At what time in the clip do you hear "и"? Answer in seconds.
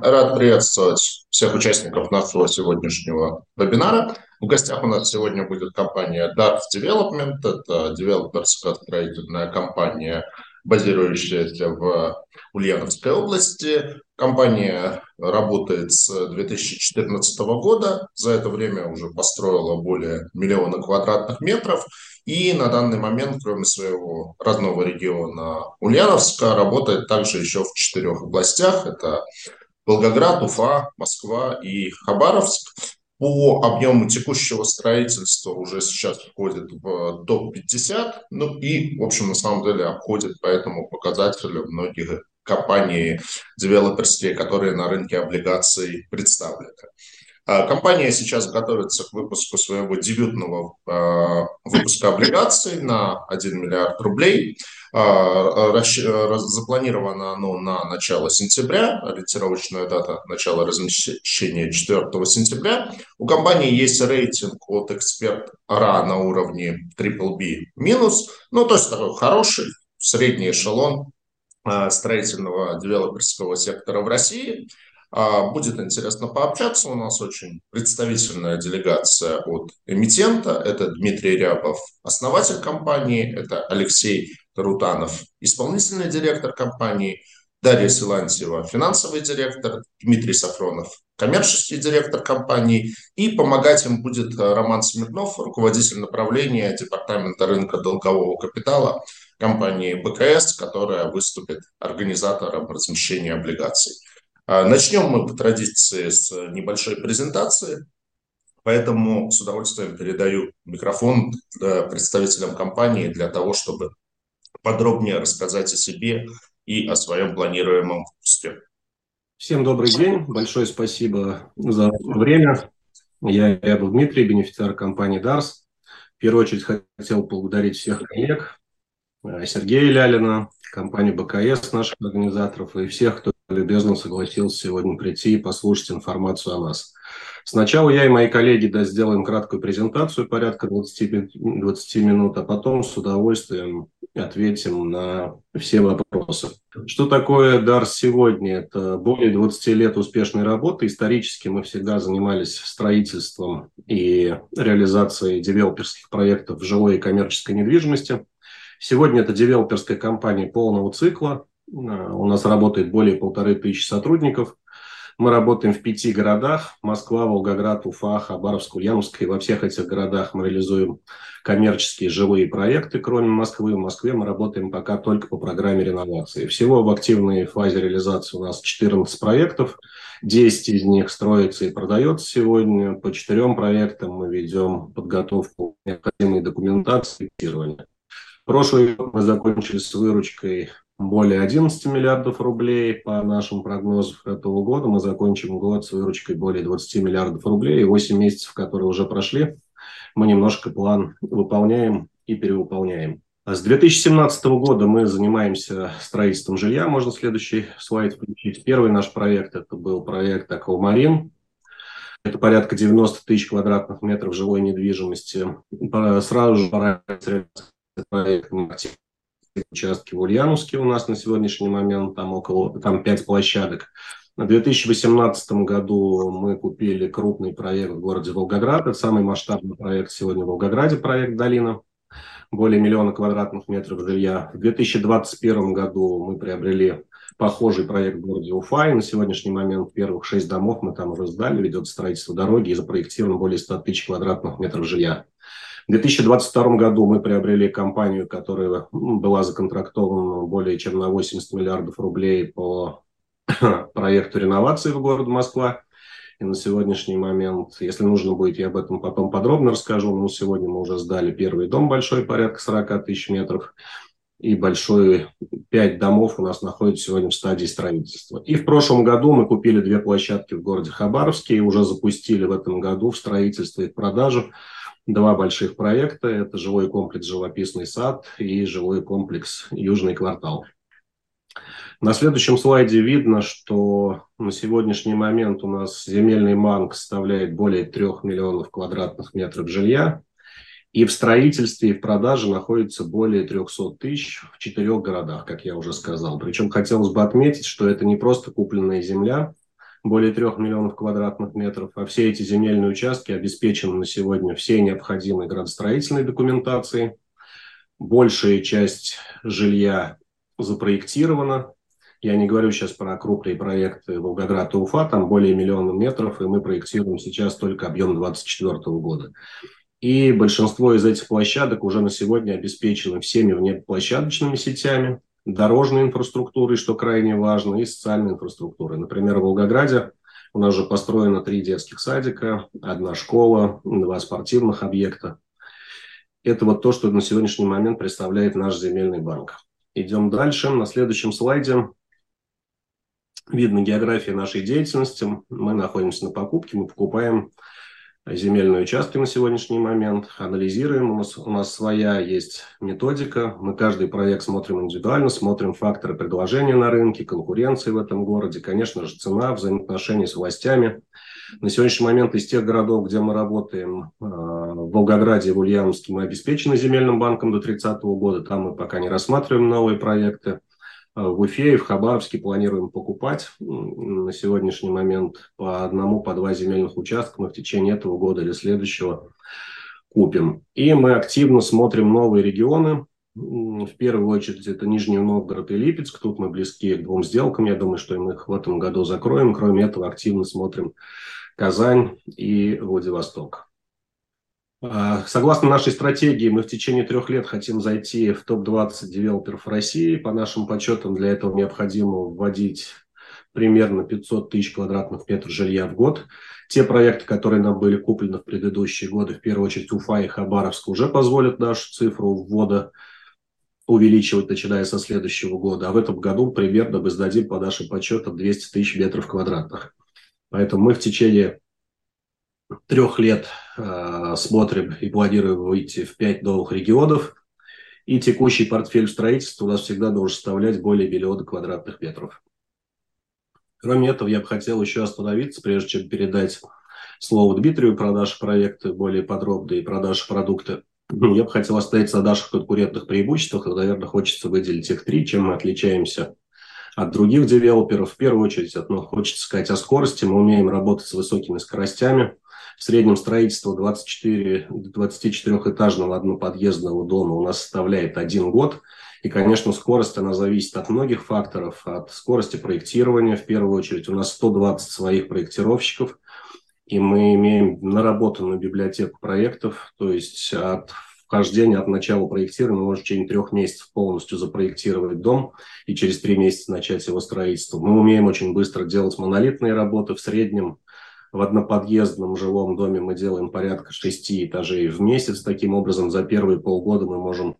22.26-22.52, 31.62-31.90, 38.58-38.98, 93.16-93.30, 116.64-116.86, 132.76-132.86, 135.34-135.38, 138.04-138.08, 153.86-154.36, 156.96-157.00, 169.22-169.26, 181.64-181.72, 187.38-187.48, 197.82-197.84, 202.26-202.34, 238.90-238.94, 242.70-242.74, 256.40-256.44, 264.40-264.56, 268.44-268.56, 271.56-271.60, 273.82-273.88, 278.38-278.64, 290.92-291.04, 291.90-291.92, 314.74-314.76, 316.40-316.44, 320.00-320.32, 327.76-327.86, 365.50-365.52, 371.74-371.76, 380.74-380.92, 385.70-385.76, 392.24-392.78, 410.20-410.28, 425.00-425.08, 428.04-428.20, 443.66-443.70, 459.22-459.30, 466.86-467.00, 475.86-475.94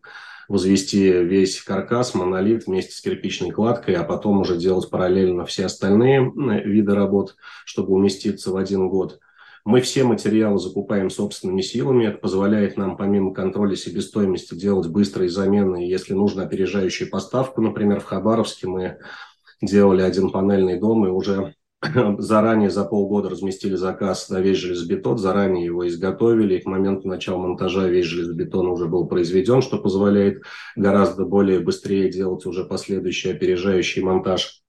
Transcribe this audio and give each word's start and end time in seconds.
возвести 0.47 1.11
весь 1.11 1.61
каркас, 1.61 2.15
монолит 2.15 2.67
вместе 2.67 2.93
с 2.93 3.01
кирпичной 3.01 3.51
кладкой, 3.51 3.95
а 3.95 4.03
потом 4.03 4.39
уже 4.39 4.57
делать 4.57 4.89
параллельно 4.89 5.45
все 5.45 5.65
остальные 5.65 6.31
виды 6.63 6.95
работ, 6.95 7.35
чтобы 7.65 7.93
уместиться 7.93 8.51
в 8.51 8.55
один 8.55 8.87
год. 8.87 9.19
Мы 9.65 9.81
все 9.81 10.05
материалы 10.05 10.59
закупаем 10.59 11.09
собственными 11.09 11.59
силами. 11.59 12.05
Это 12.05 12.19
позволяет 12.19 12.77
нам, 12.77 12.95
помимо 12.95 13.33
контроля 13.33 13.75
себестоимости, 13.75 14.55
делать 14.55 14.87
быстрые 14.87 15.29
замены. 15.29 15.85
Если 15.85 16.13
нужно 16.13 16.43
опережающую 16.43 17.09
поставку, 17.09 17.61
например, 17.61 17.99
в 17.99 18.05
Хабаровске 18.05 18.67
мы 18.67 18.99
делали 19.61 20.03
один 20.03 20.29
панельный 20.29 20.79
дом 20.79 21.05
и 21.05 21.09
уже 21.09 21.56
заранее 22.17 22.69
за 22.69 22.85
полгода 22.85 23.29
разместили 23.29 23.75
заказ 23.75 24.29
на 24.29 24.39
весь 24.39 24.57
железобетон, 24.57 25.17
заранее 25.17 25.65
его 25.65 25.87
изготовили, 25.87 26.55
и 26.55 26.61
к 26.61 26.65
моменту 26.65 27.07
начала 27.07 27.37
монтажа 27.37 27.87
весь 27.87 28.05
железобетон 28.05 28.67
уже 28.67 28.87
был 28.87 29.07
произведен, 29.07 29.61
что 29.61 29.77
позволяет 29.77 30.41
гораздо 30.75 31.25
более 31.25 31.59
быстрее 31.59 32.09
делать 32.11 32.45
уже 32.45 32.65
последующий 32.65 33.31
опережающий 33.31 34.01
монтаж. 34.01 34.63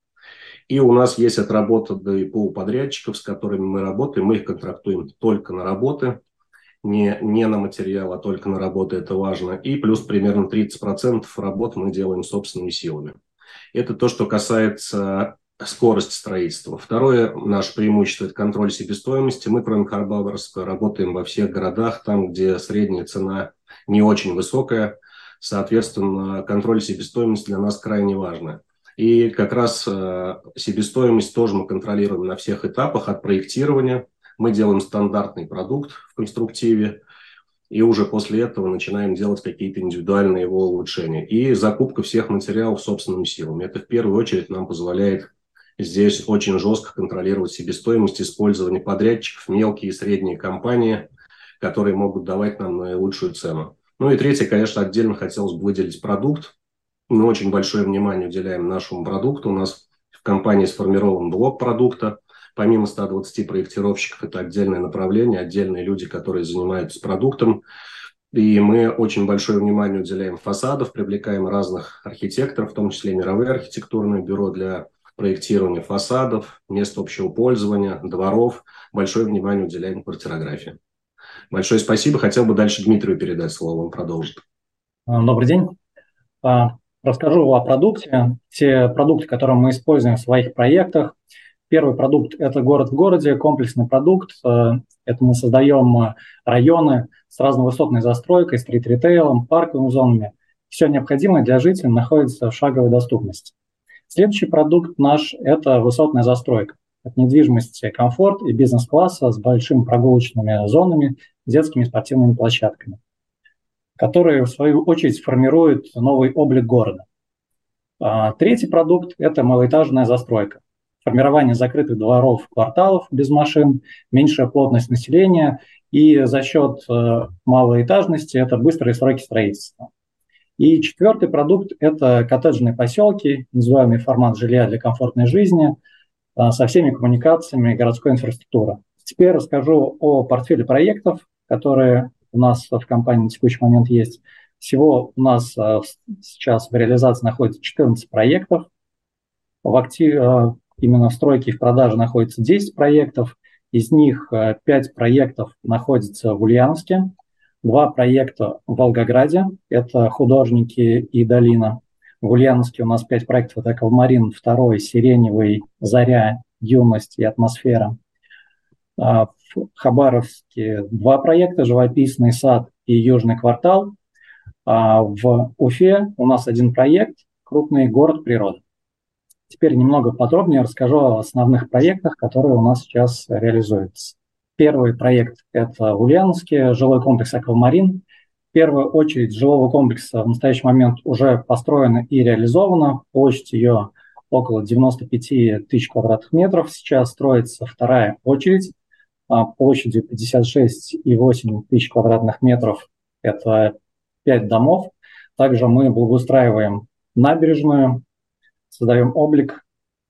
И 0.67 0.79
у 0.79 0.93
нас 0.93 1.17
есть 1.17 1.39
отработанные 1.39 2.27
пол 2.27 2.53
подрядчиков, 2.53 3.17
с 3.17 3.21
которыми 3.21 3.65
мы 3.65 3.81
работаем. 3.81 4.27
Мы 4.27 4.35
их 4.35 4.45
контрактуем 4.45 5.09
только 5.17 5.51
на 5.51 5.63
работы, 5.63 6.19
не, 6.83 7.17
не 7.21 7.47
на 7.47 7.57
материал, 7.57 8.13
а 8.13 8.19
только 8.19 8.49
на 8.49 8.59
работы, 8.59 8.97
это 8.97 9.15
важно. 9.15 9.53
И 9.53 9.77
плюс 9.77 10.01
примерно 10.01 10.45
30% 10.45 11.25
работ 11.37 11.75
мы 11.75 11.91
делаем 11.91 12.21
собственными 12.21 12.69
силами. 12.69 13.15
Это 13.73 13.95
то, 13.95 14.07
что 14.07 14.27
касается 14.27 15.37
скорость 15.65 16.13
строительства. 16.13 16.77
Второе 16.77 17.33
наше 17.35 17.75
преимущество– 17.75 18.25
это 18.25 18.33
контроль 18.33 18.71
себестоимости. 18.71 19.49
Мы, 19.49 19.61
кроме 19.61 19.85
Харбабарска, 19.85 20.65
работаем 20.65 21.13
во 21.13 21.23
всех 21.23 21.51
городах, 21.51 22.03
там, 22.03 22.31
где 22.31 22.57
средняя 22.59 23.05
цена 23.05 23.51
не 23.87 24.01
очень 24.01 24.35
высокая. 24.35 24.99
Соответственно, 25.39 26.43
контроль 26.43 26.81
себестоимости 26.81 27.47
для 27.47 27.59
нас 27.59 27.77
крайне 27.77 28.15
важно. 28.15 28.61
И 28.97 29.29
как 29.29 29.53
раз 29.53 29.85
э, 29.87 30.35
себестоимость 30.57 31.33
тоже 31.33 31.55
мы 31.55 31.67
контролируем 31.67 32.25
на 32.25 32.35
всех 32.35 32.65
этапах 32.65 33.07
от 33.07 33.21
проектирования. 33.21 34.07
Мы 34.37 34.51
делаем 34.51 34.81
стандартный 34.81 35.47
продукт 35.47 35.91
в 35.91 36.15
конструктиве, 36.15 37.01
и 37.69 37.81
уже 37.81 38.05
после 38.05 38.41
этого 38.41 38.67
начинаем 38.67 39.15
делать 39.15 39.41
какие-то 39.41 39.79
индивидуальные 39.79 40.43
его 40.43 40.67
улучшения. 40.67 41.25
И 41.25 41.53
закупка 41.53 42.01
всех 42.01 42.29
материалов 42.29 42.81
собственными 42.81 43.25
силами. 43.25 43.65
Это 43.65 43.79
в 43.79 43.87
первую 43.87 44.17
очередь 44.17 44.49
нам 44.49 44.67
позволяет 44.67 45.29
Здесь 45.79 46.25
очень 46.27 46.59
жестко 46.59 46.93
контролировать 46.93 47.53
себестоимость 47.53 48.21
использования 48.21 48.81
подрядчиков, 48.81 49.47
мелкие 49.47 49.89
и 49.89 49.93
средние 49.93 50.37
компании, 50.37 51.07
которые 51.61 51.95
могут 51.95 52.25
давать 52.25 52.59
нам 52.59 52.77
наилучшую 52.77 53.33
цену. 53.33 53.77
Ну 53.97 54.11
и 54.11 54.17
третье, 54.17 54.45
конечно, 54.45 54.81
отдельно 54.81 55.15
хотелось 55.15 55.53
бы 55.53 55.63
выделить 55.63 56.01
продукт. 56.01 56.57
Мы 57.07 57.25
очень 57.25 57.49
большое 57.49 57.85
внимание 57.85 58.27
уделяем 58.27 58.67
нашему 58.67 59.05
продукту. 59.05 59.49
У 59.49 59.53
нас 59.53 59.87
в 60.11 60.21
компании 60.21 60.65
сформирован 60.65 61.29
блок 61.29 61.59
продукта. 61.59 62.19
Помимо 62.55 62.85
120 62.85 63.47
проектировщиков, 63.47 64.21
это 64.21 64.39
отдельное 64.39 64.81
направление, 64.81 65.39
отдельные 65.39 65.85
люди, 65.85 66.07
которые 66.07 66.43
занимаются 66.43 66.99
продуктом. 66.99 67.63
И 68.33 68.59
мы 68.59 68.89
очень 68.89 69.25
большое 69.25 69.59
внимание 69.59 70.01
уделяем 70.01 70.37
фасадов, 70.37 70.91
привлекаем 70.91 71.47
разных 71.47 72.01
архитекторов, 72.03 72.71
в 72.71 72.75
том 72.75 72.89
числе 72.89 73.15
мировые 73.15 73.51
архитектурные 73.51 74.21
бюро 74.21 74.49
для 74.49 74.87
проектирования 75.19 75.81
фасадов, 75.81 76.61
мест 76.69 76.97
общего 76.97 77.29
пользования, 77.29 77.99
дворов. 78.01 78.63
Большое 78.93 79.25
внимание 79.25 79.65
уделяем 79.65 80.01
квартирографии. 80.01 80.79
Большое 81.51 81.79
спасибо. 81.79 82.17
Хотел 82.17 82.45
бы 82.45 82.55
дальше 82.55 82.83
Дмитрию 82.83 83.17
передать 83.17 83.51
слово, 83.51 83.83
он 83.83 83.91
продолжит. 83.91 84.37
А, 85.05 85.21
добрый 85.21 85.47
день. 85.47 85.67
А, 86.41 86.77
расскажу 87.03 87.51
о 87.53 87.59
продукте. 87.59 88.37
Те 88.49 88.87
продукты, 88.87 89.27
которые 89.27 89.57
мы 89.57 89.71
используем 89.71 90.15
в 90.15 90.21
своих 90.21 90.53
проектах. 90.53 91.15
Первый 91.67 91.95
продукт– 91.95 92.33
это 92.39 92.61
город 92.61 92.89
в 92.89 92.95
городе, 92.95 93.35
комплексный 93.35 93.87
продукт. 93.87 94.31
А, 94.45 94.79
это 95.05 95.23
мы 95.23 95.33
создаем 95.33 96.15
районы 96.45 97.09
с 97.27 97.39
разновысотной 97.39 98.01
застройкой, 98.01 98.57
стрит-ритейлом, 98.57 99.45
парковыми 99.47 99.89
зонами. 99.89 100.31
Все 100.69 100.87
необходимое 100.87 101.43
для 101.43 101.59
жителей 101.59 101.91
находится 101.91 102.49
в 102.49 102.55
шаговой 102.55 102.89
доступности. 102.89 103.53
Следующий 104.11 104.47
продукт 104.47 104.97
наш– 104.97 105.35
это 105.39 105.81
высотная 105.81 106.23
застройка. 106.23 106.73
Это 107.03 107.21
недвижимость 107.21 107.79
комфорт 107.93 108.41
и 108.41 108.51
бизнес-класса 108.53 109.31
с 109.31 109.37
большими 109.37 109.83
прогулочными 109.83 110.67
зонами, 110.67 111.17
детскими 111.45 111.83
спортивными 111.83 112.33
площадками, 112.33 112.97
которые, 113.99 114.45
в 114.45 114.49
свою 114.49 114.83
очередь, 114.83 115.21
формируют 115.21 115.93
новый 115.93 116.33
облик 116.33 116.65
города. 116.65 117.03
А, 117.99 118.31
третий 118.33 118.65
продукт– 118.65 119.13
это 119.19 119.43
малоэтажная 119.43 120.05
застройка. 120.05 120.61
Формирование 121.03 121.53
закрытых 121.53 121.99
дворов, 121.99 122.47
кварталов 122.51 123.05
без 123.11 123.29
машин, 123.29 123.83
меньшая 124.11 124.47
плотность 124.47 124.89
населения 124.89 125.59
и 125.91 126.23
за 126.23 126.41
счет 126.41 126.79
э, 126.89 127.27
малоэтажности– 127.45 128.37
это 128.39 128.57
быстрые 128.57 128.95
сроки 128.95 129.21
строительства. 129.21 129.89
И 130.59 130.79
четвертый 130.81 131.27
продукт– 131.27 131.71
это 131.79 132.23
коттеджные 132.29 132.75
поселки, 132.75 133.47
называемый 133.51 133.97
формат 133.97 134.37
жилья 134.37 134.67
для 134.67 134.79
комфортной 134.79 135.25
жизни– 135.25 135.75
а, 136.39 136.53
со 136.53 136.67
всеми 136.67 136.91
коммуникациями 136.91 137.75
городской 137.75 138.13
инфраструктуры. 138.13 138.77
Теперь 139.03 139.31
расскажу 139.31 139.97
о 139.99 140.23
портфеле 140.23 140.63
проектов, 140.63 141.27
которые 141.49 142.11
у 142.31 142.39
нас 142.39 142.65
в 142.71 142.79
компании 142.85 143.23
на 143.23 143.29
текущий 143.29 143.57
момент 143.59 143.89
есть. 143.89 144.21
Всего 144.57 145.11
у 145.17 145.21
нас 145.21 145.57
а, 145.57 145.81
сейчас 146.21 146.71
в 146.71 146.75
реализации 146.75 147.25
находится 147.25 147.61
14 147.61 148.09
проектов. 148.09 148.67
В 149.63 149.75
актив, 149.75 150.15
а, 150.21 150.55
именно 150.77 151.09
в 151.09 151.13
стройке 151.13 151.51
и 151.51 151.53
в 151.53 151.59
продаже 151.59 151.97
находится 151.97 152.41
10 152.41 152.73
проектов. 152.73 153.35
Из 153.73 153.91
них 153.91 154.31
5 154.31 154.93
проектов 154.95 155.51
находятся 155.61 156.33
в 156.33 156.41
Ульяновске, 156.41 157.11
два 157.63 157.91
проекта 157.91 158.59
в 158.67 158.75
Волгограде, 158.75 159.45
это 159.69 160.09
художники 160.09 160.99
и 160.99 161.25
долина, 161.25 161.81
в 162.21 162.31
Ульяновске 162.31 162.83
у 162.83 162.85
нас 162.85 163.03
пять 163.03 163.25
проектов. 163.25 163.65
Это 163.65 163.73
Калмарин, 163.73 164.31
второй, 164.31 164.79
Сиреневый, 164.79 165.63
Заря, 165.79 166.41
Юность 166.59 167.17
и 167.17 167.23
Атмосфера. 167.23 167.97
А, 168.99 169.27
в 169.55 169.69
Хабаровске 169.73 170.83
два 170.91 171.17
проекта, 171.19 171.63
Живописный 171.63 172.33
сад 172.33 172.69
и 172.85 172.95
Южный 172.95 173.37
квартал. 173.37 173.93
А 174.65 175.01
в 175.01 175.53
Уфе 175.57 176.07
у 176.17 176.27
нас 176.27 176.47
один 176.47 176.73
проект, 176.73 177.19
крупный 177.43 177.87
город 177.87 178.23
природы. 178.23 178.61
Теперь 179.47 179.75
немного 179.75 180.11
подробнее 180.11 180.61
расскажу 180.61 180.99
о 180.99 181.19
основных 181.19 181.69
проектах, 181.69 182.15
которые 182.17 182.53
у 182.53 182.61
нас 182.61 182.81
сейчас 182.81 183.25
реализуются. 183.29 184.18
Первый 184.59 184.93
проект– 184.93 185.37
это 185.53 185.95
в 185.95 186.01
Ульяновске, 186.01 186.73
жилой 186.73 187.01
комплекс 187.01 187.33
«Аквамарин» 187.33 188.03
первую 188.51 188.89
очередь 188.89 189.33
жилого 189.33 189.69
комплекса 189.69 190.21
в 190.21 190.27
настоящий 190.27 190.65
момент 190.65 190.99
уже 191.05 191.37
построена 191.47 192.05
и 192.09 192.23
реализована. 192.23 193.03
Площадь 193.13 193.53
ее 193.53 193.91
около 194.29 194.65
95 194.65 195.67
тысяч 195.69 195.87
квадратных 195.87 196.33
метров. 196.33 196.69
Сейчас 196.71 197.11
строится 197.11 197.65
вторая 197.65 198.17
очередь 198.25 198.73
а, 199.29 199.45
площадью 199.45 200.05
56,8 200.05 201.63
тысяч 201.69 201.87
квадратных 201.87 202.41
метров. 202.41 202.89
Это 203.21 203.75
5 204.23 204.49
домов. 204.49 204.89
Также 205.37 205.69
мы 205.69 205.89
благоустраиваем 205.89 206.87
набережную, 207.15 208.03
создаем 208.67 209.13
облик 209.15 209.63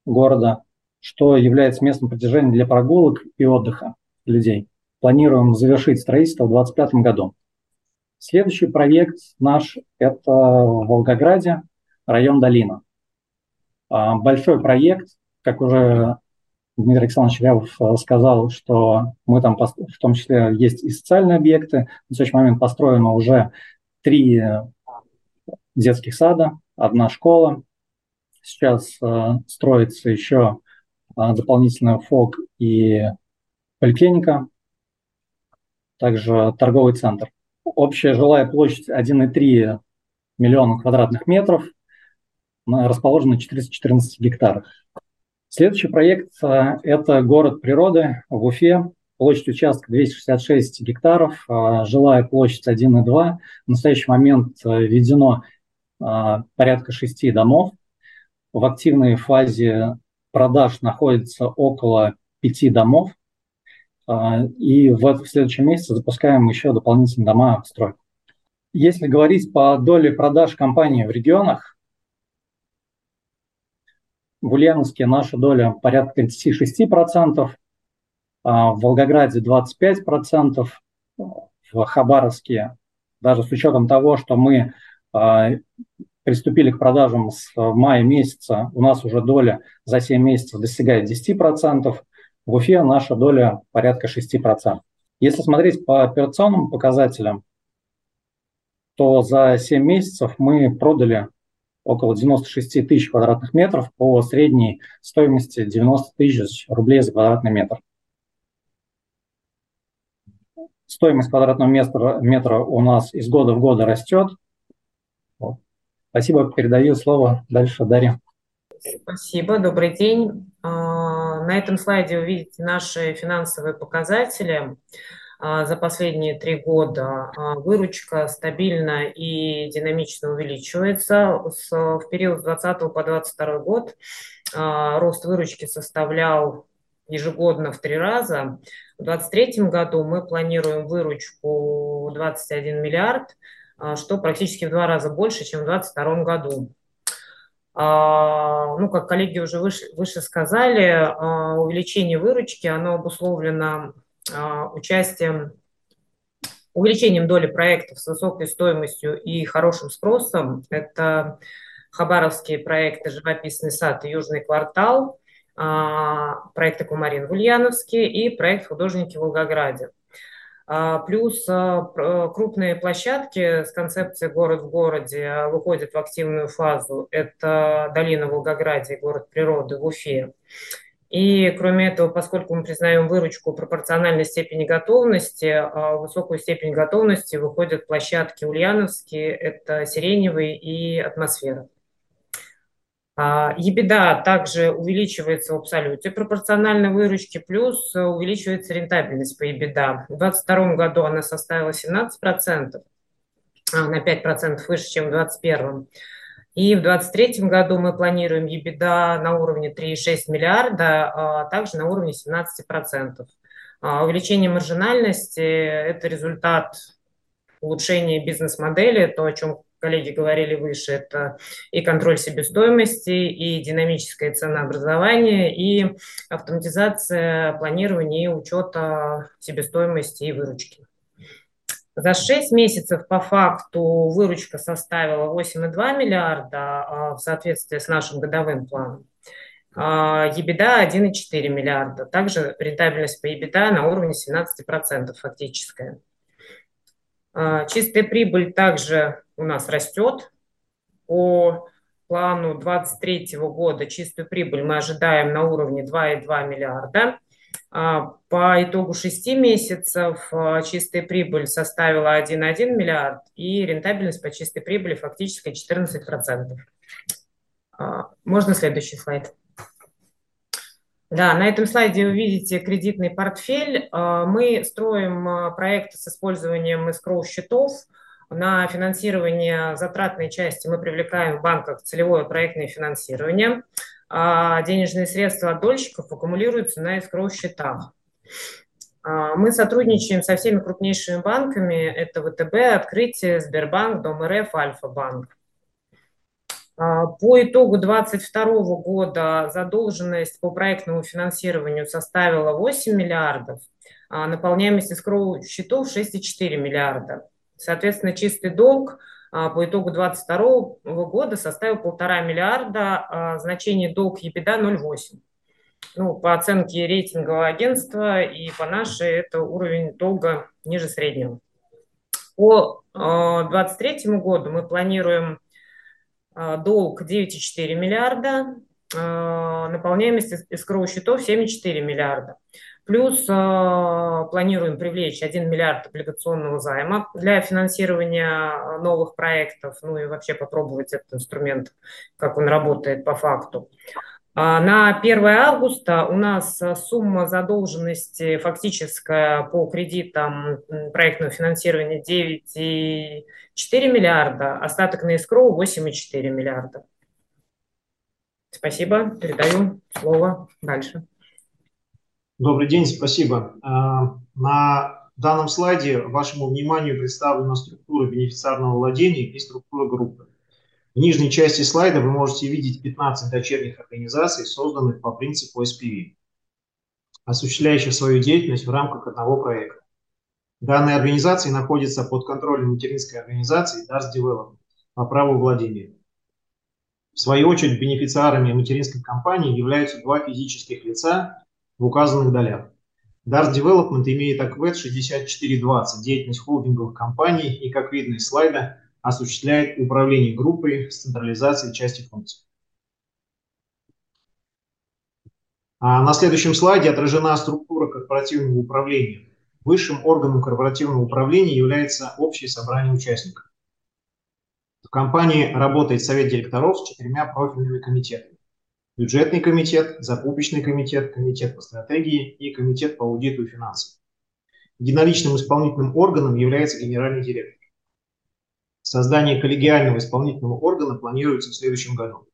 города, 0.08 0.64
что 1.02 1.38
является 1.38 1.86
местом 1.86 2.10
притяжения 2.10 2.52
для 2.52 2.66
прогулок 2.66 3.22
и 3.38 3.46
отдыха 3.46 3.94
людей. 4.30 4.68
Планируем 5.00 5.54
завершить 5.54 6.00
строительство 6.00 6.46
в 6.46 6.50
2025 6.50 7.04
году. 7.04 7.34
Следующий 8.18 8.68
проект 8.68 9.18
наш– 9.40 9.78
это 9.98 10.32
в 10.32 10.88
Волгограде, 10.88 11.62
район 12.06 12.40
Долина. 12.40 12.82
А, 13.90 14.16
большой 14.16 14.62
проект, 14.62 15.10
как 15.42 15.62
уже 15.62 16.18
Дмитрий 16.76 17.04
Александрович 17.04 17.42
Рябов 17.42 17.82
э, 17.82 17.96
сказал, 17.98 18.50
что 18.50 19.14
мы 19.26 19.42
там, 19.42 19.58
в 19.58 19.98
том 20.00 20.14
числе, 20.14 20.54
есть 20.54 20.84
и 20.84 20.90
социальные 20.90 21.38
объекты. 21.38 21.90
На 22.10 22.16
следующий 22.16 22.38
момент 22.38 22.60
построено 22.60 23.14
уже 23.14 23.52
три 24.02 24.42
детских 25.76 26.16
сада, 26.16 26.54
одна 26.76 27.10
школа. 27.10 27.64
Сейчас 28.42 28.98
э, 29.02 29.34
строится 29.48 30.10
еще 30.10 30.60
э, 31.18 31.34
дополнительный 31.36 32.00
ФОК 32.00 32.38
и 32.58 33.04
поликлиника, 33.80 34.48
также 35.98 36.54
торговый 36.58 36.94
центр. 36.94 37.30
Общая 37.64 38.14
жилая 38.14 38.48
площадь 38.48 38.90
1,3 38.90 39.80
миллиона 40.38 40.80
квадратных 40.80 41.28
метров, 41.28 41.64
расположена 42.66 43.34
на 43.34 43.40
414 43.40 44.20
гектарах. 44.20 44.66
Следующий 45.50 45.88
проект 45.88 46.32
э,– 46.44 46.78
это 46.84 47.24
город 47.24 47.62
природы 47.62 48.24
в 48.30 48.46
Уфе. 48.46 48.86
Площадь 49.18 49.50
участка 49.50 49.92
266 49.92 50.82
гектаров, 50.82 51.44
э, 51.50 51.86
жилая 51.86 52.24
площадь 52.24 52.68
1,2. 52.68 53.38
В 53.66 53.70
настоящий 53.70 54.06
момент 54.08 54.58
э, 54.66 54.84
введено 54.84 55.44
порядка 56.56 56.94
шести 56.94 57.30
домов. 57.30 57.74
В 58.54 58.64
активной 58.64 59.18
фазе 59.18 59.98
продаж 60.32 60.82
находится 60.82 61.48
около 61.48 62.16
пяти 62.40 62.70
домов. 62.70 63.12
А, 64.10 64.44
и 64.58 64.90
в, 64.90 65.02
в 65.02 65.28
следующем 65.28 65.68
месяце 65.68 65.94
запускаем 65.94 66.50
еще 66.50 66.74
дополнительные 66.74 67.28
дома 67.28 67.62
в 67.62 67.68
строй. 67.68 67.94
Если 68.74 69.06
говорить 69.06 69.54
по 69.54 69.78
доле 69.78 70.12
продаж 70.12 70.56
компании 70.56 71.06
в 71.06 71.12
регионах, 71.12 71.78
в 74.42 74.52
Ульяновске 74.52 75.06
наша 75.06 75.38
доля 75.38 75.76
порядка 75.80 76.24
36%, 76.24 77.50
а 78.44 78.72
в 78.72 78.80
Волгограде 78.80 79.42
25%, 79.42 80.66
в 81.72 81.86
Хабаровске, 81.86 82.78
даже 83.22 83.44
с 83.44 83.52
учетом 83.52 83.88
того, 83.88 84.18
что 84.18 84.38
мы 84.38 84.74
а, 85.14 85.52
приступили 86.24 86.72
к 86.72 86.80
продажам 86.80 87.30
с 87.30 87.52
мая 87.56 88.02
месяца, 88.02 88.72
у 88.74 88.82
нас 88.82 89.06
уже 89.06 89.22
доля 89.22 89.60
за 89.86 90.00
7 90.00 90.20
месяцев 90.20 90.60
достигает 90.60 91.08
10%, 91.08 91.96
в 92.50 92.56
Уфе 92.56 92.82
наша 92.82 93.16
доля 93.16 93.62
порядка 93.72 94.08
6%. 94.08 94.80
Если 95.20 95.42
смотреть 95.42 95.86
по 95.86 96.04
операционным 96.04 96.70
показателям, 96.72 97.44
то 98.96 99.22
за 99.22 99.58
7 99.58 99.84
месяцев 99.84 100.36
мы 100.40 100.76
продали 100.76 101.28
около 101.84 102.16
96 102.16 102.88
тысяч 102.88 103.12
квадратных 103.12 103.54
метров 103.54 103.94
по 103.98 104.22
средней 104.24 104.82
стоимости 105.02 105.64
90 105.64 106.14
тысяч 106.18 106.66
рублей 106.70 107.02
за 107.02 107.12
квадратный 107.12 107.52
метр. 107.52 107.80
Стоимость 110.88 111.30
квадратного 111.30 111.70
метра, 111.70 112.20
метра 112.20 112.58
у 112.58 112.82
нас 112.82 113.14
из 113.14 113.30
года 113.30 113.54
в 113.54 113.60
год 113.60 113.80
растет. 113.82 114.30
Вот. 115.38 115.58
Спасибо, 116.10 116.52
передаю 116.52 116.96
слово 116.96 117.46
дальше 117.48 117.86
Дарье. 117.86 118.20
Спасибо, 119.04 119.60
добрый 119.60 119.96
день. 119.96 120.52
А, 121.50 121.52
на 121.52 121.58
этом 121.58 121.78
слайде 121.78 122.20
вы 122.20 122.26
видите 122.26 122.64
наши 122.64 123.14
финансовые 123.14 123.74
показатели 123.74 124.76
а, 125.40 125.66
за 125.66 125.76
последние 125.76 126.40
три 126.40 126.58
года. 126.58 127.32
А, 127.36 127.56
выручка 127.56 128.28
стабильно 128.28 129.06
и 129.06 129.70
динамично 129.72 130.32
увеличивается. 130.32 131.42
В 131.72 132.10
период 132.10 132.40
с 132.40 132.44
2020 132.44 132.94
по 132.94 133.04
2022 133.04 133.60
год 133.60 133.96
рост 134.54 135.26
выручки 135.26 135.66
составлял 135.66 136.68
ежегодно 137.08 137.72
в 137.72 137.80
три 137.80 137.98
раза. 137.98 138.60
В 138.98 139.04
2023 139.04 139.64
году 139.70 140.04
мы 140.04 140.26
планируем 140.26 140.88
выручку 140.88 142.12
21 142.14 142.82
миллиард, 142.82 143.36
что 143.96 144.18
практически 144.18 144.66
в 144.66 144.70
два 144.70 144.88
раза 144.88 145.10
больше, 145.10 145.46
чем 145.46 145.62
в 145.62 145.66
2022 145.66 146.24
году. 146.24 146.74
А, 147.82 148.76
ну, 148.78 148.90
как 148.90 149.08
коллеги 149.08 149.40
уже 149.40 149.58
выше, 149.60 149.86
выше 149.96 150.20
сказали, 150.20 150.84
а, 150.84 151.54
увеличение 151.54 152.18
выручки, 152.18 152.68
оно 152.68 152.96
обусловлено 152.96 153.94
а, 154.36 154.68
участием, 154.74 155.54
увеличением 156.74 157.26
доли 157.26 157.48
проектов 157.48 158.00
с 158.00 158.08
высокой 158.08 158.48
стоимостью 158.48 159.18
и 159.22 159.46
хорошим 159.46 159.90
спросом. 159.92 160.66
Это 160.70 161.40
хабаровские 161.90 162.60
проекты 162.60 163.12
«Живописный 163.12 163.72
сад» 163.72 164.04
и 164.04 164.10
«Южный 164.10 164.44
квартал», 164.44 165.18
проект 165.56 166.82
«Аквамарин» 166.82 167.28
в 167.28 167.32
Ульяновске 167.32 168.08
и 168.08 168.30
проект 168.36 168.68
«Художники 168.68 169.16
в 169.16 169.22
Волгограде». 169.22 169.92
Плюс 171.08 171.46
крупные 171.46 172.76
площадки 172.76 173.64
с 173.64 173.72
концепцией 173.72 174.32
«Город 174.32 174.62
в 174.62 174.70
городе» 174.70 175.48
выходят 175.48 175.94
в 175.94 175.98
активную 175.98 176.48
фазу. 176.48 177.08
Это 177.10 177.92
долина 177.96 178.28
в 178.28 178.32
Волгограде, 178.32 178.98
город 178.98 179.30
природы 179.32 179.78
в 179.80 179.86
Уфе. 179.86 180.34
И 181.10 181.50
кроме 181.58 181.88
этого, 181.88 182.10
поскольку 182.10 182.54
мы 182.54 182.64
признаем 182.64 183.08
выручку 183.08 183.54
пропорциональной 183.54 184.26
степени 184.26 184.66
готовности, 184.66 185.48
а 185.48 185.96
высокую 185.96 186.38
степень 186.38 186.72
готовности 186.72 187.38
выходят 187.38 187.88
площадки 187.88 188.46
ульяновские, 188.46 189.32
это 189.32 189.88
Сиреневый 189.88 190.56
и 190.56 191.00
Атмосфера. 191.00 191.68
А, 193.22 193.54
ебеда 193.58 194.22
также 194.24 194.72
увеличивается 194.72 195.54
в 195.54 195.58
абсолюте 195.58 196.10
пропорционально 196.10 196.94
выручке, 196.94 197.42
плюс 197.42 197.94
увеличивается 197.94 198.74
рентабельность 198.74 199.38
по 199.38 199.44
ебеда. 199.44 200.06
В 200.08 200.18
2022 200.18 200.76
году 200.76 201.04
она 201.04 201.22
составила 201.22 201.74
17%, 201.74 202.82
а, 203.74 203.90
на 203.90 204.00
5% 204.00 204.66
выше, 204.70 204.90
чем 204.90 205.08
в 205.08 205.12
2021. 205.12 205.88
И 206.56 206.76
в 206.76 206.82
2023 206.82 207.50
году 207.50 207.78
мы 207.78 207.92
планируем 207.92 208.46
EBITDA 208.46 209.22
на 209.22 209.38
уровне 209.38 209.70
3,6 209.74 210.30
миллиарда, 210.30 211.12
а 211.14 211.44
также 211.50 211.76
на 211.76 211.90
уровне 211.90 212.14
17%. 212.14 213.28
А 213.82 214.06
увеличение 214.06 214.50
маржинальности– 214.50 215.42
это 215.42 216.08
результат 216.08 216.74
улучшения 217.60 218.26
бизнес-модели, 218.26 219.08
то, 219.08 219.26
о 219.26 219.34
чем 219.34 219.62
коллеги 219.80 220.12
говорили 220.12 220.56
выше, 220.56 220.94
это 220.94 221.38
и 221.72 221.82
контроль 221.82 222.18
себестоимости, 222.18 223.10
и 223.10 223.62
динамическое 223.64 224.34
ценообразование, 224.34 225.56
и 225.56 225.98
автоматизация 226.30 227.54
планирования 227.54 228.26
и 228.26 228.34
учета 228.34 229.30
себестоимости 229.40 230.26
и 230.26 230.32
выручки. 230.32 230.86
За 231.96 232.14
6 232.14 232.52
месяцев 232.54 233.08
по 233.08 233.20
факту 233.20 233.82
выручка 234.10 234.58
составила 234.58 235.34
8,2 235.34 235.98
миллиарда 235.98 236.58
а, 236.58 237.16
в 237.16 237.20
соответствии 237.20 237.78
с 237.78 237.90
нашим 237.90 238.22
годовым 238.22 238.68
планом. 238.68 239.06
EBITDA 239.76 240.88
1,4 240.88 241.48
миллиарда. 241.50 242.06
Также 242.06 242.56
рентабельность 242.60 243.22
по 243.22 243.28
EBITDA 243.28 243.72
на 243.72 243.88
уровне 243.88 244.14
17% 244.14 245.14
фактическая. 245.14 246.00
А, 247.34 247.66
чистая 247.66 248.04
прибыль 248.04 248.54
также 248.54 249.24
у 249.38 249.44
нас 249.44 249.70
растет. 249.70 250.32
По 251.06 251.68
плану 252.08 252.60
2023 252.60 253.38
года 253.38 253.86
чистую 253.86 254.28
прибыль 254.28 254.64
мы 254.64 254.78
ожидаем 254.78 255.34
на 255.34 255.44
уровне 255.44 255.84
2,2 255.84 256.48
миллиарда. 256.48 257.20
А, 257.72 258.16
по 258.30 258.64
итогу 258.64 258.94
6 258.94 259.28
месяцев 259.36 260.28
а, 260.32 260.62
чистая 260.64 261.04
прибыль 261.04 261.46
составила 261.46 262.20
1,1 262.20 262.76
миллиард 262.76 263.22
и 263.36 263.66
рентабельность 263.66 264.22
по 264.22 264.32
чистой 264.32 264.62
прибыли 264.62 264.96
фактически 264.96 265.50
14%. 265.50 266.58
А, 267.78 268.10
можно 268.26 268.56
следующий 268.56 268.98
слайд? 268.98 269.34
Да, 271.10 271.34
на 271.34 271.48
этом 271.48 271.66
слайде 271.66 272.06
вы 272.06 272.14
видите 272.14 272.60
кредитный 272.60 273.10
портфель. 273.10 273.90
Мы 273.92 274.64
строим 274.64 275.56
проекты 275.56 275.98
с 275.98 276.08
использованием 276.08 276.90
эскроу-счетов. 276.90 277.72
На 278.30 278.68
финансирование 278.68 279.76
затратной 279.76 280.30
части 280.30 280.68
мы 280.68 280.80
привлекаем 280.80 281.40
в 281.40 281.42
банках 281.42 281.82
целевое 281.82 282.26
проектное 282.26 282.68
финансирование 282.68 283.64
а 284.10 284.62
денежные 284.64 285.06
средства 285.06 285.52
от 285.52 285.62
дольщиков 285.62 286.12
аккумулируются 286.12 286.82
на. 286.82 287.00
А, 289.02 289.36
мы 289.36 289.52
сотрудничаем 289.52 290.24
со 290.24 290.36
всеми 290.36 290.60
крупнейшими 290.60 291.22
банками. 291.22 291.86
Это 291.86 292.24
ВТБ, 292.24 292.54
Открытие, 292.76 293.40
Сбербанк, 293.40 294.02
Дом 294.02 294.24
РФ, 294.24 294.54
Альфа-банк. 294.56 295.38
А, 296.80 297.08
по 297.08 297.44
итогу 297.44 297.78
2022 297.78 298.46
года 298.78 299.50
задолженность 299.54 300.40
по 300.40 300.50
проектному 300.52 301.04
финансированию 301.04 301.86
составила 301.86 302.54
8 302.54 302.96
миллиардов, 302.96 303.60
а 304.10 304.28
наполняемость 304.28 304.94
эскроу 304.94 305.44
счетов 305.44 305.88
6,4 305.94 306.56
миллиарда. 306.56 307.28
Соответственно, 307.58 308.14
чистый 308.14 308.52
долг 308.52 308.98
а, 309.34 309.50
по 309.50 309.66
итогу 309.66 309.92
2022 309.92 311.04
года 311.04 311.36
составил 311.36 311.76
полтора 311.80 312.22
миллиарда, 312.22 313.06
а 313.10 313.40
значение 313.40 313.94
долг 313.94 314.20
ебеда 314.20 314.58
0,8. 314.58 315.20
Ну, 315.98 316.16
по 316.16 316.34
оценке 316.34 316.88
рейтингового 316.88 317.48
агентства 317.48 318.22
и 318.22 318.52
по 318.58 318.66
нашей 318.66 319.10
это 319.10 319.42
уровень 319.42 319.98
долга 319.98 320.48
ниже 320.64 320.88
среднего. 320.88 321.40
По 322.38 322.84
2023 322.94 324.14
а, 324.14 324.18
году 324.18 324.50
мы 324.50 324.66
планируем 324.66 325.40
долг 326.64 327.02
9,4 327.02 327.76
миллиарда, 327.76 328.56
наполняемость 328.92 330.46
эскроу 330.50 330.88
счетов 330.88 331.28
7,4 331.28 331.82
миллиарда. 331.82 332.38
Плюс 332.90 333.30
э, 333.30 334.28
планируем 334.32 334.80
привлечь 334.80 335.22
1 335.22 335.48
миллиард 335.48 335.86
облигационного 335.86 336.60
займа 336.60 337.08
для 337.14 337.40
финансирования 337.40 338.80
новых 338.80 339.14
проектов, 339.16 339.78
ну 339.84 339.96
и 339.98 340.08
вообще 340.08 340.34
попробовать 340.34 340.92
этот 340.92 341.14
инструмент, 341.14 341.72
как 342.18 342.40
он 342.40 342.48
работает 342.48 343.06
по 343.06 343.14
факту. 343.14 343.70
А 344.36 344.62
на 344.62 345.00
1 345.00 345.26
августа 345.26 346.06
у 346.06 346.16
нас 346.16 346.62
сумма 346.88 347.28
задолженности 347.28 348.38
фактическая 348.38 349.44
по 349.44 349.66
кредитам 349.68 350.60
проектного 350.94 351.32
финансирования 351.32 352.02
9,4 352.02 353.92
миллиарда, 353.92 354.58
остаток 354.58 355.04
на 355.04 355.16
эскроу 355.16 355.62
8,4 355.62 356.30
миллиарда. 356.30 356.84
Спасибо, 358.52 359.12
передаю 359.20 359.82
слово 360.00 360.48
дальше. 360.62 361.06
Добрый 362.38 362.68
день, 362.68 362.86
спасибо. 362.86 363.56
А, 363.62 364.18
на 364.36 365.12
данном 365.18 365.50
слайде 365.50 366.00
вашему 366.00 366.48
вниманию 366.48 366.98
представлена 366.98 367.56
структура 367.56 368.10
бенефициарного 368.10 368.78
владения 368.78 369.24
и 369.24 369.38
структура 369.40 369.90
группы. 369.90 370.29
В 371.00 371.02
нижней 371.02 371.32
части 371.32 371.62
слайда 371.62 372.02
вы 372.02 372.12
можете 372.12 372.50
видеть 372.50 372.82
15 372.82 373.32
дочерних 373.32 373.80
организаций, 373.80 374.46
созданных 374.46 375.00
по 375.00 375.14
принципу 375.14 375.64
SPV, 375.64 376.18
осуществляющих 377.24 377.94
свою 377.94 378.22
деятельность 378.22 378.68
в 378.68 378.70
рамках 378.70 379.08
одного 379.08 379.42
проекта. 379.42 379.80
Данные 380.60 380.98
организации 380.98 381.52
находятся 381.52 382.04
под 382.04 382.28
контролем 382.28 382.74
материнской 382.74 383.22
организации 383.22 383.90
DARS 383.90 384.08
Development 384.14 384.58
по 384.94 385.06
праву 385.06 385.40
владения. 385.40 385.96
В 387.14 387.20
свою 387.22 387.48
очередь, 387.48 387.80
бенефициарами 387.80 388.52
материнской 388.52 389.02
компании 389.02 389.58
являются 389.58 390.02
два 390.02 390.20
физических 390.20 390.84
лица 390.84 391.46
в 391.78 391.86
указанных 391.86 392.34
долях. 392.34 392.72
DARS 393.26 393.54
Development 393.54 394.04
имеет 394.04 394.42
АКВЭД 394.42 394.76
6420, 394.76 396.04
деятельность 396.04 396.42
холдинговых 396.42 396.94
компаний 396.94 397.54
и, 397.54 397.72
как 397.72 397.94
видно 397.94 398.16
из 398.16 398.28
слайда, 398.28 398.82
осуществляет 399.02 399.80
управление 399.80 400.36
группой 400.36 400.92
с 400.92 401.02
централизацией 401.02 401.74
части 401.74 402.08
функций. 402.08 402.46
А 405.80 406.04
на 406.04 406.14
следующем 406.14 406.54
слайде 406.54 406.90
отражена 406.90 407.38
структура 407.38 407.88
корпоративного 407.88 408.60
управления. 408.60 409.30
Высшим 409.64 410.06
органом 410.06 410.42
корпоративного 410.42 411.02
управления 411.02 411.56
является 411.56 412.16
общее 412.18 412.50
собрание 412.50 412.94
участников. 412.94 413.46
В 414.84 414.90
компании 414.90 415.54
работает 415.54 416.04
совет 416.04 416.30
директоров 416.30 416.78
с 416.78 416.90
четырьмя 416.90 417.26
профильными 417.26 417.80
комитетами 417.80 418.40
бюджетный 419.00 419.40
комитет, 419.40 419.96
закупочный 420.00 420.62
комитет, 420.62 421.14
комитет 421.14 421.56
по 421.56 421.62
стратегии 421.62 422.32
и 422.32 422.54
комитет 422.54 422.98
по 422.98 423.06
аудиту 423.06 423.46
и 423.46 423.48
финансам. 423.48 423.98
Единоличным 424.78 425.38
исполнительным 425.38 425.96
органом 425.96 426.36
является 426.36 426.82
генеральный 426.82 427.24
директор. 427.24 427.59
Создание 428.90 429.40
коллегиального 429.40 430.00
исполнительного 430.00 430.58
органа 430.58 430.96
планируется 430.96 431.52
в 431.52 431.54
следующем 431.54 431.94
году. 431.94 432.28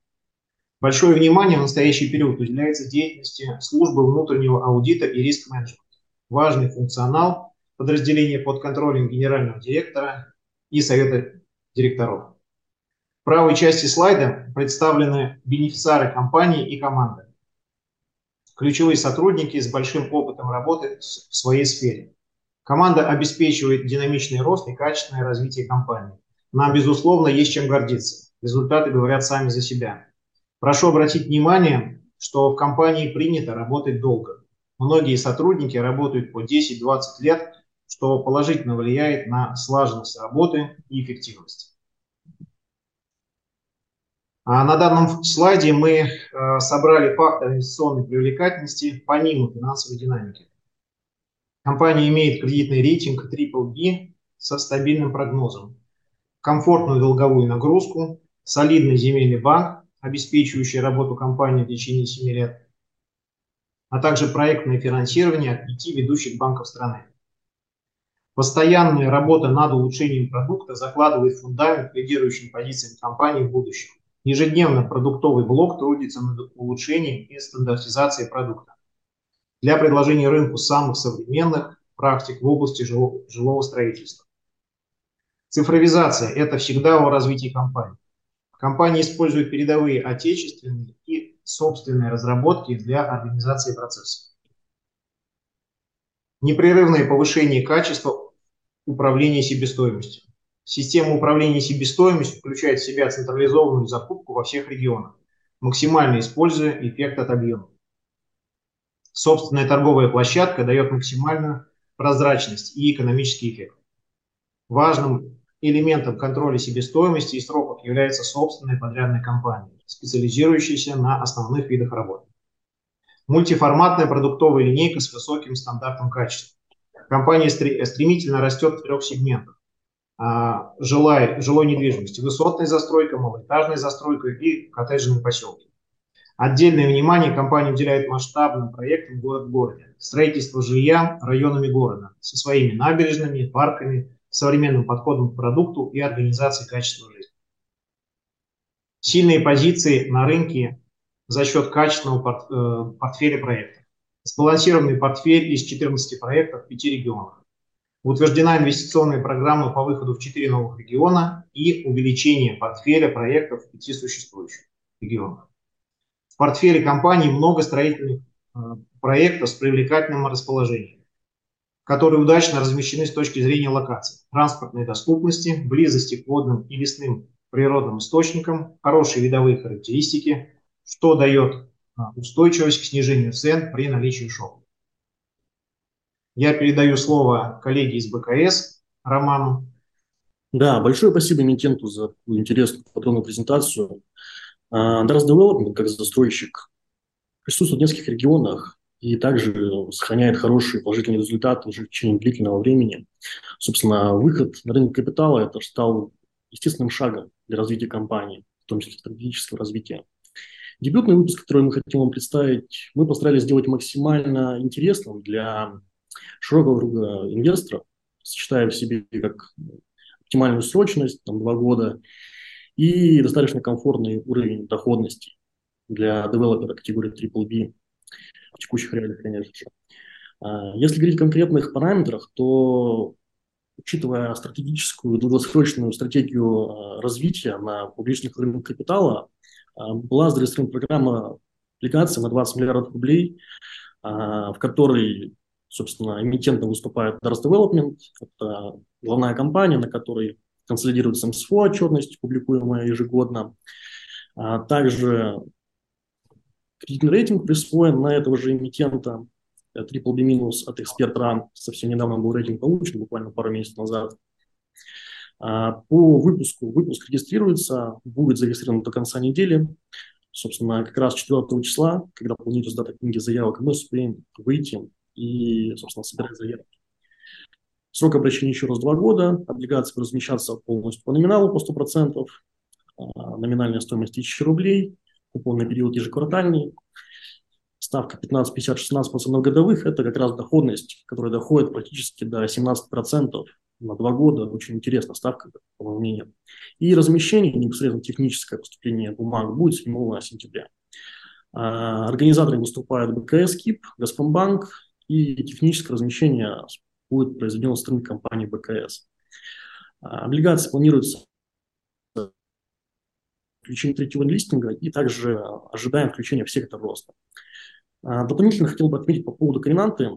Большое 0.80 1.14
внимание 1.14 1.58
в 1.58 1.64
настоящий 1.64 2.10
период 2.10 2.40
уделяется 2.40 2.90
деятельности 2.90 3.60
службы 3.60 4.10
внутреннего 4.10 4.66
аудита 4.66 5.06
и 5.06 5.22
риск-менеджмента. 5.22 5.84
Важный 6.30 6.70
функционал 6.70 7.54
подразделения 7.76 8.40
под 8.40 8.62
контролем 8.62 9.10
генерального 9.10 9.60
директора 9.60 10.34
и 10.70 10.80
совета 10.80 11.42
директоров 11.76 12.36
правой 13.26 13.54
части 13.54 13.88
слайда 13.88 14.50
представлены 14.56 15.42
бенефициары 15.44 16.14
компании 16.14 16.70
и 16.74 16.80
команды. 16.80 17.26
Ключевые 18.56 18.96
сотрудники 18.96 19.60
с 19.60 19.70
большим 19.70 20.08
опытом 20.14 20.50
работы 20.50 21.00
в 21.00 21.36
своей 21.36 21.66
сфере. 21.66 22.14
Команда 22.64 23.10
обеспечивает 23.10 23.88
динамичный 23.88 24.40
рост 24.40 24.70
и 24.70 24.74
качественное 24.74 25.26
развитие 25.26 25.68
компании. 25.68 26.18
Нам, 26.56 26.74
безусловно, 26.74 27.28
есть 27.28 27.52
чем 27.52 27.68
гордиться. 27.68 28.32
результаты 28.42 28.90
говорят 28.90 29.26
сами 29.26 29.50
за 29.50 29.62
себя. 29.62 30.08
Прошу 30.62 30.88
обратить 30.88 31.28
внимание, 31.28 32.02
что 32.18 32.54
в 32.54 32.56
компании 32.56 33.12
принято 33.12 33.54
работать 33.54 34.00
долго. 34.00 34.42
Многие 34.80 35.18
сотрудники 35.18 35.76
работают 35.76 36.32
по 36.32 36.46
10-20 36.46 37.02
лет, 37.20 37.54
что 37.88 38.24
положительно 38.24 38.78
влияет 38.78 39.28
на 39.28 39.54
слаженность 39.58 40.18
работы 40.18 40.78
и 40.88 41.04
эффективность. 41.04 41.78
А 44.46 44.64
на 44.64 44.78
данном 44.78 45.26
слайде 45.26 45.74
мы 45.74 45.92
э, 45.92 46.60
собрали 46.60 47.18
факторы 47.18 47.56
инвестиционной 47.56 48.08
привлекательности 48.08 49.04
помимо 49.06 49.52
финансовой 49.52 50.00
динамики. 50.00 50.48
Компания 51.66 52.08
имеет 52.08 52.40
кредитный 52.40 52.82
рейтинг 52.82 53.26
BBB 53.26 54.14
со 54.38 54.58
стабильным 54.58 55.12
прогнозом, 55.12 55.75
комфортную 56.46 57.00
долговую 57.00 57.48
нагрузку, 57.48 58.22
солидный 58.44 58.98
земельный 58.98 59.42
банк, 59.42 59.84
обеспечивающий 60.00 60.80
работу 60.80 61.16
компании 61.16 61.64
в 61.64 61.68
течение 61.68 62.06
7 62.06 62.32
лет, 62.32 62.70
а 63.90 64.00
также 64.00 64.28
проектное 64.28 64.80
финансирование 64.80 65.56
от 65.56 65.66
пяти 65.66 66.00
ведущих 66.00 66.38
банков 66.38 66.68
страны. 66.68 67.04
Постоянная 68.36 69.10
работа 69.10 69.48
над 69.48 69.74
улучшением 69.74 70.30
продукта 70.30 70.76
закладывает 70.76 71.40
фундамент 71.40 71.96
лидирующим 71.96 72.52
позициям 72.52 72.96
компании 73.02 73.42
в 73.42 73.50
будущем. 73.50 73.90
Ежедневно 74.24 74.84
продуктовый 74.84 75.48
блок 75.48 75.80
трудится 75.80 76.22
над 76.22 76.52
улучшением 76.54 77.26
и 77.26 77.40
стандартизацией 77.40 78.30
продукта 78.30 78.76
для 79.64 79.78
предложения 79.78 80.30
рынку 80.30 80.58
самых 80.58 80.96
современных 80.96 81.82
практик 81.96 82.40
в 82.40 82.46
области 82.48 82.84
жилого, 82.84 83.62
строительства. 83.62 84.26
Цифровизация– 85.50 86.30
это 86.36 86.58
всегда 86.58 86.98
о 86.98 87.10
развитии 87.10 87.50
компании. 87.50 87.98
Компания 88.52 89.02
использует 89.02 89.52
передовые 89.52 90.02
отечественные 90.02 90.96
и 91.06 91.40
собственные 91.44 92.10
разработки 92.10 92.76
для 92.76 93.04
организации 93.06 93.76
процесса. 93.76 94.34
Непрерывное 96.42 97.08
повышение 97.08 97.62
качества 97.62 98.32
управления 98.86 99.42
себестоимостью. 99.42 100.24
Система 100.64 101.16
управления 101.16 101.62
себестоимостью 101.62 102.40
включает 102.40 102.80
в 102.80 102.86
себя 102.86 103.10
централизованную 103.10 103.88
закупку 103.88 104.34
во 104.34 104.44
всех 104.44 104.70
регионах, 104.70 105.16
максимально 105.62 106.20
используя 106.20 106.72
эффект 106.72 107.20
от 107.20 107.30
объема. 107.30 107.70
Собственная 109.12 109.68
торговая 109.68 110.10
площадка 110.10 110.64
дает 110.64 110.92
максимальную 110.92 111.68
прозрачность 111.96 112.76
и 112.76 112.94
экономический 112.94 113.54
эффект. 113.54 113.76
Важным 114.70 115.40
элементом 115.62 116.18
контроля 116.18 116.58
себестоимости 116.58 117.36
и 117.36 117.42
сроков 117.42 117.84
является 117.84 118.24
собственная 118.24 118.80
подрядная 118.80 119.22
компания, 119.22 119.72
специализирующаяся 119.86 120.96
на 120.96 121.22
основных 121.22 121.70
видах 121.70 121.92
работы. 121.92 122.28
Мультиформатная 123.28 124.08
продуктовая 124.08 124.64
линейка 124.64 125.00
с 125.00 125.12
высоким 125.12 125.56
стандартом 125.56 126.10
качества. 126.10 126.58
Компания 127.10 127.50
стремительно 127.50 128.42
растет 128.42 128.80
в 128.80 128.82
трех 128.84 129.04
сегментах 129.04 129.60
а, 130.18 130.74
жилой, 130.80 131.42
жилой 131.42 131.66
недвижимости, 131.66 132.22
высотная 132.22 132.66
застройка, 132.66 133.18
малоэтажная 133.18 133.78
застройка 133.78 134.30
и 134.30 134.70
коттеджные 134.70 135.22
поселки. 135.22 135.68
Отдельное 136.38 136.88
внимание 136.88 137.34
компания 137.34 137.72
уделяет 137.72 138.10
масштабным 138.10 138.72
проектам 138.72 139.22
город 139.22 139.48
в 139.48 139.52
городе. 139.52 139.96
Строительство 139.98 140.62
жилья 140.62 141.18
районами 141.22 141.72
города 141.72 142.12
со 142.20 142.38
своими 142.38 142.76
набережными, 142.76 143.46
парками, 143.46 144.15
современным 144.36 144.86
подходом 144.86 145.32
к 145.32 145.36
продукту 145.36 145.90
и 145.94 146.00
организацией 146.00 146.70
качества 146.70 147.12
жизни. 147.12 147.32
Сильные 149.00 149.40
позиции 149.40 150.10
на 150.10 150.26
рынке 150.26 150.82
за 151.28 151.46
счет 151.46 151.70
качественного 151.70 152.48
э, 152.50 152.98
портфеля 153.00 153.40
проектов. 153.40 153.84
Сбалансированный 154.24 154.98
портфель 154.98 155.54
из 155.54 155.64
14 155.64 156.20
проектов 156.20 156.66
в 156.66 156.68
5 156.68 156.84
регионах. 156.86 157.44
Утверждена 158.04 158.58
инвестиционная 158.58 159.22
программа 159.22 159.72
по 159.72 159.84
выходу 159.84 160.14
в 160.14 160.20
четыре 160.20 160.52
новых 160.52 160.80
региона 160.80 161.46
и 161.54 161.86
увеличение 161.86 162.56
портфеля 162.56 163.10
проектов 163.10 163.64
в 163.64 163.72
пяти 163.72 163.94
существующих 163.94 164.66
регионах. 165.02 165.50
В 166.28 166.38
портфеле 166.38 166.84
компании 166.84 167.30
много 167.30 167.62
строительных 167.62 168.22
э, 168.56 168.60
проектов 169.00 169.50
с 169.50 169.54
привлекательным 169.54 170.28
расположением, 170.28 170.95
которые 171.86 172.20
удачно 172.20 172.60
размещены 172.60 173.06
с 173.06 173.14
точки 173.14 173.40
зрения 173.40 173.70
локации, 173.70 174.26
транспортной 174.32 174.86
доступности, 174.86 175.62
близости 175.64 176.18
к 176.18 176.28
водным 176.28 176.64
и 176.64 176.76
лесным 176.76 177.30
природным 177.52 178.00
источникам, 178.00 178.78
хорошие 178.82 179.24
видовые 179.24 179.58
характеристики, 179.58 180.50
что 180.84 181.16
дает 181.16 181.56
э, 181.56 182.02
устойчивость 182.16 182.82
к 182.82 182.86
снижению 182.86 183.34
цен 183.34 183.72
при 183.72 183.88
наличии 183.88 184.28
шока. 184.28 184.62
Я 186.36 186.54
передаю 186.54 186.98
слово 186.98 187.62
коллеге 187.64 187.98
из 187.98 188.12
БКС 188.12 188.84
Роману. 189.04 189.72
Да, 190.52 190.82
большое 190.82 191.12
спасибо 191.12 191.44
эмитенту 191.44 191.88
за 191.88 192.10
такую 192.10 192.40
интересную 192.40 192.84
подробную 192.94 193.24
презентацию. 193.24 194.02
Dars 194.72 194.72
а, 194.72 195.06
Development, 195.06 195.74
как 195.74 195.88
застройщик, 195.88 196.72
присутствует 197.44 197.80
в 197.80 197.82
нескольких 197.82 198.10
регионах 198.10 198.80
и 199.00 199.16
также 199.18 199.54
сохраняет 199.92 200.38
хорошие 200.38 200.84
положительные 200.84 201.20
результаты 201.20 201.70
уже 201.70 201.84
в 201.84 201.90
течение 201.90 202.20
длительного 202.20 202.60
времени. 202.60 203.06
Собственно, 203.60 204.16
выход 204.16 204.56
на 204.64 204.74
рынок 204.74 204.96
капитала– 204.96 205.40
это 205.46 205.60
стал 205.60 206.12
естественным 206.52 206.90
шагом 206.90 207.30
для 207.48 207.58
развития 207.58 207.88
компании, 207.88 208.44
в 208.66 208.70
том 208.70 208.80
числе 208.80 208.98
стратегического 209.00 209.60
развития. 209.60 210.04
Дебютный 210.80 211.16
выпуск, 211.16 211.42
который 211.42 211.64
мы 211.64 211.72
хотим 211.72 212.02
вам 212.02 212.10
представить, 212.10 212.92
мы 212.96 213.08
постарались 213.08 213.44
сделать 213.44 213.68
максимально 213.68 214.58
интересным 214.60 215.22
для 215.22 215.74
широкого 216.40 216.80
круга 216.80 217.32
инвесторов, 217.32 217.84
сочетая 218.24 218.70
в 218.70 218.76
себе 218.76 219.06
как 219.12 219.54
оптимальную 220.22 220.62
срочность, 220.62 221.24
там, 221.24 221.40
два 221.40 221.54
года, 221.54 222.02
и 222.76 223.22
достаточно 223.22 223.62
комфортный 223.62 224.22
уровень 224.26 224.68
доходности 224.68 225.34
для 225.88 226.28
девелопера 226.28 226.74
категории 226.74 227.12
BBB 227.12 227.74
в 228.56 228.60
текущих 228.60 228.94
реалиях, 228.94 229.22
конечно 229.22 229.54
же. 229.54 229.66
А, 230.42 230.76
если 230.76 230.98
говорить 230.98 231.16
о 231.16 231.20
конкретных 231.20 231.74
параметрах, 231.74 232.32
то 232.34 233.16
учитывая 233.78 234.34
стратегическую 234.36 235.18
долгосрочную 235.18 235.92
стратегию 235.92 236.70
а, 236.70 237.02
развития 237.02 237.58
на 237.58 237.88
публичных 237.88 238.38
рынках 238.38 238.64
капитала, 238.64 239.28
а, 239.76 239.94
была 239.94 240.30
зарегистрирована 240.30 240.72
программа 240.72 241.40
облигаций 241.80 242.24
на 242.24 242.30
20 242.30 242.56
миллиардов 242.58 242.94
рублей, 242.94 243.40
в 244.02 244.56
которой 244.60 245.36
Собственно, 245.68 246.22
эмитентом 246.22 246.70
выступает 246.70 247.16
Dars 247.22 247.44
Development, 247.44 247.98
это 248.22 248.80
главная 249.02 249.34
компания, 249.34 249.78
на 249.78 249.90
которой 249.90 250.40
консолидируется 250.68 251.28
МСФО 251.28 251.56
отчетность, 251.56 252.18
публикуемая 252.22 252.86
ежегодно. 252.88 253.56
Также 254.70 255.42
кредитный 256.80 257.12
рейтинг 257.12 257.46
присвоен 257.46 258.02
на 258.02 258.16
этого 258.16 258.38
же 258.38 258.54
эмитента 258.54 259.26
BBB 259.76 260.22
минус 260.22 260.68
от 260.68 260.80
эксперт 260.80 261.18
ран. 261.18 261.50
Совсем 261.54 261.90
недавно 261.90 262.18
был 262.18 262.34
рейтинг 262.34 262.62
получен, 262.62 263.00
буквально 263.00 263.32
пару 263.32 263.52
месяцев 263.52 263.78
назад. 263.78 264.16
А, 265.40 265.84
по 265.90 266.18
выпуску, 266.20 266.72
выпуск 266.72 267.10
регистрируется, 267.10 268.00
будет 268.04 268.38
зарегистрирован 268.38 268.84
до 268.84 268.92
конца 268.92 269.20
недели. 269.20 269.68
Собственно, 270.32 270.84
как 270.84 270.98
раз 270.98 271.16
4 271.16 271.62
числа, 271.62 272.10
когда 272.14 272.36
планируется 272.36 272.76
дата 272.76 272.98
книги 272.98 273.18
заявок, 273.18 273.62
мы 273.62 273.72
успеем 273.72 274.26
выйти 274.38 274.80
и, 275.14 275.76
собственно, 275.78 276.04
собирать 276.04 276.38
заявки. 276.38 276.78
Срок 277.92 278.16
обращения 278.16 278.52
еще 278.52 278.68
раз 278.68 278.80
два 278.80 278.96
года, 278.96 279.42
облигации 279.48 279.94
будут 279.94 280.10
размещаться 280.10 280.56
полностью 280.56 281.04
по 281.06 281.14
номиналу 281.14 281.54
по 281.54 281.60
100%, 281.60 282.28
а, 282.98 283.38
номинальная 283.38 283.80
стоимость 283.80 284.14
1000 284.14 284.44
рублей, 284.44 284.98
купонный 285.36 285.68
период 285.68 285.94
ежеквартальный, 285.96 286.74
ставка 287.80 288.18
15, 288.18 288.54
50, 288.54 288.78
16% 288.78 289.04
на 289.28 289.40
годовых– 289.42 289.86
это 289.86 290.04
как 290.04 290.16
раз 290.16 290.34
доходность, 290.34 291.04
которая 291.08 291.32
доходит 291.32 291.74
практически 291.74 292.24
до 292.24 292.46
17% 292.46 293.44
на 293.82 293.96
два 293.96 294.12
года. 294.12 294.46
Очень 294.46 294.76
интересная 294.76 295.14
ставка, 295.14 295.52
по 295.78 295.84
моему 295.84 296.00
мнению. 296.00 296.34
И 296.80 296.96
размещение, 296.96 297.52
непосредственно 297.52 298.02
техническое 298.02 298.58
поступление 298.58 299.12
бумаг 299.12 299.54
будет 299.58 299.76
7 299.76 300.22
сентября. 300.22 300.70
А, 301.52 302.08
организаторами 302.08 302.62
выступают 302.62 303.12
БКС 303.12 303.58
КИП, 303.58 303.86
Газпромбанк, 303.98 304.70
и 305.10 305.44
техническое 305.44 305.94
размещение 305.94 306.66
будет 307.10 307.38
произведено 307.38 307.76
со 307.76 307.82
стороны 307.82 308.04
компании 308.04 308.46
БКС. 308.46 309.06
А, 310.00 310.26
облигации 310.26 310.72
планируются 310.72 311.26
включение 313.66 313.96
третьего 313.96 314.24
листинга 314.24 314.70
и 314.70 314.90
также 314.90 315.38
ожидаем 315.72 316.10
включения 316.10 316.46
в 316.46 316.52
сектор 316.52 316.80
роста. 316.80 317.14
А, 318.04 318.24
дополнительно 318.24 318.70
хотел 318.70 318.90
бы 318.90 319.00
отметить 319.00 319.26
по 319.26 319.32
поводу 319.32 319.60
комбинанты. 319.60 320.12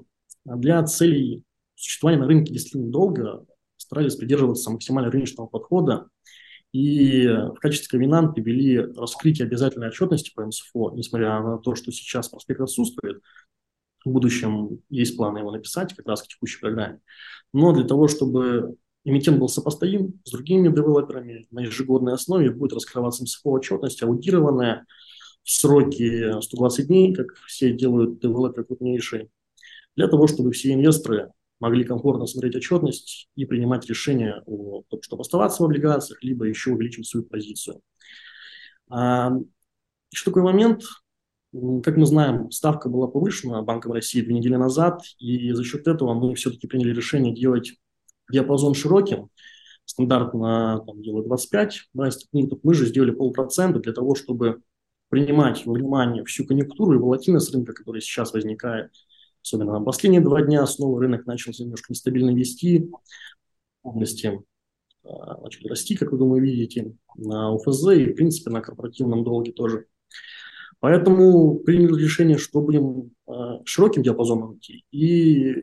Для 0.45 0.83
целей 0.85 1.43
существования 1.75 2.21
на 2.21 2.27
рынке 2.29 2.53
действительно 2.53 2.91
долго 2.91 3.47
старались 3.77 4.17
придерживаться 4.17 4.71
максимально 4.71 5.11
рыночного 5.11 5.47
подхода 5.47 6.09
И 6.73 7.27
в 7.27 7.55
качестве 7.61 7.89
комбинанта 7.89 8.41
ввели 8.41 8.79
раскрытие 8.79 9.47
обязательной 9.47 9.89
отчетности 9.89 10.33
по 10.35 10.45
МСФО, 10.45 10.93
несмотря 10.95 11.41
на 11.41 11.59
то, 11.59 11.75
что 11.75 11.91
сейчас 11.91 12.29
проспект 12.29 12.61
отсутствует. 12.61 13.23
В 14.05 14.11
будущем 14.11 14.81
есть 14.91 15.17
планы 15.17 15.39
его 15.39 15.51
написать 15.51 15.95
как 15.95 16.07
раз 16.07 16.23
к 16.23 16.29
текущей 16.29 16.61
программе. 16.61 17.01
Но 17.53 17.73
для 17.73 17.85
того, 17.85 18.09
чтобы 18.09 18.77
эмитент 19.05 19.39
был 19.39 19.49
сопоставим 19.49 20.21
с 20.25 20.31
другими 20.31 20.69
девелоперами, 20.69 21.47
на 21.51 21.61
ежегодной 21.61 22.15
основе 22.15 22.51
будет 22.51 22.73
раскрываться 22.73 23.23
МСФО 23.23 23.51
отчетность, 23.51 24.03
аудированная 24.03 24.87
в 25.43 25.51
сроки 25.51 26.41
120 26.41 26.87
дней, 26.87 27.15
как 27.15 27.35
все 27.47 27.73
делают 27.73 28.21
девелоперы 28.21 28.65
крупнейшие, 28.65 29.31
для 29.97 30.09
того, 30.09 30.27
чтобы 30.27 30.53
все 30.53 30.75
инвесторы 30.75 31.33
могли 31.61 31.85
комфортно 31.85 32.27
смотреть 32.27 32.57
отчетность 32.57 33.29
и 33.35 33.45
принимать 33.45 33.89
решение 33.89 34.43
о 34.47 34.83
том, 34.89 35.03
чтобы 35.03 35.23
оставаться 35.23 35.63
в 35.63 35.67
облигациях, 35.67 36.23
либо 36.23 36.45
еще 36.45 36.71
увеличить 36.71 37.07
свою 37.07 37.27
позицию. 37.27 37.81
А, 38.91 39.33
еще 40.11 40.25
такой 40.25 40.43
момент, 40.43 40.83
как 41.83 41.97
мы 41.97 42.07
знаем, 42.07 42.51
ставка 42.51 42.89
была 42.89 43.09
повышена 43.09 43.63
Банком 43.63 43.93
России 43.93 44.21
две 44.21 44.35
недели 44.35 44.57
назад, 44.57 45.03
и 45.19 45.51
за 45.53 45.65
счет 45.65 45.89
этого 45.89 46.15
мы 46.15 46.35
все-таки 46.35 46.67
приняли 46.67 46.95
решение 46.95 47.35
делать 47.35 47.75
диапазон 48.31 48.75
широким, 48.75 49.31
стандартно 49.85 50.83
там, 50.87 51.03
делают 51.03 51.27
25 51.27 51.89
пунктов, 52.31 52.59
мы 52.63 52.75
же 52.75 52.87
сделали 52.87 53.11
полпроцента 53.11 53.81
для 53.81 53.93
того, 53.93 54.15
чтобы 54.15 54.63
принимать 55.09 55.65
во 55.65 55.73
внимание 55.73 56.25
всю 56.25 56.47
конъюнктуру 56.47 56.95
и 56.95 56.99
волатильность 56.99 57.53
рынка, 57.55 57.73
которая 57.73 58.01
сейчас 58.01 58.33
возникает, 58.33 58.91
особенно 59.43 59.73
на 59.79 59.81
последние 59.81 60.21
два 60.21 60.43
дня, 60.43 60.67
снова 60.67 61.01
рынок 61.01 61.27
начал 61.27 61.53
немножко 61.59 61.87
нестабильно 61.93 62.31
вести, 62.31 62.91
области 63.83 64.43
а, 65.05 65.41
начали 65.41 65.69
расти, 65.69 65.97
как 65.97 66.13
вы, 66.13 66.19
думаю, 66.19 66.43
видите, 66.43 66.95
на 67.17 67.53
УФЗ 67.53 67.89
и, 67.97 68.13
в 68.13 68.15
принципе, 68.15 68.51
на 68.51 68.61
корпоративном 68.61 69.25
долге 69.25 69.53
тоже. 69.53 69.87
Поэтому 70.81 71.59
приняли 71.59 72.01
решение, 72.01 72.39
что 72.39 72.61
будем 72.61 73.11
э, 73.27 73.33
широким 73.65 74.03
диапазоном 74.03 74.59
идти 74.59 74.85
и 74.93 75.63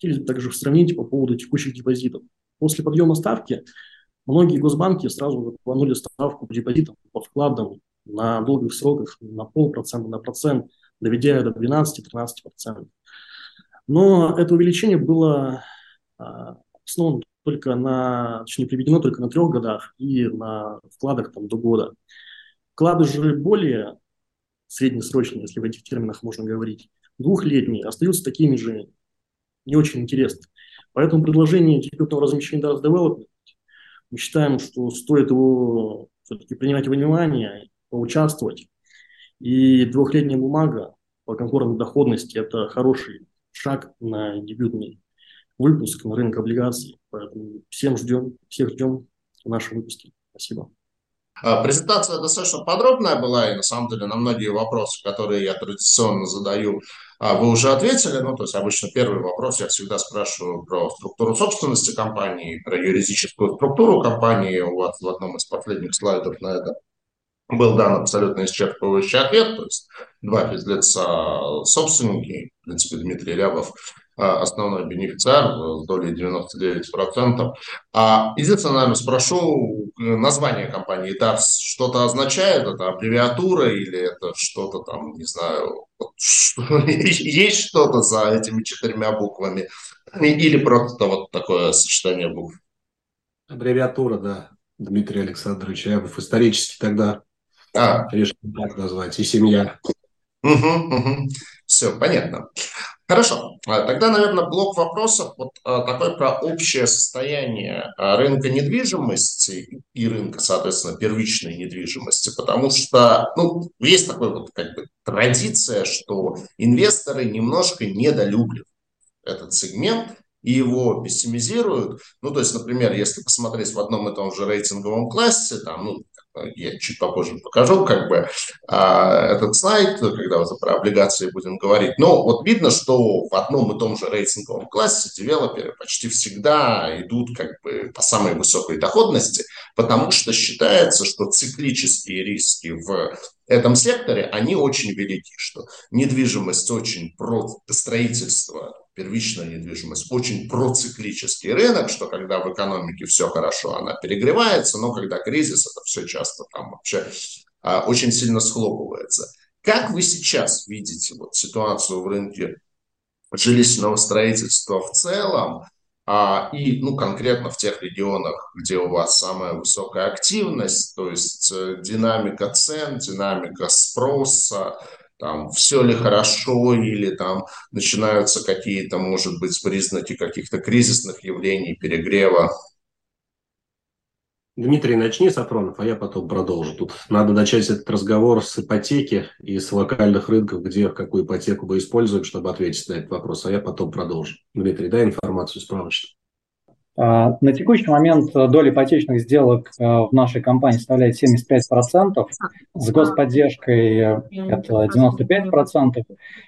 хотели 0.00 0.22
также 0.24 0.52
сравнить 0.52 0.96
по 0.96 1.04
поводу 1.04 1.36
текущих 1.36 1.74
депозитов. 1.74 2.22
После 2.58 2.82
подъема 2.82 3.14
ставки 3.14 3.64
многие 4.26 4.58
госбанки 4.58 5.08
сразу 5.08 5.56
рванули 5.64 5.94
ставку 5.94 6.46
по 6.46 6.54
депозитам, 6.54 6.96
по 7.12 7.20
вкладам 7.20 7.80
на 8.06 8.40
долгих 8.40 8.72
сроках 8.72 9.16
на 9.20 9.44
полпроцента, 9.44 10.08
на 10.08 10.18
процент, 10.18 10.70
доведя 11.00 11.42
до 11.42 11.50
12-13%. 11.50 12.86
Но 13.86 14.38
это 14.38 14.54
увеличение 14.54 14.96
было 14.96 15.62
а, 16.18 16.56
основано 16.86 17.22
только 17.44 17.74
на, 17.74 18.40
точнее, 18.40 18.66
приведено 18.66 19.00
только 19.00 19.20
на 19.20 19.28
трех 19.28 19.50
годах 19.50 19.94
и 19.98 20.26
на 20.26 20.80
вкладах 20.94 21.32
там, 21.32 21.48
до 21.48 21.56
года. 21.56 21.92
Вклады 22.72 23.04
же 23.04 23.34
более 23.34 23.98
среднесрочные, 24.68 25.42
если 25.42 25.60
в 25.60 25.64
этих 25.64 25.82
терминах 25.82 26.22
можно 26.22 26.44
говорить, 26.44 26.88
двухлетние, 27.18 27.84
остаются 27.84 28.22
такими 28.22 28.56
же 28.56 28.88
не 29.66 29.76
очень 29.76 30.00
интересны. 30.00 30.42
Поэтому 30.92 31.22
предложение 31.22 31.80
дебютного 31.80 32.24
размещения 32.24 32.62
Dars 32.62 32.82
Development, 32.82 33.26
мы 34.10 34.18
считаем, 34.18 34.58
что 34.58 34.90
стоит 34.90 35.30
его 35.30 36.08
все-таки 36.24 36.54
принять 36.54 36.88
во 36.88 36.94
внимание, 36.94 37.70
поучаствовать. 37.90 38.66
И 39.38 39.84
двухлетняя 39.86 40.38
бумага 40.38 40.94
по 41.24 41.34
конкурентной 41.34 41.78
доходности– 41.78 42.38
это 42.38 42.68
хороший 42.68 43.26
шаг 43.52 43.92
на 44.00 44.38
дебютный 44.40 45.00
выпуск 45.58 46.04
на 46.04 46.16
рынок 46.16 46.38
облигаций. 46.38 46.98
Поэтому 47.10 47.62
всем 47.68 47.96
ждем, 47.96 48.36
всех 48.48 48.70
ждем 48.70 49.06
в 49.44 49.48
нашем 49.48 49.78
выпуске. 49.78 50.12
Спасибо. 50.30 50.70
А, 51.42 51.62
презентация 51.62 52.18
достаточно 52.18 52.64
подробная 52.64 53.16
была, 53.16 53.50
и 53.50 53.56
на 53.56 53.62
самом 53.62 53.88
деле 53.88 54.06
на 54.06 54.16
многие 54.16 54.48
вопросы, 54.48 55.02
которые 55.02 55.44
я 55.44 55.54
традиционно 55.54 56.26
задаю, 56.26 56.80
а, 57.18 57.34
вы 57.34 57.48
уже 57.48 57.72
ответили. 57.72 58.18
Ну, 58.18 58.36
то 58.36 58.44
есть 58.44 58.54
обычно 58.54 58.88
первый 58.92 59.22
вопрос 59.22 59.60
я 59.60 59.68
всегда 59.68 59.98
спрашиваю 59.98 60.62
про 60.64 60.90
структуру 60.90 61.34
собственности 61.34 61.94
компании, 61.94 62.62
про 62.64 62.76
юридическую 62.76 63.56
структуру 63.56 64.02
компании. 64.02 64.60
У 64.60 64.76
вас 64.76 65.00
в 65.00 65.08
одном 65.08 65.36
из 65.36 65.44
последних 65.44 65.94
слайдов 65.94 66.40
на 66.40 66.48
это 66.56 66.74
был 67.52 67.76
дан 67.76 68.02
абсолютно 68.02 68.44
исчерпывающий 68.44 69.18
ответ, 69.18 69.56
то 69.56 69.64
есть 69.64 69.88
два 70.22 70.48
физлица 70.52 71.04
собственники, 71.64 72.50
в 72.62 72.64
принципе, 72.64 72.96
Дмитрий 72.96 73.34
Рябов, 73.34 73.72
а, 74.16 74.42
основной 74.42 74.86
бенефициар 74.86 75.50
с 75.78 75.86
долей 75.86 76.12
99%. 76.12 77.54
А 77.94 78.34
единственное, 78.36 78.74
наверное, 78.74 78.94
спрошу, 78.94 79.90
название 79.96 80.66
компании 80.66 81.18
DARS 81.18 81.40
что-то 81.58 82.04
означает? 82.04 82.66
Это 82.66 82.88
аббревиатура 82.88 83.72
или 83.72 83.98
это 83.98 84.32
что-то 84.36 84.80
там, 84.80 85.12
не 85.12 85.24
знаю, 85.24 85.86
есть 86.86 87.60
что-то 87.60 88.02
за 88.02 88.30
этими 88.30 88.62
четырьмя 88.62 89.12
буквами? 89.12 89.68
Или 90.20 90.58
просто 90.58 91.06
вот 91.06 91.30
такое 91.30 91.72
сочетание 91.72 92.28
букв? 92.28 92.56
Аббревиатура, 93.48 94.18
да. 94.18 94.50
Дмитрий 94.78 95.20
Александрович 95.22 95.86
Рябов. 95.86 96.18
Исторически 96.18 96.78
тогда 96.78 97.22
а. 97.74 98.08
решил 98.12 98.36
так 98.56 98.76
назвать. 98.76 99.18
И 99.18 99.24
семья. 99.24 99.78
Угу, 100.42 100.96
угу. 100.96 101.28
Все, 101.66 101.98
понятно. 101.98 102.48
Хорошо. 103.10 103.58
А, 103.66 103.82
тогда, 103.86 104.10
наверное, 104.10 104.46
блок 104.46 104.76
вопросов 104.76 105.34
вот 105.36 105.50
а, 105.64 105.82
такой 105.82 106.16
про 106.16 106.38
общее 106.38 106.86
состояние 106.86 107.92
а, 107.98 108.16
рынка 108.16 108.48
недвижимости 108.48 109.82
и 109.92 110.08
рынка, 110.08 110.38
соответственно, 110.38 110.96
первичной 110.96 111.56
недвижимости, 111.56 112.30
потому 112.36 112.70
что 112.70 113.32
ну, 113.36 113.68
есть 113.80 114.06
такой 114.06 114.30
вот 114.30 114.50
как 114.54 114.76
бы 114.76 114.86
традиция, 115.04 115.84
что 115.84 116.36
инвесторы 116.56 117.24
немножко 117.24 117.84
недолюбливают 117.84 118.68
этот 119.24 119.52
сегмент, 119.52 120.16
и 120.42 120.52
его 120.52 121.02
пессимизируют. 121.02 122.00
Ну, 122.22 122.30
то 122.30 122.40
есть, 122.40 122.54
например, 122.54 122.92
если 122.92 123.22
посмотреть 123.22 123.72
в 123.72 123.80
одном 123.80 124.08
и 124.08 124.14
том 124.14 124.34
же 124.34 124.46
рейтинговом 124.46 125.10
классе, 125.10 125.58
там, 125.58 125.84
ну, 125.84 126.02
я 126.54 126.78
чуть 126.78 126.98
попозже 126.98 127.38
покажу, 127.38 127.84
как 127.84 128.08
бы 128.08 128.28
а, 128.68 129.26
этот 129.34 129.56
слайд, 129.56 129.98
когда 130.00 130.40
уже 130.40 130.54
про 130.60 130.76
облигации 130.76 131.30
будем 131.30 131.56
говорить. 131.58 131.98
Но 131.98 132.22
вот 132.22 132.46
видно, 132.46 132.70
что 132.70 133.26
в 133.28 133.34
одном 133.34 133.74
и 133.74 133.78
том 133.78 133.96
же 133.96 134.06
рейтинговом 134.06 134.66
классе 134.66 135.10
девелоперы 135.16 135.74
почти 135.78 136.08
всегда 136.08 137.00
идут 137.02 137.36
как 137.36 137.60
бы 137.62 137.90
по 137.94 138.02
самой 138.02 138.34
высокой 138.34 138.78
доходности, 138.78 139.44
потому 139.74 140.10
что 140.10 140.32
считается, 140.32 141.04
что 141.04 141.30
циклические 141.30 142.24
риски 142.24 142.68
в 142.68 143.16
этом 143.46 143.74
секторе, 143.74 144.24
они 144.26 144.54
очень 144.54 144.92
велики, 144.92 145.32
что 145.36 145.66
недвижимость 145.90 146.70
очень 146.70 147.14
строительство 147.68 148.74
первичная 149.00 149.46
недвижимость 149.46 150.12
очень 150.12 150.46
проциклический 150.46 151.54
рынок, 151.54 151.88
что 151.88 152.06
когда 152.06 152.40
в 152.40 152.52
экономике 152.52 153.06
все 153.06 153.28
хорошо, 153.30 153.76
она 153.76 153.94
перегревается, 153.94 154.76
но 154.76 154.92
когда 154.92 155.18
кризис, 155.18 155.66
это 155.66 155.82
все 155.84 156.06
часто 156.06 156.44
там 156.52 156.72
вообще 156.72 157.06
а, 157.62 157.84
очень 157.86 158.12
сильно 158.12 158.40
схлопывается. 158.40 159.32
Как 159.62 159.90
вы 159.90 160.02
сейчас 160.02 160.68
видите 160.68 161.14
вот 161.14 161.34
ситуацию 161.34 162.02
в 162.02 162.08
рынке 162.08 162.56
жилищного 163.32 163.96
строительства 163.96 164.80
в 164.80 164.90
целом, 164.92 165.64
а, 166.04 166.50
и 166.52 166.82
ну, 166.82 166.94
конкретно 166.94 167.48
в 167.48 167.56
тех 167.56 167.80
регионах, 167.82 168.52
где 168.54 168.76
у 168.76 168.90
вас 168.90 169.18
самая 169.18 169.54
высокая 169.54 170.12
активность, 170.12 170.94
то 170.94 171.08
есть 171.08 171.50
э, 171.54 171.76
динамика 171.82 172.50
цен, 172.50 172.98
динамика 172.98 173.68
спроса, 173.68 174.76
там, 175.20 175.50
все 175.50 175.82
ли 175.82 175.94
хорошо, 175.94 176.74
или 176.74 177.14
там 177.14 177.44
начинаются 177.70 178.44
какие-то, 178.44 178.98
может 178.98 179.38
быть, 179.38 179.60
признаки 179.62 180.16
каких-то 180.16 180.58
кризисных 180.58 181.22
явлений, 181.22 181.76
перегрева. 181.76 182.50
Дмитрий, 184.56 184.96
начни, 184.96 185.30
Сафронов, 185.30 185.78
а 185.78 185.86
я 185.86 185.94
потом 185.94 186.28
продолжу. 186.28 186.74
Тут 186.74 186.92
надо 187.08 187.32
начать 187.32 187.70
этот 187.70 187.88
разговор 187.88 188.44
с 188.44 188.58
ипотеки 188.58 189.26
и 189.38 189.58
с 189.58 189.70
локальных 189.72 190.28
рынков, 190.28 190.62
где 190.62 190.88
какую 190.88 191.24
ипотеку 191.24 191.66
мы 191.66 191.78
используем, 191.78 192.24
чтобы 192.24 192.50
ответить 192.50 192.88
на 192.88 192.94
этот 192.94 193.10
вопрос, 193.10 193.46
а 193.46 193.52
я 193.52 193.60
потом 193.60 193.90
продолжу. 193.90 194.36
Дмитрий, 194.54 194.88
дай 194.88 195.04
информацию 195.04 195.62
справочно. 195.62 196.19
А, 197.02 197.38
на 197.40 197.54
текущий 197.54 197.88
момент 197.88 198.36
э, 198.36 198.46
доля 198.48 198.70
ипотечных 198.70 199.22
сделок 199.22 199.70
э, 199.78 199.84
в 199.84 200.10
нашей 200.12 200.42
компании 200.42 200.76
составляет 200.76 201.16
75%, 201.22 202.26
с 202.74 202.90
господдержкой 202.90 203.96
э, 203.96 204.22
это 204.30 204.84
95%, 204.84 206.04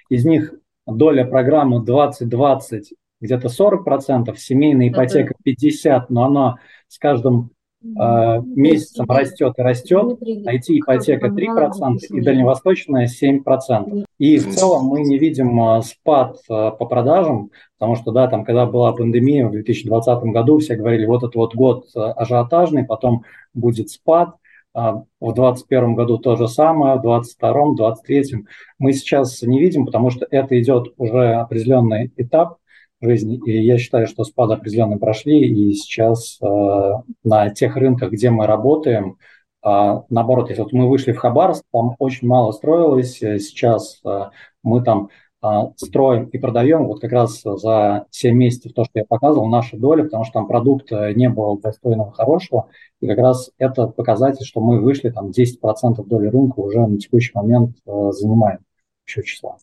из 0.09 0.25
них 0.25 0.53
доля 0.85 1.25
программы 1.25 1.83
2020 1.83 2.93
где-то 3.19 3.47
40%, 3.47 4.35
семейная 4.35 4.89
ипотека 4.89 5.33
50%, 5.43 6.05
но 6.09 6.25
она 6.25 6.57
с 6.87 6.99
каждым 6.99 7.49
месяцем 7.83 9.05
растет 9.09 9.53
и 9.57 9.61
растет, 9.61 10.19
IT-ипотека 10.21 11.27
3% 11.27 11.97
и 12.09 12.21
дальневосточная 12.21 13.07
7%. 13.07 14.05
И 14.19 14.37
в 14.37 14.55
целом 14.55 14.85
мы 14.85 15.01
не 15.01 15.17
видим 15.17 15.61
э, 15.61 15.81
спад 15.81 16.37
по 16.47 16.71
продажам, 16.71 17.51
потому 17.77 17.95
что, 17.95 18.11
да, 18.11 18.27
там, 18.27 18.45
когда 18.45 18.65
была 18.65 18.93
пандемия 18.93 19.47
в 19.47 19.51
2020 19.51 20.23
году, 20.25 20.59
все 20.59 20.75
говорили, 20.75 21.05
вот 21.05 21.23
этот 21.23 21.35
вот 21.35 21.55
год 21.55 21.87
ажиотажный, 21.95 22.85
потом 22.85 23.23
будет 23.53 23.89
спад, 23.89 24.35
в 24.73 25.05
2021 25.19 25.95
году 25.95 26.17
то 26.17 26.35
же 26.35 26.47
самое, 26.47 26.95
в 26.95 27.01
2022, 27.01 27.75
2023 27.75 28.45
мы 28.79 28.93
сейчас 28.93 29.41
не 29.43 29.59
видим, 29.59 29.85
потому 29.85 30.09
что 30.09 30.25
это 30.29 30.59
идет 30.59 30.93
уже 30.97 31.33
определенный 31.35 32.11
этап, 32.17 32.57
жизни. 33.03 33.39
И 33.45 33.63
я 33.63 33.77
считаю, 33.77 34.07
что 34.07 34.23
спады 34.23 34.53
определенно 34.53 34.97
прошли, 34.97 35.47
и 35.47 35.73
сейчас 35.73 36.39
э, 36.41 36.91
на 37.23 37.49
тех 37.49 37.75
рынках, 37.75 38.11
где 38.11 38.29
мы 38.29 38.47
работаем, 38.47 39.17
э, 39.65 40.01
наоборот, 40.09 40.49
если 40.49 40.61
вот 40.61 40.73
мы 40.73 40.89
вышли 40.89 41.11
в 41.11 41.17
Хабаровск, 41.17 41.63
там 41.71 41.95
очень 41.99 42.27
мало 42.27 42.51
строилось, 42.51 43.21
э, 43.21 43.39
сейчас 43.39 44.01
э, 44.05 44.29
мы 44.63 44.83
там 44.83 45.09
э, 45.43 45.47
строим 45.77 46.25
и 46.25 46.37
продаем 46.37 46.87
вот 46.87 47.01
как 47.01 47.11
раз 47.11 47.41
за 47.43 48.05
7 48.11 48.35
месяцев 48.35 48.73
то, 48.73 48.85
что 48.85 48.99
я 48.99 49.05
показывал, 49.05 49.47
наша 49.47 49.77
доля, 49.77 50.03
потому 50.03 50.23
что 50.23 50.33
там 50.33 50.47
продукт 50.47 50.91
э, 50.91 51.13
не 51.13 51.29
был 51.29 51.59
достойного, 51.59 52.11
хорошего, 52.11 52.69
и 53.01 53.07
как 53.07 53.17
раз 53.17 53.51
это 53.57 53.87
показатель, 53.87 54.45
что 54.45 54.61
мы 54.61 54.79
вышли 54.81 55.09
там 55.09 55.29
10% 55.29 56.05
доли 56.05 56.27
рынка 56.27 56.59
уже 56.59 56.79
на 56.85 56.97
текущий 56.97 57.31
момент 57.35 57.77
э, 57.85 58.11
занимаем 58.11 58.59
еще 59.05 59.23
числа. 59.23 59.57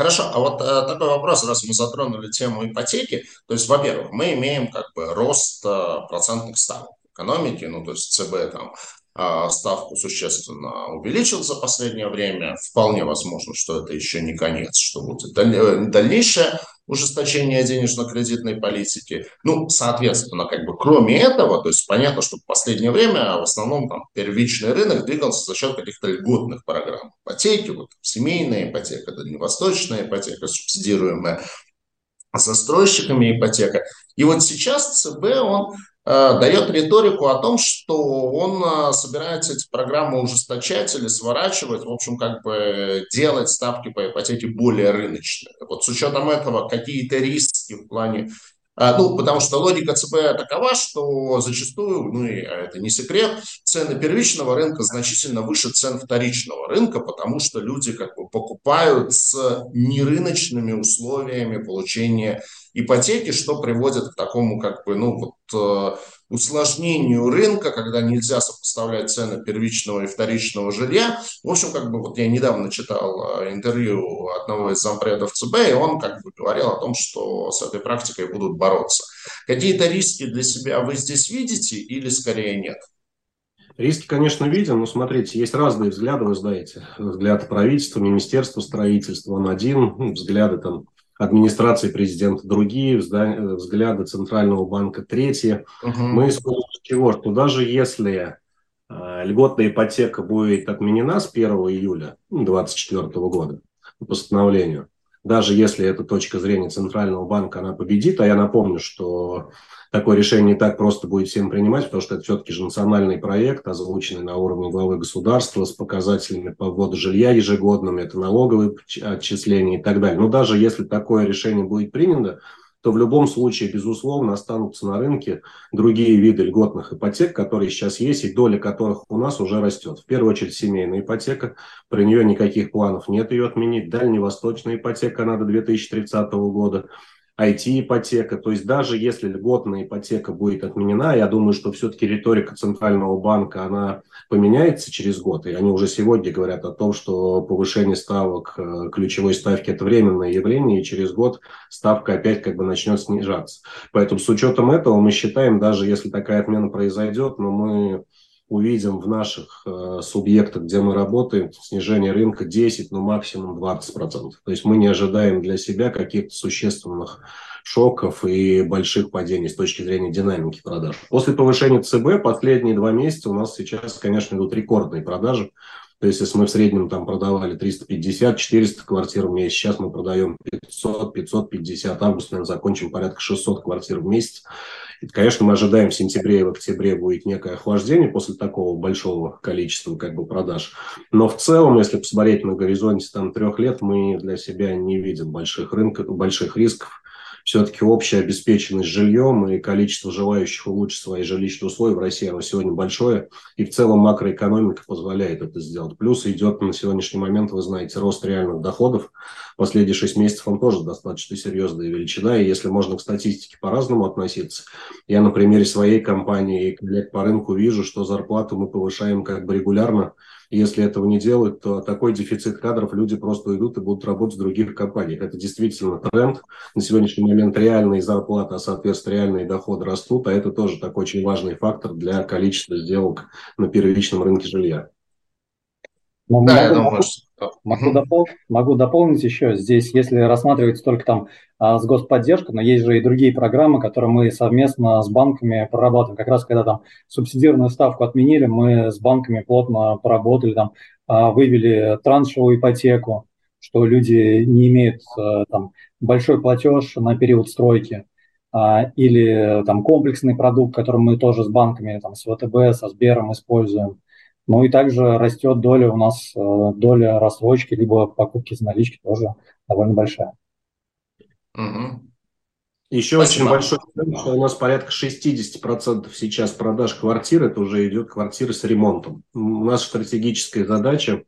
Хорошо, 0.00 0.30
а 0.32 0.38
вот 0.38 0.62
э, 0.62 0.86
такой 0.88 1.08
вопрос, 1.08 1.44
раз 1.44 1.62
мы 1.62 1.74
затронули 1.74 2.30
тему 2.30 2.66
ипотеки, 2.66 3.26
то 3.46 3.52
есть, 3.52 3.68
во-первых, 3.68 4.12
мы 4.12 4.32
имеем 4.32 4.70
как 4.70 4.86
бы 4.94 5.12
рост 5.12 5.62
э, 5.62 5.96
процентных 6.08 6.56
ставок 6.56 6.92
в 7.04 7.12
экономике, 7.12 7.68
ну, 7.68 7.84
то 7.84 7.90
есть 7.90 8.10
ЦБ 8.14 8.50
там 8.50 8.72
э, 9.14 9.50
ставку 9.50 9.96
существенно 9.96 10.86
увеличил 10.94 11.42
за 11.42 11.54
последнее 11.56 12.08
время, 12.08 12.56
вполне 12.70 13.04
возможно, 13.04 13.52
что 13.54 13.84
это 13.84 13.92
еще 13.92 14.22
не 14.22 14.34
конец, 14.38 14.74
что 14.78 15.02
будет 15.02 15.36
э, 15.36 15.84
дальнейшее 15.90 16.58
ужесточение 16.90 17.62
денежно-кредитной 17.62 18.56
политики. 18.56 19.24
Ну, 19.44 19.68
соответственно, 19.68 20.46
как 20.46 20.66
бы 20.66 20.76
кроме 20.76 21.22
этого, 21.22 21.62
то 21.62 21.68
есть 21.68 21.86
понятно, 21.86 22.20
что 22.20 22.36
в 22.36 22.44
последнее 22.44 22.90
время 22.90 23.36
в 23.36 23.42
основном 23.42 23.88
там 23.88 24.02
первичный 24.12 24.72
рынок 24.72 25.04
двигался 25.06 25.44
за 25.44 25.56
счет 25.56 25.76
каких-то 25.76 26.08
льготных 26.08 26.64
программ. 26.64 27.12
Ипотеки, 27.24 27.70
вот 27.70 27.90
семейная 28.00 28.70
ипотека, 28.70 29.12
дальневосточная 29.12 30.02
ипотека, 30.02 30.48
субсидируемая 30.48 31.44
застройщиками 32.34 33.38
ипотека. 33.38 33.84
И 34.16 34.24
вот 34.24 34.42
сейчас 34.42 35.00
ЦБ, 35.00 35.24
он 35.44 35.76
дает 36.10 36.70
риторику 36.70 37.28
о 37.28 37.40
том, 37.40 37.56
что 37.56 37.96
он 38.32 38.62
э, 38.64 38.92
собирается 38.92 39.52
эти 39.52 39.68
программы 39.70 40.20
ужесточать 40.20 40.92
или 40.96 41.06
сворачивать, 41.06 41.84
в 41.84 41.90
общем, 41.90 42.16
как 42.18 42.42
бы 42.42 43.06
делать 43.12 43.48
ставки 43.48 43.90
по 43.90 44.10
ипотеке 44.10 44.48
более 44.48 44.90
рыночные. 44.90 45.54
Вот 45.68 45.84
с 45.84 45.88
учетом 45.88 46.28
этого 46.28 46.68
какие-то 46.68 47.18
риски 47.18 47.74
в 47.74 47.86
плане 47.86 48.28
э, 48.76 48.96
ну, 48.98 49.16
потому 49.16 49.38
что 49.38 49.58
логика 49.58 49.94
ЦБ 49.94 50.36
такова, 50.36 50.74
что 50.74 51.40
зачастую, 51.40 52.12
ну 52.12 52.26
и 52.26 52.40
это 52.40 52.80
не 52.80 52.90
секрет, 52.90 53.40
цены 53.62 53.96
первичного 54.00 54.56
рынка 54.56 54.82
значительно 54.82 55.42
выше 55.42 55.70
цен 55.70 56.00
вторичного 56.00 56.66
рынка, 56.66 56.98
потому 56.98 57.38
что 57.38 57.60
люди 57.60 57.92
как 57.92 58.16
бы 58.16 58.28
покупают 58.28 59.12
с 59.12 59.64
нерыночными 59.72 60.72
условиями 60.72 61.62
получения 61.62 62.42
ипотеки, 62.74 63.32
что 63.32 63.60
приводит 63.60 64.08
к 64.08 64.14
такому 64.14 64.60
как 64.60 64.84
бы, 64.84 64.94
ну 64.94 65.18
вот 65.18 65.34
э, 65.54 65.96
усложнению 66.28 67.28
рынка, 67.28 67.72
когда 67.72 68.00
нельзя 68.00 68.40
сопоставлять 68.40 69.10
цены 69.10 69.42
первичного 69.42 70.04
и 70.04 70.06
вторичного 70.06 70.70
жилья. 70.70 71.20
В 71.42 71.50
общем, 71.50 71.72
как 71.72 71.90
бы 71.90 72.00
вот 72.00 72.18
я 72.18 72.28
недавно 72.28 72.70
читал 72.70 73.40
э, 73.40 73.52
интервью 73.52 74.28
одного 74.28 74.70
из 74.70 74.78
зампредов 74.78 75.32
ЦБ, 75.32 75.56
и 75.70 75.72
он 75.72 75.98
как 75.98 76.22
бы 76.22 76.30
говорил 76.36 76.68
о 76.68 76.80
том, 76.80 76.94
что 76.94 77.50
с 77.50 77.62
этой 77.62 77.80
практикой 77.80 78.32
будут 78.32 78.56
бороться. 78.56 79.04
Какие-то 79.46 79.88
риски 79.88 80.26
для 80.26 80.42
себя 80.42 80.80
вы 80.80 80.94
здесь 80.94 81.28
видите 81.30 81.76
или 81.76 82.08
скорее 82.08 82.60
нет? 82.60 82.78
Риски, 83.76 84.06
конечно, 84.06 84.44
видим, 84.44 84.80
но 84.80 84.86
смотрите, 84.86 85.38
есть 85.38 85.54
разные 85.54 85.90
взгляды, 85.90 86.24
вы 86.24 86.34
знаете. 86.34 86.86
Взгляд 86.98 87.48
правительства, 87.48 87.98
Министерства 87.98 88.60
строительства, 88.60 89.32
он 89.32 89.48
один, 89.48 90.12
взгляды 90.12 90.58
там 90.58 90.84
администрации 91.20 91.90
президента 91.90 92.48
другие, 92.48 92.96
взгляды 92.96 94.04
Центрального 94.04 94.64
банка 94.64 95.02
третьи. 95.02 95.66
Угу. 95.82 95.98
Мы 95.98 96.30
исходим 96.30 96.62
из 96.72 96.80
чего? 96.82 97.12
Что 97.12 97.30
даже 97.30 97.62
если 97.64 98.38
э, 98.88 99.22
льготная 99.24 99.68
ипотека 99.68 100.22
будет 100.22 100.70
отменена 100.70 101.20
с 101.20 101.30
1 101.30 101.50
июля 101.50 102.16
2024 102.30 103.02
года 103.28 103.60
по 103.98 104.06
постановлению, 104.06 104.88
даже 105.22 105.52
если 105.52 105.86
эта 105.86 106.04
точка 106.04 106.38
зрения 106.38 106.70
Центрального 106.70 107.26
банка, 107.26 107.58
она 107.58 107.74
победит, 107.74 108.18
а 108.22 108.26
я 108.26 108.34
напомню, 108.34 108.78
что 108.78 109.50
такое 109.90 110.16
решение 110.16 110.54
не 110.54 110.58
так 110.58 110.76
просто 110.78 111.08
будет 111.08 111.28
всем 111.28 111.50
принимать, 111.50 111.84
потому 111.84 112.00
что 112.00 112.14
это 112.14 112.24
все-таки 112.24 112.52
же 112.52 112.64
национальный 112.64 113.18
проект, 113.18 113.66
озвученный 113.66 114.22
на 114.22 114.36
уровне 114.36 114.70
главы 114.70 114.98
государства 114.98 115.64
с 115.64 115.72
показателями 115.72 116.52
по 116.52 116.70
вводу 116.70 116.96
жилья 116.96 117.32
ежегодными, 117.32 118.02
это 118.02 118.18
налоговые 118.18 118.74
отчисления 119.02 119.80
и 119.80 119.82
так 119.82 120.00
далее. 120.00 120.18
Но 120.18 120.28
даже 120.28 120.58
если 120.58 120.84
такое 120.84 121.26
решение 121.26 121.64
будет 121.64 121.92
принято, 121.92 122.40
то 122.82 122.92
в 122.92 122.96
любом 122.96 123.26
случае, 123.26 123.70
безусловно, 123.70 124.32
останутся 124.32 124.86
на 124.86 124.98
рынке 124.98 125.42
другие 125.70 126.16
виды 126.16 126.44
льготных 126.44 126.92
ипотек, 126.92 127.36
которые 127.36 127.70
сейчас 127.70 128.00
есть, 128.00 128.24
и 128.24 128.32
доля 128.32 128.58
которых 128.58 129.04
у 129.10 129.18
нас 129.18 129.40
уже 129.40 129.60
растет. 129.60 129.98
В 129.98 130.06
первую 130.06 130.30
очередь 130.30 130.54
семейная 130.54 131.00
ипотека, 131.00 131.56
при 131.88 132.04
нее 132.04 132.24
никаких 132.24 132.70
планов 132.70 133.08
нет 133.08 133.32
ее 133.32 133.46
отменить. 133.46 133.90
Дальневосточная 133.90 134.76
ипотека, 134.76 135.24
она 135.24 135.36
до 135.36 135.44
2030 135.44 136.32
года. 136.32 136.88
IT-ипотека. 137.40 138.36
То 138.36 138.50
есть 138.50 138.66
даже 138.66 138.98
если 138.98 139.28
льготная 139.28 139.84
ипотека 139.84 140.32
будет 140.32 140.62
отменена, 140.62 141.14
я 141.14 141.26
думаю, 141.26 141.54
что 141.54 141.72
все-таки 141.72 142.06
риторика 142.06 142.54
Центрального 142.54 143.18
банка, 143.18 143.64
она 143.64 144.02
поменяется 144.28 144.92
через 144.92 145.20
год. 145.20 145.46
И 145.46 145.52
они 145.52 145.70
уже 145.70 145.86
сегодня 145.86 146.32
говорят 146.32 146.64
о 146.64 146.72
том, 146.72 146.92
что 146.92 147.40
повышение 147.42 147.96
ставок, 147.96 148.54
э, 148.58 148.90
ключевой 148.92 149.34
ставки– 149.34 149.70
это 149.70 149.84
временное 149.84 150.30
явление, 150.30 150.80
и 150.80 150.84
через 150.84 151.12
год 151.12 151.40
ставка 151.70 152.14
опять 152.14 152.42
как 152.42 152.56
бы 152.56 152.64
начнет 152.64 153.00
снижаться. 153.00 153.62
Поэтому 153.92 154.20
с 154.20 154.28
учетом 154.28 154.70
этого 154.70 155.00
мы 155.00 155.10
считаем, 155.10 155.58
даже 155.58 155.86
если 155.86 156.10
такая 156.10 156.40
отмена 156.40 156.68
произойдет, 156.68 157.38
но 157.38 157.50
мы 157.50 158.04
увидим 158.50 158.98
в 158.98 159.08
наших 159.08 159.62
э, 159.64 160.00
субъектах, 160.02 160.64
где 160.64 160.80
мы 160.80 160.92
работаем, 160.92 161.52
снижение 161.52 162.12
рынка 162.12 162.44
10, 162.44 162.90
ну 162.90 163.00
максимум 163.00 163.58
20%. 163.62 164.32
То 164.44 164.50
есть 164.50 164.64
мы 164.64 164.76
не 164.76 164.88
ожидаем 164.88 165.40
для 165.40 165.56
себя 165.56 165.88
каких-то 165.90 166.34
существенных 166.34 167.22
шоков 167.62 168.24
и 168.24 168.62
больших 168.62 169.12
падений 169.12 169.48
с 169.48 169.54
точки 169.54 169.82
зрения 169.82 170.10
динамики 170.10 170.60
продаж. 170.62 170.96
После 171.08 171.32
повышения 171.32 171.80
ЦБ 171.80 172.22
последние 172.24 172.74
два 172.74 172.90
месяца 172.90 173.30
у 173.30 173.34
нас 173.34 173.54
сейчас, 173.54 173.98
конечно, 173.98 174.34
идут 174.34 174.52
рекордные 174.52 175.02
продажи. 175.02 175.52
То 176.00 176.06
есть, 176.06 176.20
если 176.20 176.38
мы 176.38 176.46
в 176.46 176.50
среднем 176.50 176.88
там 176.88 177.06
продавали 177.06 177.56
350-400 177.56 178.84
квартир 178.84 179.28
в 179.28 179.32
месяц, 179.32 179.58
сейчас 179.58 179.78
мы 179.78 179.92
продаем 179.92 180.36
500-550, 180.82 181.98
август, 182.00 182.32
наверное, 182.32 182.46
закончим 182.46 182.90
порядка 182.90 183.20
600 183.20 183.62
квартир 183.62 184.00
в 184.00 184.06
месяц. 184.06 184.42
Конечно, 185.12 185.46
мы 185.46 185.54
ожидаем 185.54 185.88
в 185.88 185.94
сентябре 185.94 186.40
и 186.40 186.42
в 186.42 186.50
октябре 186.50 186.94
будет 186.94 187.24
некое 187.24 187.54
охлаждение 187.54 188.08
после 188.08 188.34
такого 188.34 188.78
большого 188.78 189.38
количества 189.42 189.96
как 189.96 190.14
бы 190.14 190.26
продаж. 190.26 190.74
Но 191.10 191.28
в 191.28 191.36
целом, 191.38 191.78
если 191.78 191.96
посмотреть 191.96 192.44
на 192.44 192.54
горизонте 192.54 193.08
там 193.12 193.32
трех 193.32 193.58
лет, 193.58 193.80
мы 193.80 194.18
для 194.18 194.36
себя 194.36 194.74
не 194.74 195.00
видим 195.00 195.30
больших 195.30 195.72
рынков, 195.72 196.06
больших 196.06 196.56
рисков 196.56 196.99
все-таки 197.50 197.84
общая 197.84 198.20
обеспеченность 198.20 198.88
жильем 198.88 199.48
и 199.48 199.58
количество 199.58 200.12
желающих 200.12 200.68
улучшить 200.68 201.02
свои 201.02 201.24
жилищные 201.24 201.66
условия 201.66 201.96
в 201.96 201.98
России, 201.98 202.28
оно 202.28 202.42
сегодня 202.42 202.70
большое, 202.70 203.28
и 203.56 203.64
в 203.64 203.70
целом 203.70 203.98
макроэкономика 203.98 204.84
позволяет 204.86 205.42
это 205.42 205.58
сделать. 205.58 205.98
Плюс 205.98 206.24
идет 206.26 206.60
на 206.60 206.72
сегодняшний 206.72 207.18
момент, 207.18 207.50
вы 207.50 207.60
знаете, 207.62 207.98
рост 207.98 208.24
реальных 208.24 208.60
доходов. 208.60 209.10
Последние 209.56 209.94
шесть 209.94 210.16
месяцев 210.16 210.46
он 210.46 210.60
тоже 210.60 210.84
достаточно 210.84 211.36
серьезная 211.36 211.88
величина, 211.88 212.40
и 212.40 212.46
если 212.46 212.68
можно 212.68 212.96
к 212.96 213.00
статистике 213.00 213.56
по-разному 213.60 214.04
относиться, 214.04 214.62
я 215.08 215.20
на 215.20 215.30
примере 215.30 215.64
своей 215.64 215.98
компании 215.98 216.68
и 216.68 216.76
коллег 216.76 217.10
по 217.10 217.24
рынку 217.24 217.54
вижу, 217.54 217.82
что 217.82 218.04
зарплату 218.04 218.56
мы 218.56 218.68
повышаем 218.68 219.24
как 219.24 219.44
бы 219.44 219.56
регулярно, 219.56 220.12
если 220.50 220.84
этого 220.84 221.06
не 221.06 221.18
делают, 221.18 221.60
то 221.60 221.80
такой 221.80 222.12
дефицит 222.12 222.58
кадров, 222.58 222.92
люди 222.92 223.16
просто 223.16 223.50
уйдут 223.50 223.78
и 223.78 223.80
будут 223.80 224.04
работать 224.04 224.36
в 224.36 224.40
других 224.40 224.74
компаниях. 224.74 225.22
Это 225.22 225.36
действительно 225.36 225.98
тренд. 225.98 226.42
На 226.74 226.82
сегодняшний 226.82 227.24
момент 227.24 227.56
реальные 227.56 228.02
зарплаты, 228.02 228.56
а 228.56 228.58
соответственно 228.58 229.14
реальные 229.14 229.46
доходы 229.46 229.84
растут, 229.84 230.26
а 230.26 230.32
это 230.32 230.50
тоже 230.50 230.80
такой 230.80 231.02
очень 231.02 231.24
важный 231.24 231.54
фактор 231.54 231.94
для 231.94 232.22
количества 232.24 232.76
сделок 232.76 233.26
на 233.56 233.68
первичном 233.68 234.22
рынке 234.22 234.48
жилья. 234.48 234.90
Но 236.30 236.44
да, 236.44 236.62
я 236.62 236.74
думаю, 236.74 237.02
что... 237.02 237.54
Могу, 237.64 237.92
допол- 237.92 238.26
могу 238.48 238.76
дополнить 238.76 239.24
еще. 239.24 239.56
Здесь, 239.56 239.92
если 239.92 240.20
рассматривать 240.20 240.82
только 240.84 241.04
там 241.04 241.26
а, 241.58 241.78
с 241.78 241.84
господдержкой, 241.84 242.54
но 242.54 242.60
есть 242.60 242.84
же 242.84 242.96
и 242.96 243.02
другие 243.02 243.32
программы, 243.32 243.80
которые 243.80 244.10
мы 244.10 244.30
совместно 244.30 245.02
с 245.02 245.10
банками 245.10 245.68
прорабатываем. 245.70 246.16
Как 246.16 246.28
раз 246.28 246.44
когда 246.44 246.62
там 246.62 246.82
субсидированную 247.08 247.68
ставку 247.68 248.04
отменили, 248.04 248.46
мы 248.46 248.92
с 248.92 249.00
банками 249.00 249.40
плотно 249.40 249.96
поработали, 249.96 250.54
там 250.54 250.72
а, 251.08 251.32
вывели 251.32 251.98
траншевую 252.04 252.60
ипотеку, 252.60 253.26
что 253.58 253.84
люди 253.84 254.44
не 254.44 254.68
имеют 254.68 255.02
а, 255.18 255.44
там 255.50 255.72
большой 255.98 256.40
платеж 256.40 256.94
на 256.94 257.16
период 257.16 257.48
стройки. 257.48 258.04
А, 258.52 258.92
или 258.94 259.64
там 259.64 259.82
комплексный 259.82 260.36
продукт, 260.36 260.74
который 260.74 261.00
мы 261.00 261.16
тоже 261.16 261.42
с 261.42 261.48
банками, 261.48 261.98
там, 262.00 262.14
с 262.14 262.22
ВТБ, 262.22 262.76
со 262.76 262.88
Сбером 262.88 263.32
используем. 263.32 263.99
Ну 264.50 264.64
и 264.64 264.68
также 264.68 265.16
растет 265.16 265.60
доля 265.60 265.92
у 265.92 265.96
нас, 265.96 266.32
э, 266.34 266.72
доля 266.74 267.20
рассрочки, 267.20 267.74
либо 267.74 268.08
покупки 268.08 268.54
с 268.54 268.60
налички 268.60 268.98
тоже 269.00 269.28
довольно 269.68 269.94
большая. 269.94 270.32
Угу. 271.54 272.00
Еще 272.90 273.14
Спасибо. 273.14 273.44
очень 273.44 273.48
большой 273.48 273.78
что 273.94 274.34
у 274.34 274.42
нас 274.42 274.54
порядка 274.54 274.90
60% 274.90 276.08
сейчас 276.12 276.50
продаж 276.50 276.94
квартир, 276.94 277.44
это 277.44 277.60
уже 277.60 277.88
идет 277.88 278.10
квартиры 278.10 278.52
с 278.52 278.64
ремонтом. 278.64 279.22
Наша 279.34 279.86
стратегическая 279.86 280.64
задача, 280.64 281.22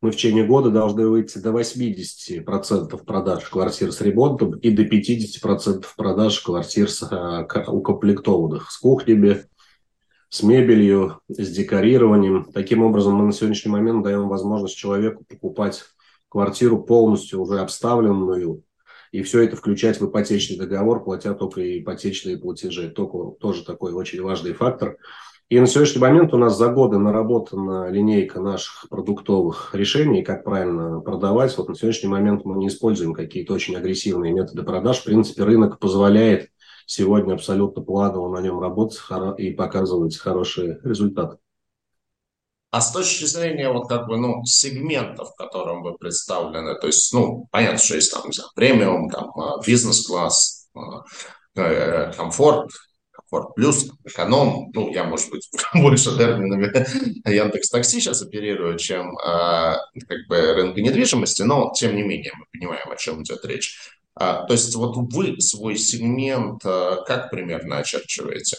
мы 0.00 0.10
в 0.10 0.16
течение 0.16 0.44
года 0.44 0.70
должны 0.70 1.06
выйти 1.06 1.38
до 1.38 1.52
80% 1.52 3.04
продаж 3.04 3.44
квартир 3.50 3.92
с 3.92 4.00
ремонтом 4.00 4.58
и 4.58 4.70
до 4.70 4.82
50% 4.82 5.84
продаж 5.96 6.40
квартир 6.40 6.90
с, 6.90 7.04
а, 7.08 7.46
укомплектованных, 7.68 8.72
с 8.72 8.78
кухнями, 8.78 9.44
с 10.34 10.42
мебелью, 10.42 11.20
с 11.28 11.48
декорированием. 11.48 12.50
Таким 12.52 12.82
образом, 12.82 13.14
мы 13.14 13.24
на 13.24 13.32
сегодняшний 13.32 13.70
момент 13.70 14.02
даем 14.02 14.28
возможность 14.28 14.76
человеку 14.76 15.24
покупать 15.28 15.84
квартиру 16.28 16.82
полностью 16.82 17.40
уже 17.40 17.60
обставленную, 17.60 18.64
и 19.12 19.22
все 19.22 19.42
это 19.42 19.54
включать 19.54 20.00
в 20.00 20.10
ипотечный 20.10 20.56
договор, 20.56 21.04
платя 21.04 21.34
только 21.34 21.78
ипотечные 21.78 22.36
платежи. 22.36 22.90
Только, 22.90 23.38
тоже 23.38 23.64
такой 23.64 23.92
очень 23.92 24.22
важный 24.22 24.54
фактор. 24.54 24.96
И 25.50 25.60
на 25.60 25.68
сегодняшний 25.68 26.00
момент 26.00 26.34
у 26.34 26.36
нас 26.36 26.58
за 26.58 26.68
годы 26.68 26.98
наработана 26.98 27.88
линейка 27.88 28.40
наших 28.40 28.88
продуктовых 28.90 29.72
решений, 29.72 30.24
как 30.24 30.42
правильно 30.42 30.98
продавать. 30.98 31.56
Вот 31.56 31.68
на 31.68 31.76
сегодняшний 31.76 32.08
момент 32.08 32.44
мы 32.44 32.56
не 32.56 32.66
используем 32.66 33.14
какие-то 33.14 33.54
очень 33.54 33.76
агрессивные 33.76 34.32
методы 34.32 34.64
продаж. 34.64 34.98
В 34.98 35.04
принципе, 35.04 35.44
рынок 35.44 35.78
позволяет 35.78 36.48
сегодня 36.86 37.34
абсолютно 37.34 37.82
планово 37.82 38.34
на 38.34 38.42
нем 38.42 38.60
работать 38.60 39.00
и 39.38 39.50
показывать 39.50 40.16
хорошие 40.16 40.80
результаты. 40.84 41.38
А 42.74 42.80
с 42.80 42.90
точки 42.90 43.24
зрения 43.24 43.70
вот 43.70 43.88
как 43.88 44.08
бы, 44.08 44.16
ну, 44.16 44.44
сегментов, 44.44 45.30
в 45.30 45.36
котором 45.36 45.84
вы 45.84 45.96
представлены, 45.96 46.74
то 46.74 46.88
есть, 46.88 47.12
ну, 47.12 47.46
понятно, 47.52 47.78
что 47.78 47.94
есть 47.94 48.10
там, 48.12 48.32
знаю, 48.32 48.50
премиум, 48.56 49.08
там, 49.10 49.30
а, 49.38 49.60
бизнес-класс, 49.64 50.66
а, 50.74 51.04
э, 51.54 52.12
комфорт, 52.14 52.72
комфорт 53.12 53.54
плюс, 53.54 53.92
эконом, 54.02 54.72
ну, 54.74 54.90
я, 54.92 55.04
может 55.04 55.30
быть, 55.30 55.48
больше 55.74 56.18
терминами 56.18 56.66
Яндекс 57.32 57.70
Такси 57.70 58.00
сейчас 58.00 58.22
оперирую, 58.22 58.76
чем 58.76 59.16
как 59.16 60.18
бы 60.28 60.54
рынка 60.54 60.80
недвижимости, 60.80 61.42
но, 61.42 61.72
тем 61.76 61.94
не 61.94 62.02
менее, 62.02 62.32
мы 62.36 62.46
понимаем, 62.52 62.90
о 62.90 62.96
чем 62.96 63.22
идет 63.22 63.44
речь. 63.44 63.93
А, 64.14 64.44
то 64.44 64.52
есть 64.52 64.74
вот 64.76 64.96
вы 64.96 65.40
свой 65.40 65.76
сегмент 65.76 66.64
а, 66.64 67.02
как 67.04 67.30
примерно 67.30 67.78
очерчиваете? 67.78 68.56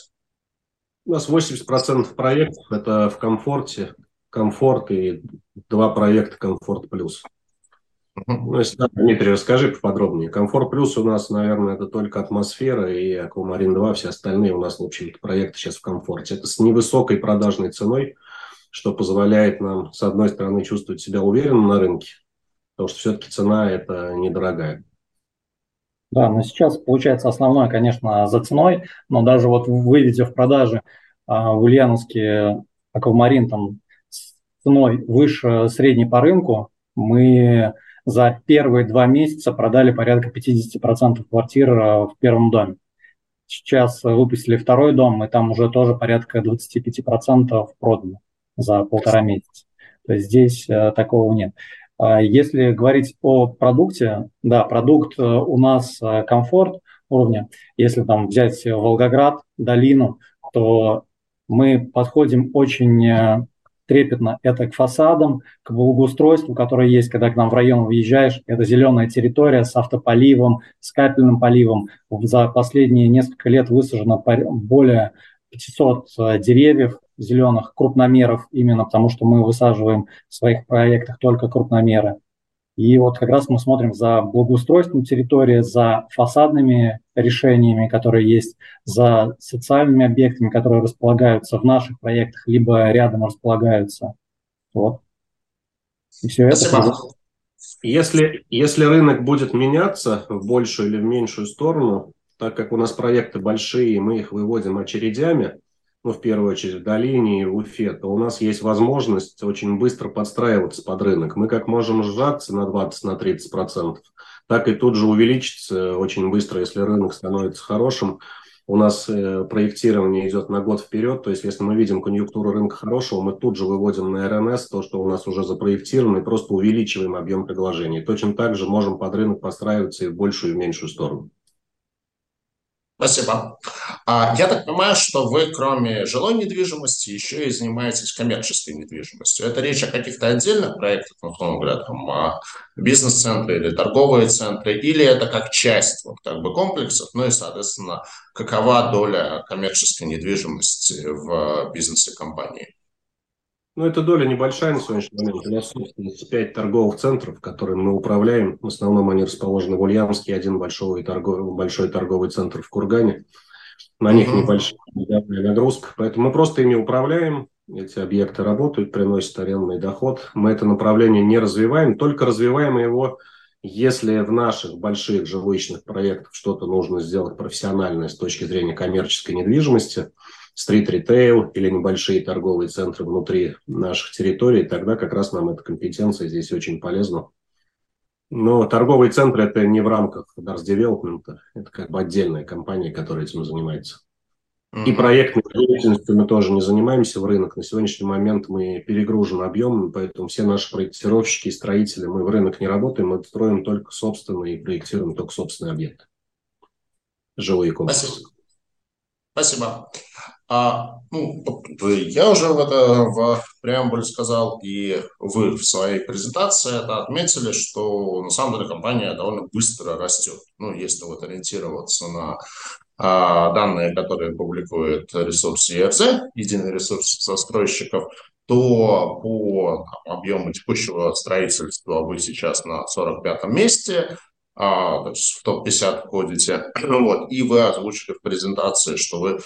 У 1.06 1.14
нас 1.14 1.30
80% 1.30 2.16
проектов 2.16 2.72
это 2.72 3.10
в 3.10 3.20
комфорте, 3.20 3.94
комфорт 4.30 4.92
и 4.92 5.22
два 5.70 5.90
проекта 5.90 6.38
комфорт 6.38 6.90
плюс. 6.90 7.24
Ну, 8.28 8.58
если, 8.58 8.78
да, 8.78 8.88
Дмитрий, 8.94 9.32
расскажи 9.32 9.70
поподробнее. 9.70 10.30
Комфорт 10.30 10.72
плюс 10.72 10.98
у 10.98 11.04
нас, 11.04 11.30
наверное, 11.30 11.76
это 11.76 11.88
только 11.88 12.22
атмосфера 12.22 12.92
и 12.92 13.14
Аквамарин 13.14 13.74
2, 13.74 13.94
все 13.94 14.10
остальные 14.10 14.54
у 14.54 14.62
нас, 14.62 14.80
в 14.80 14.84
общем-то, 14.84 15.20
проекты 15.20 15.60
сейчас 15.60 15.76
в 15.76 15.82
комфорте. 15.82 16.36
Это 16.36 16.48
с 16.48 16.60
невысокой 16.60 17.18
продажной 17.18 17.72
ценой, 17.72 18.16
что 18.70 18.94
позволяет 18.94 19.60
нам, 19.60 19.92
с 19.92 20.02
одной 20.02 20.30
стороны, 20.30 20.64
чувствовать 20.64 21.02
себя 21.02 21.22
уверенно 21.22 21.68
на 21.68 21.80
рынке, 21.80 22.12
потому 22.76 22.88
что 22.88 23.00
все-таки 23.00 23.30
цена 23.30 23.70
это 23.70 24.14
недорогая. 24.14 24.86
Да, 26.12 26.30
но 26.30 26.42
сейчас 26.42 26.78
получается 26.78 27.30
основное, 27.30 27.68
конечно, 27.68 28.28
за 28.28 28.44
ценой, 28.44 28.86
но 29.10 29.22
даже 29.22 29.48
вот 29.48 29.68
выведя 29.68 30.26
в 30.26 30.34
продажи 30.34 30.82
а, 31.28 31.54
в 31.54 31.64
Ульяновске 31.64 32.58
аквамарин 32.94 33.50
там 33.50 33.80
с 34.10 34.36
ценой 34.64 35.04
выше 35.06 35.68
средней 35.70 36.06
по 36.06 36.22
рынку, 36.22 36.70
мы 36.96 37.74
за 38.06 38.42
первые 38.46 38.86
два 38.86 39.08
месяца 39.08 39.52
продали 39.52 39.92
порядка 39.92 40.30
50% 40.30 41.24
квартир 41.30 41.70
а, 41.72 42.08
в 42.08 42.18
первом 42.20 42.52
доме. 42.52 42.76
Сейчас 43.48 44.04
выпустили 44.04 44.58
второй 44.58 44.94
дом, 44.94 45.24
и 45.24 45.28
там 45.28 45.52
уже 45.52 45.70
тоже 45.70 45.96
порядка 45.96 46.40
25% 46.40 47.68
продано 47.80 48.20
за 48.58 48.84
полтора 48.86 49.22
месяца. 49.22 49.66
То 50.06 50.14
есть 50.14 50.28
здесь 50.28 50.70
а, 50.70 50.92
такого 50.92 51.34
нет. 51.34 51.54
А 51.98 52.22
если 52.22 52.72
говорить 52.72 53.16
о 53.22 53.48
продукте, 53.48 54.30
да, 54.44 54.64
продукт 54.66 55.18
э, 55.18 55.24
у 55.24 55.58
нас 55.58 56.02
э, 56.02 56.24
комфорт 56.24 56.82
уровня. 57.10 57.48
Если 57.78 58.04
там 58.04 58.28
взять 58.28 58.66
Волгоград, 58.66 59.42
долину, 59.58 60.20
то 60.52 61.06
мы 61.48 61.90
подходим 61.94 62.52
очень 62.54 63.06
э, 63.08 63.46
трепетно 63.86 64.40
это 64.44 64.68
к 64.68 64.76
фасадам, 64.76 65.42
к 65.64 65.72
благоустройству, 65.72 66.54
которое 66.54 66.90
есть, 66.90 67.10
когда 67.10 67.30
к 67.30 67.38
нам 67.38 67.50
в 67.50 67.54
район 67.54 67.86
въезжаешь. 67.86 68.42
Это 68.46 68.66
зеленая 68.66 69.08
территория 69.08 69.64
с 69.64 69.74
автополивом, 69.76 70.60
с 70.82 70.92
капельным 70.92 71.40
поливом. 71.40 71.88
За 72.10 72.50
последние 72.50 73.08
несколько 73.08 73.48
лет 73.50 73.70
высажено 73.70 74.22
более 74.50 75.12
500 75.52 76.08
деревьев, 76.42 77.00
зеленых 77.18 77.74
крупномеров, 77.76 78.48
именно 78.52 78.86
потому 78.86 79.10
что 79.10 79.26
мы 79.26 79.44
высаживаем 79.44 80.08
в 80.28 80.34
своих 80.34 80.66
проектах 80.68 81.18
только 81.20 81.48
крупномеры. 81.48 82.16
И 82.76 82.98
вот 82.98 83.18
как 83.18 83.30
раз 83.30 83.48
мы 83.48 83.58
смотрим 83.58 83.94
за 83.94 84.22
благоустройством 84.22 85.04
территории, 85.04 85.62
за 85.62 86.08
фасадными 86.12 87.00
решениями, 87.16 87.88
которые 87.88 88.30
есть, 88.30 88.58
за 88.84 89.36
социальными 89.40 90.06
объектами, 90.06 90.50
которые 90.50 90.82
располагаются 90.82 91.58
в 91.58 91.64
наших 91.64 92.00
проектах, 92.02 92.46
либо 92.48 92.92
рядом 92.92 93.24
располагаются. 93.24 94.14
Вот. 94.74 95.00
И 96.22 96.28
все 96.28 96.52
Спасибо. 96.52 96.80
это. 96.80 96.94
Если, 97.82 98.46
если 98.50 98.84
рынок 98.84 99.24
будет 99.24 99.54
меняться 99.54 100.26
в 100.28 100.46
большую 100.46 100.90
или 100.90 100.98
в 100.98 101.04
меньшую 101.04 101.48
сторону, 101.48 102.12
так 102.38 102.56
как 102.56 102.74
у 102.74 102.78
нас 102.78 102.92
проекты 102.92 103.40
большие, 103.40 104.02
мы 104.02 104.20
их 104.20 104.32
выводим 104.34 104.78
очередями, 104.78 105.60
ну, 106.06 106.14
в 106.14 106.22
первую 106.22 106.52
очередь, 106.52 106.76
в 106.76 106.84
долине 106.84 107.42
и 107.42 107.46
в 107.46 107.56
Уфе, 107.56 107.92
то 107.92 108.14
у 108.14 108.20
нас 108.20 108.40
есть 108.40 108.62
возможность 108.62 109.42
очень 109.42 109.80
быстро 109.80 110.08
подстраиваться 110.08 110.84
под 110.84 111.02
рынок. 111.02 111.36
Мы 111.36 111.48
как 111.48 111.68
можем 111.68 112.04
сжаться 112.04 112.56
на 112.56 112.68
20-30%, 112.68 113.86
на 113.86 113.96
так 114.48 114.68
и 114.68 114.76
тут 114.76 114.94
же 114.94 115.08
увеличиться 115.08 115.98
очень 115.98 116.30
быстро, 116.30 116.60
если 116.60 116.82
рынок 116.82 117.12
становится 117.16 117.64
хорошим. 117.64 118.20
У 118.68 118.78
нас 118.78 119.10
э, 119.10 119.46
проектирование 119.46 120.30
идет 120.30 120.50
на 120.50 120.62
год 120.62 120.82
вперед, 120.82 121.24
то 121.24 121.32
есть 121.32 121.44
если 121.44 121.64
мы 121.64 121.76
видим 121.76 122.04
конъюнктуру 122.04 122.52
рынка 122.52 122.76
хорошего, 122.76 123.24
мы 123.24 123.34
тут 123.34 123.58
же 123.58 123.66
выводим 123.66 124.12
на 124.12 124.30
РНС 124.30 124.68
то, 124.68 124.84
что 124.84 125.02
у 125.02 125.10
нас 125.10 125.26
уже 125.26 125.44
запроектировано, 125.44 126.18
и 126.18 126.24
просто 126.24 126.54
увеличиваем 126.54 127.16
объем 127.16 127.48
предложений. 127.48 128.02
Точно 128.02 128.36
так 128.36 128.56
же 128.56 128.68
можем 128.68 129.00
под 129.00 129.16
рынок 129.16 129.42
подстраиваться 129.42 130.06
и 130.06 130.10
в 130.10 130.16
большую 130.16 130.54
и 130.54 130.56
в 130.56 130.58
меньшую 130.60 130.90
сторону. 130.90 131.32
Спасибо. 132.98 133.60
А, 134.06 134.34
я 134.38 134.48
так 134.48 134.66
понимаю, 134.66 134.96
что 134.96 135.28
вы, 135.28 135.52
кроме 135.52 136.06
жилой 136.06 136.34
недвижимости, 136.36 137.10
еще 137.10 137.46
и 137.46 137.50
занимаетесь 137.52 138.14
коммерческой 138.14 138.76
недвижимостью. 138.76 139.48
Это 139.48 139.60
речь 139.60 139.84
о 139.84 139.92
каких-то 139.92 140.28
отдельных 140.28 140.78
проектах, 140.78 141.18
условно 141.22 141.60
говоря, 141.60 141.84
там, 141.84 142.40
бизнес-центры 142.78 143.58
или 143.58 143.76
торговые 143.76 144.30
центры, 144.30 144.80
или 144.80 145.04
это 145.04 145.28
как 145.28 145.52
часть 145.52 146.06
вот, 146.06 146.18
как 146.24 146.42
бы 146.42 146.54
комплексов, 146.54 147.10
ну 147.14 147.26
и, 147.26 147.32
соответственно, 147.32 148.04
какова 148.34 148.90
доля 148.94 149.44
коммерческой 149.50 150.06
недвижимости 150.08 151.06
в 151.06 151.72
бизнесе 151.74 152.14
компании? 152.16 152.76
Ну, 153.78 153.86
эта 153.86 154.02
доля 154.02 154.26
небольшая 154.26 154.74
на 154.74 154.80
сегодняшний 154.80 155.18
момент. 155.18 155.48
У 155.48 155.54
нас, 155.54 155.70
собственно, 155.70 156.10
пять 156.32 156.54
торговых 156.54 156.96
центров, 156.96 157.42
которыми 157.42 157.82
мы 157.82 157.94
управляем. 157.94 158.58
В 158.62 158.68
основном 158.68 159.10
они 159.10 159.24
расположены 159.24 159.76
в 159.76 159.82
Ульяновске, 159.82 160.34
один 160.34 160.58
большой 160.60 161.04
торговый, 161.04 161.54
большой 161.54 161.90
торговый 161.90 162.30
центр 162.30 162.62
в 162.62 162.70
Кургане. 162.70 163.26
На 164.00 164.14
них 164.14 164.30
uh-huh. 164.30 164.44
небольшая 164.44 164.78
нагрузка. 164.94 165.90
Поэтому 165.98 166.28
мы 166.28 166.32
просто 166.32 166.62
ими 166.62 166.76
управляем. 166.76 167.50
Эти 167.68 168.00
объекты 168.00 168.44
работают, 168.44 168.94
приносят 168.94 169.38
арендный 169.40 169.80
доход. 169.80 170.32
Мы 170.36 170.52
это 170.52 170.66
направление 170.66 171.24
не 171.24 171.38
развиваем, 171.38 171.98
только 171.98 172.26
развиваем 172.26 172.78
его, 172.78 173.20
если 173.62 174.20
в 174.20 174.32
наших 174.32 174.78
больших 174.78 175.26
жилищных 175.26 175.84
проектах 175.84 176.30
что-то 176.34 176.66
нужно 176.66 177.02
сделать 177.02 177.36
профессиональное 177.36 178.08
с 178.08 178.16
точки 178.16 178.46
зрения 178.46 178.74
коммерческой 178.74 179.36
недвижимости– 179.36 180.12
стрит-ритейл 180.56 181.50
или 181.50 181.70
небольшие 181.70 182.22
торговые 182.22 182.70
центры 182.70 183.06
внутри 183.06 183.56
наших 183.68 184.12
территорий, 184.12 184.64
тогда 184.64 184.96
как 184.96 185.14
раз 185.14 185.34
нам 185.34 185.50
эта 185.50 185.62
компетенция 185.62 186.28
здесь 186.28 186.52
очень 186.52 186.80
полезна. 186.80 187.30
Но 188.32 188.66
торговые 188.66 189.12
центры– 189.12 189.44
это 189.46 189.68
не 189.68 189.82
в 189.82 189.88
рамках 189.88 190.34
Dars 190.40 190.64
Development, 190.68 191.24
это 191.54 191.70
как 191.70 191.92
бы 191.92 192.00
отдельная 192.00 192.44
компания, 192.44 192.92
которая 192.92 193.26
этим 193.26 193.46
занимается. 193.46 194.00
И 194.86 194.92
проектной 194.92 195.44
деятельностью 195.54 196.18
мы 196.18 196.28
тоже 196.28 196.52
не 196.52 196.60
занимаемся 196.60 197.22
в 197.22 197.26
рынок. 197.26 197.56
На 197.56 197.64
сегодняшний 197.64 198.06
момент 198.06 198.50
мы 198.50 198.84
перегружены 198.86 199.44
объемом, 199.44 199.94
поэтому 199.94 200.28
все 200.28 200.44
наши 200.44 200.70
проектировщики 200.70 201.48
и 201.48 201.52
строители, 201.52 202.08
мы 202.08 202.26
в 202.26 202.30
рынок 202.30 202.60
не 202.60 202.68
работаем, 202.68 203.10
мы 203.10 203.24
строим 203.24 203.64
только 203.64 203.92
собственные 203.92 204.56
и 204.56 204.62
проектируем 204.62 205.16
только 205.16 205.32
собственные 205.32 205.74
объекты. 205.74 206.06
Жилые 207.38 207.72
комплексы. 207.72 208.08
Спасибо. 208.08 208.30
Спасибо. 209.34 209.92
А, 210.48 211.00
ну, 211.12 211.44
я 211.82 212.30
уже 212.30 212.50
в 212.50 212.60
это 212.60 213.06
в 213.06 213.44
преамбуле 213.62 214.04
сказал, 214.04 214.60
и 214.64 215.02
вы 215.20 215.52
в 215.58 215.66
своей 215.66 216.02
презентации 216.02 216.84
это 216.84 217.04
отметили, 217.04 217.52
что 217.52 218.22
на 218.22 218.30
самом 218.30 218.60
деле 218.60 218.70
компания 218.70 219.14
довольно 219.16 219.48
быстро 219.52 219.98
растет. 219.98 220.40
Ну, 220.60 220.74
если 220.74 221.06
вот 221.06 221.24
ориентироваться 221.24 222.08
на 222.08 222.38
а, 222.98 223.54
данные, 223.54 223.96
которые 223.96 224.36
публикует 224.36 225.14
ресурс 225.16 225.70
ERZ, 225.72 226.30
единый 226.36 226.72
ресурс 226.72 227.24
застройщиков, 227.26 228.06
то 228.48 229.20
по 229.24 229.86
объему 230.06 230.54
текущего 230.54 231.12
строительства 231.14 232.02
вы 232.02 232.20
сейчас 232.20 232.64
на 232.66 232.84
45-м 232.96 233.52
месте, 233.52 234.18
а, 234.56 235.04
то 235.04 235.10
есть 235.10 235.40
в 235.40 235.44
топ-50 235.44 236.08
входите, 236.08 236.66
вот, 236.84 237.32
и 237.32 237.42
вы 237.42 237.62
озвучили 237.62 238.16
в 238.16 238.22
презентации, 238.22 238.96
что 238.96 239.20
вы 239.20 239.40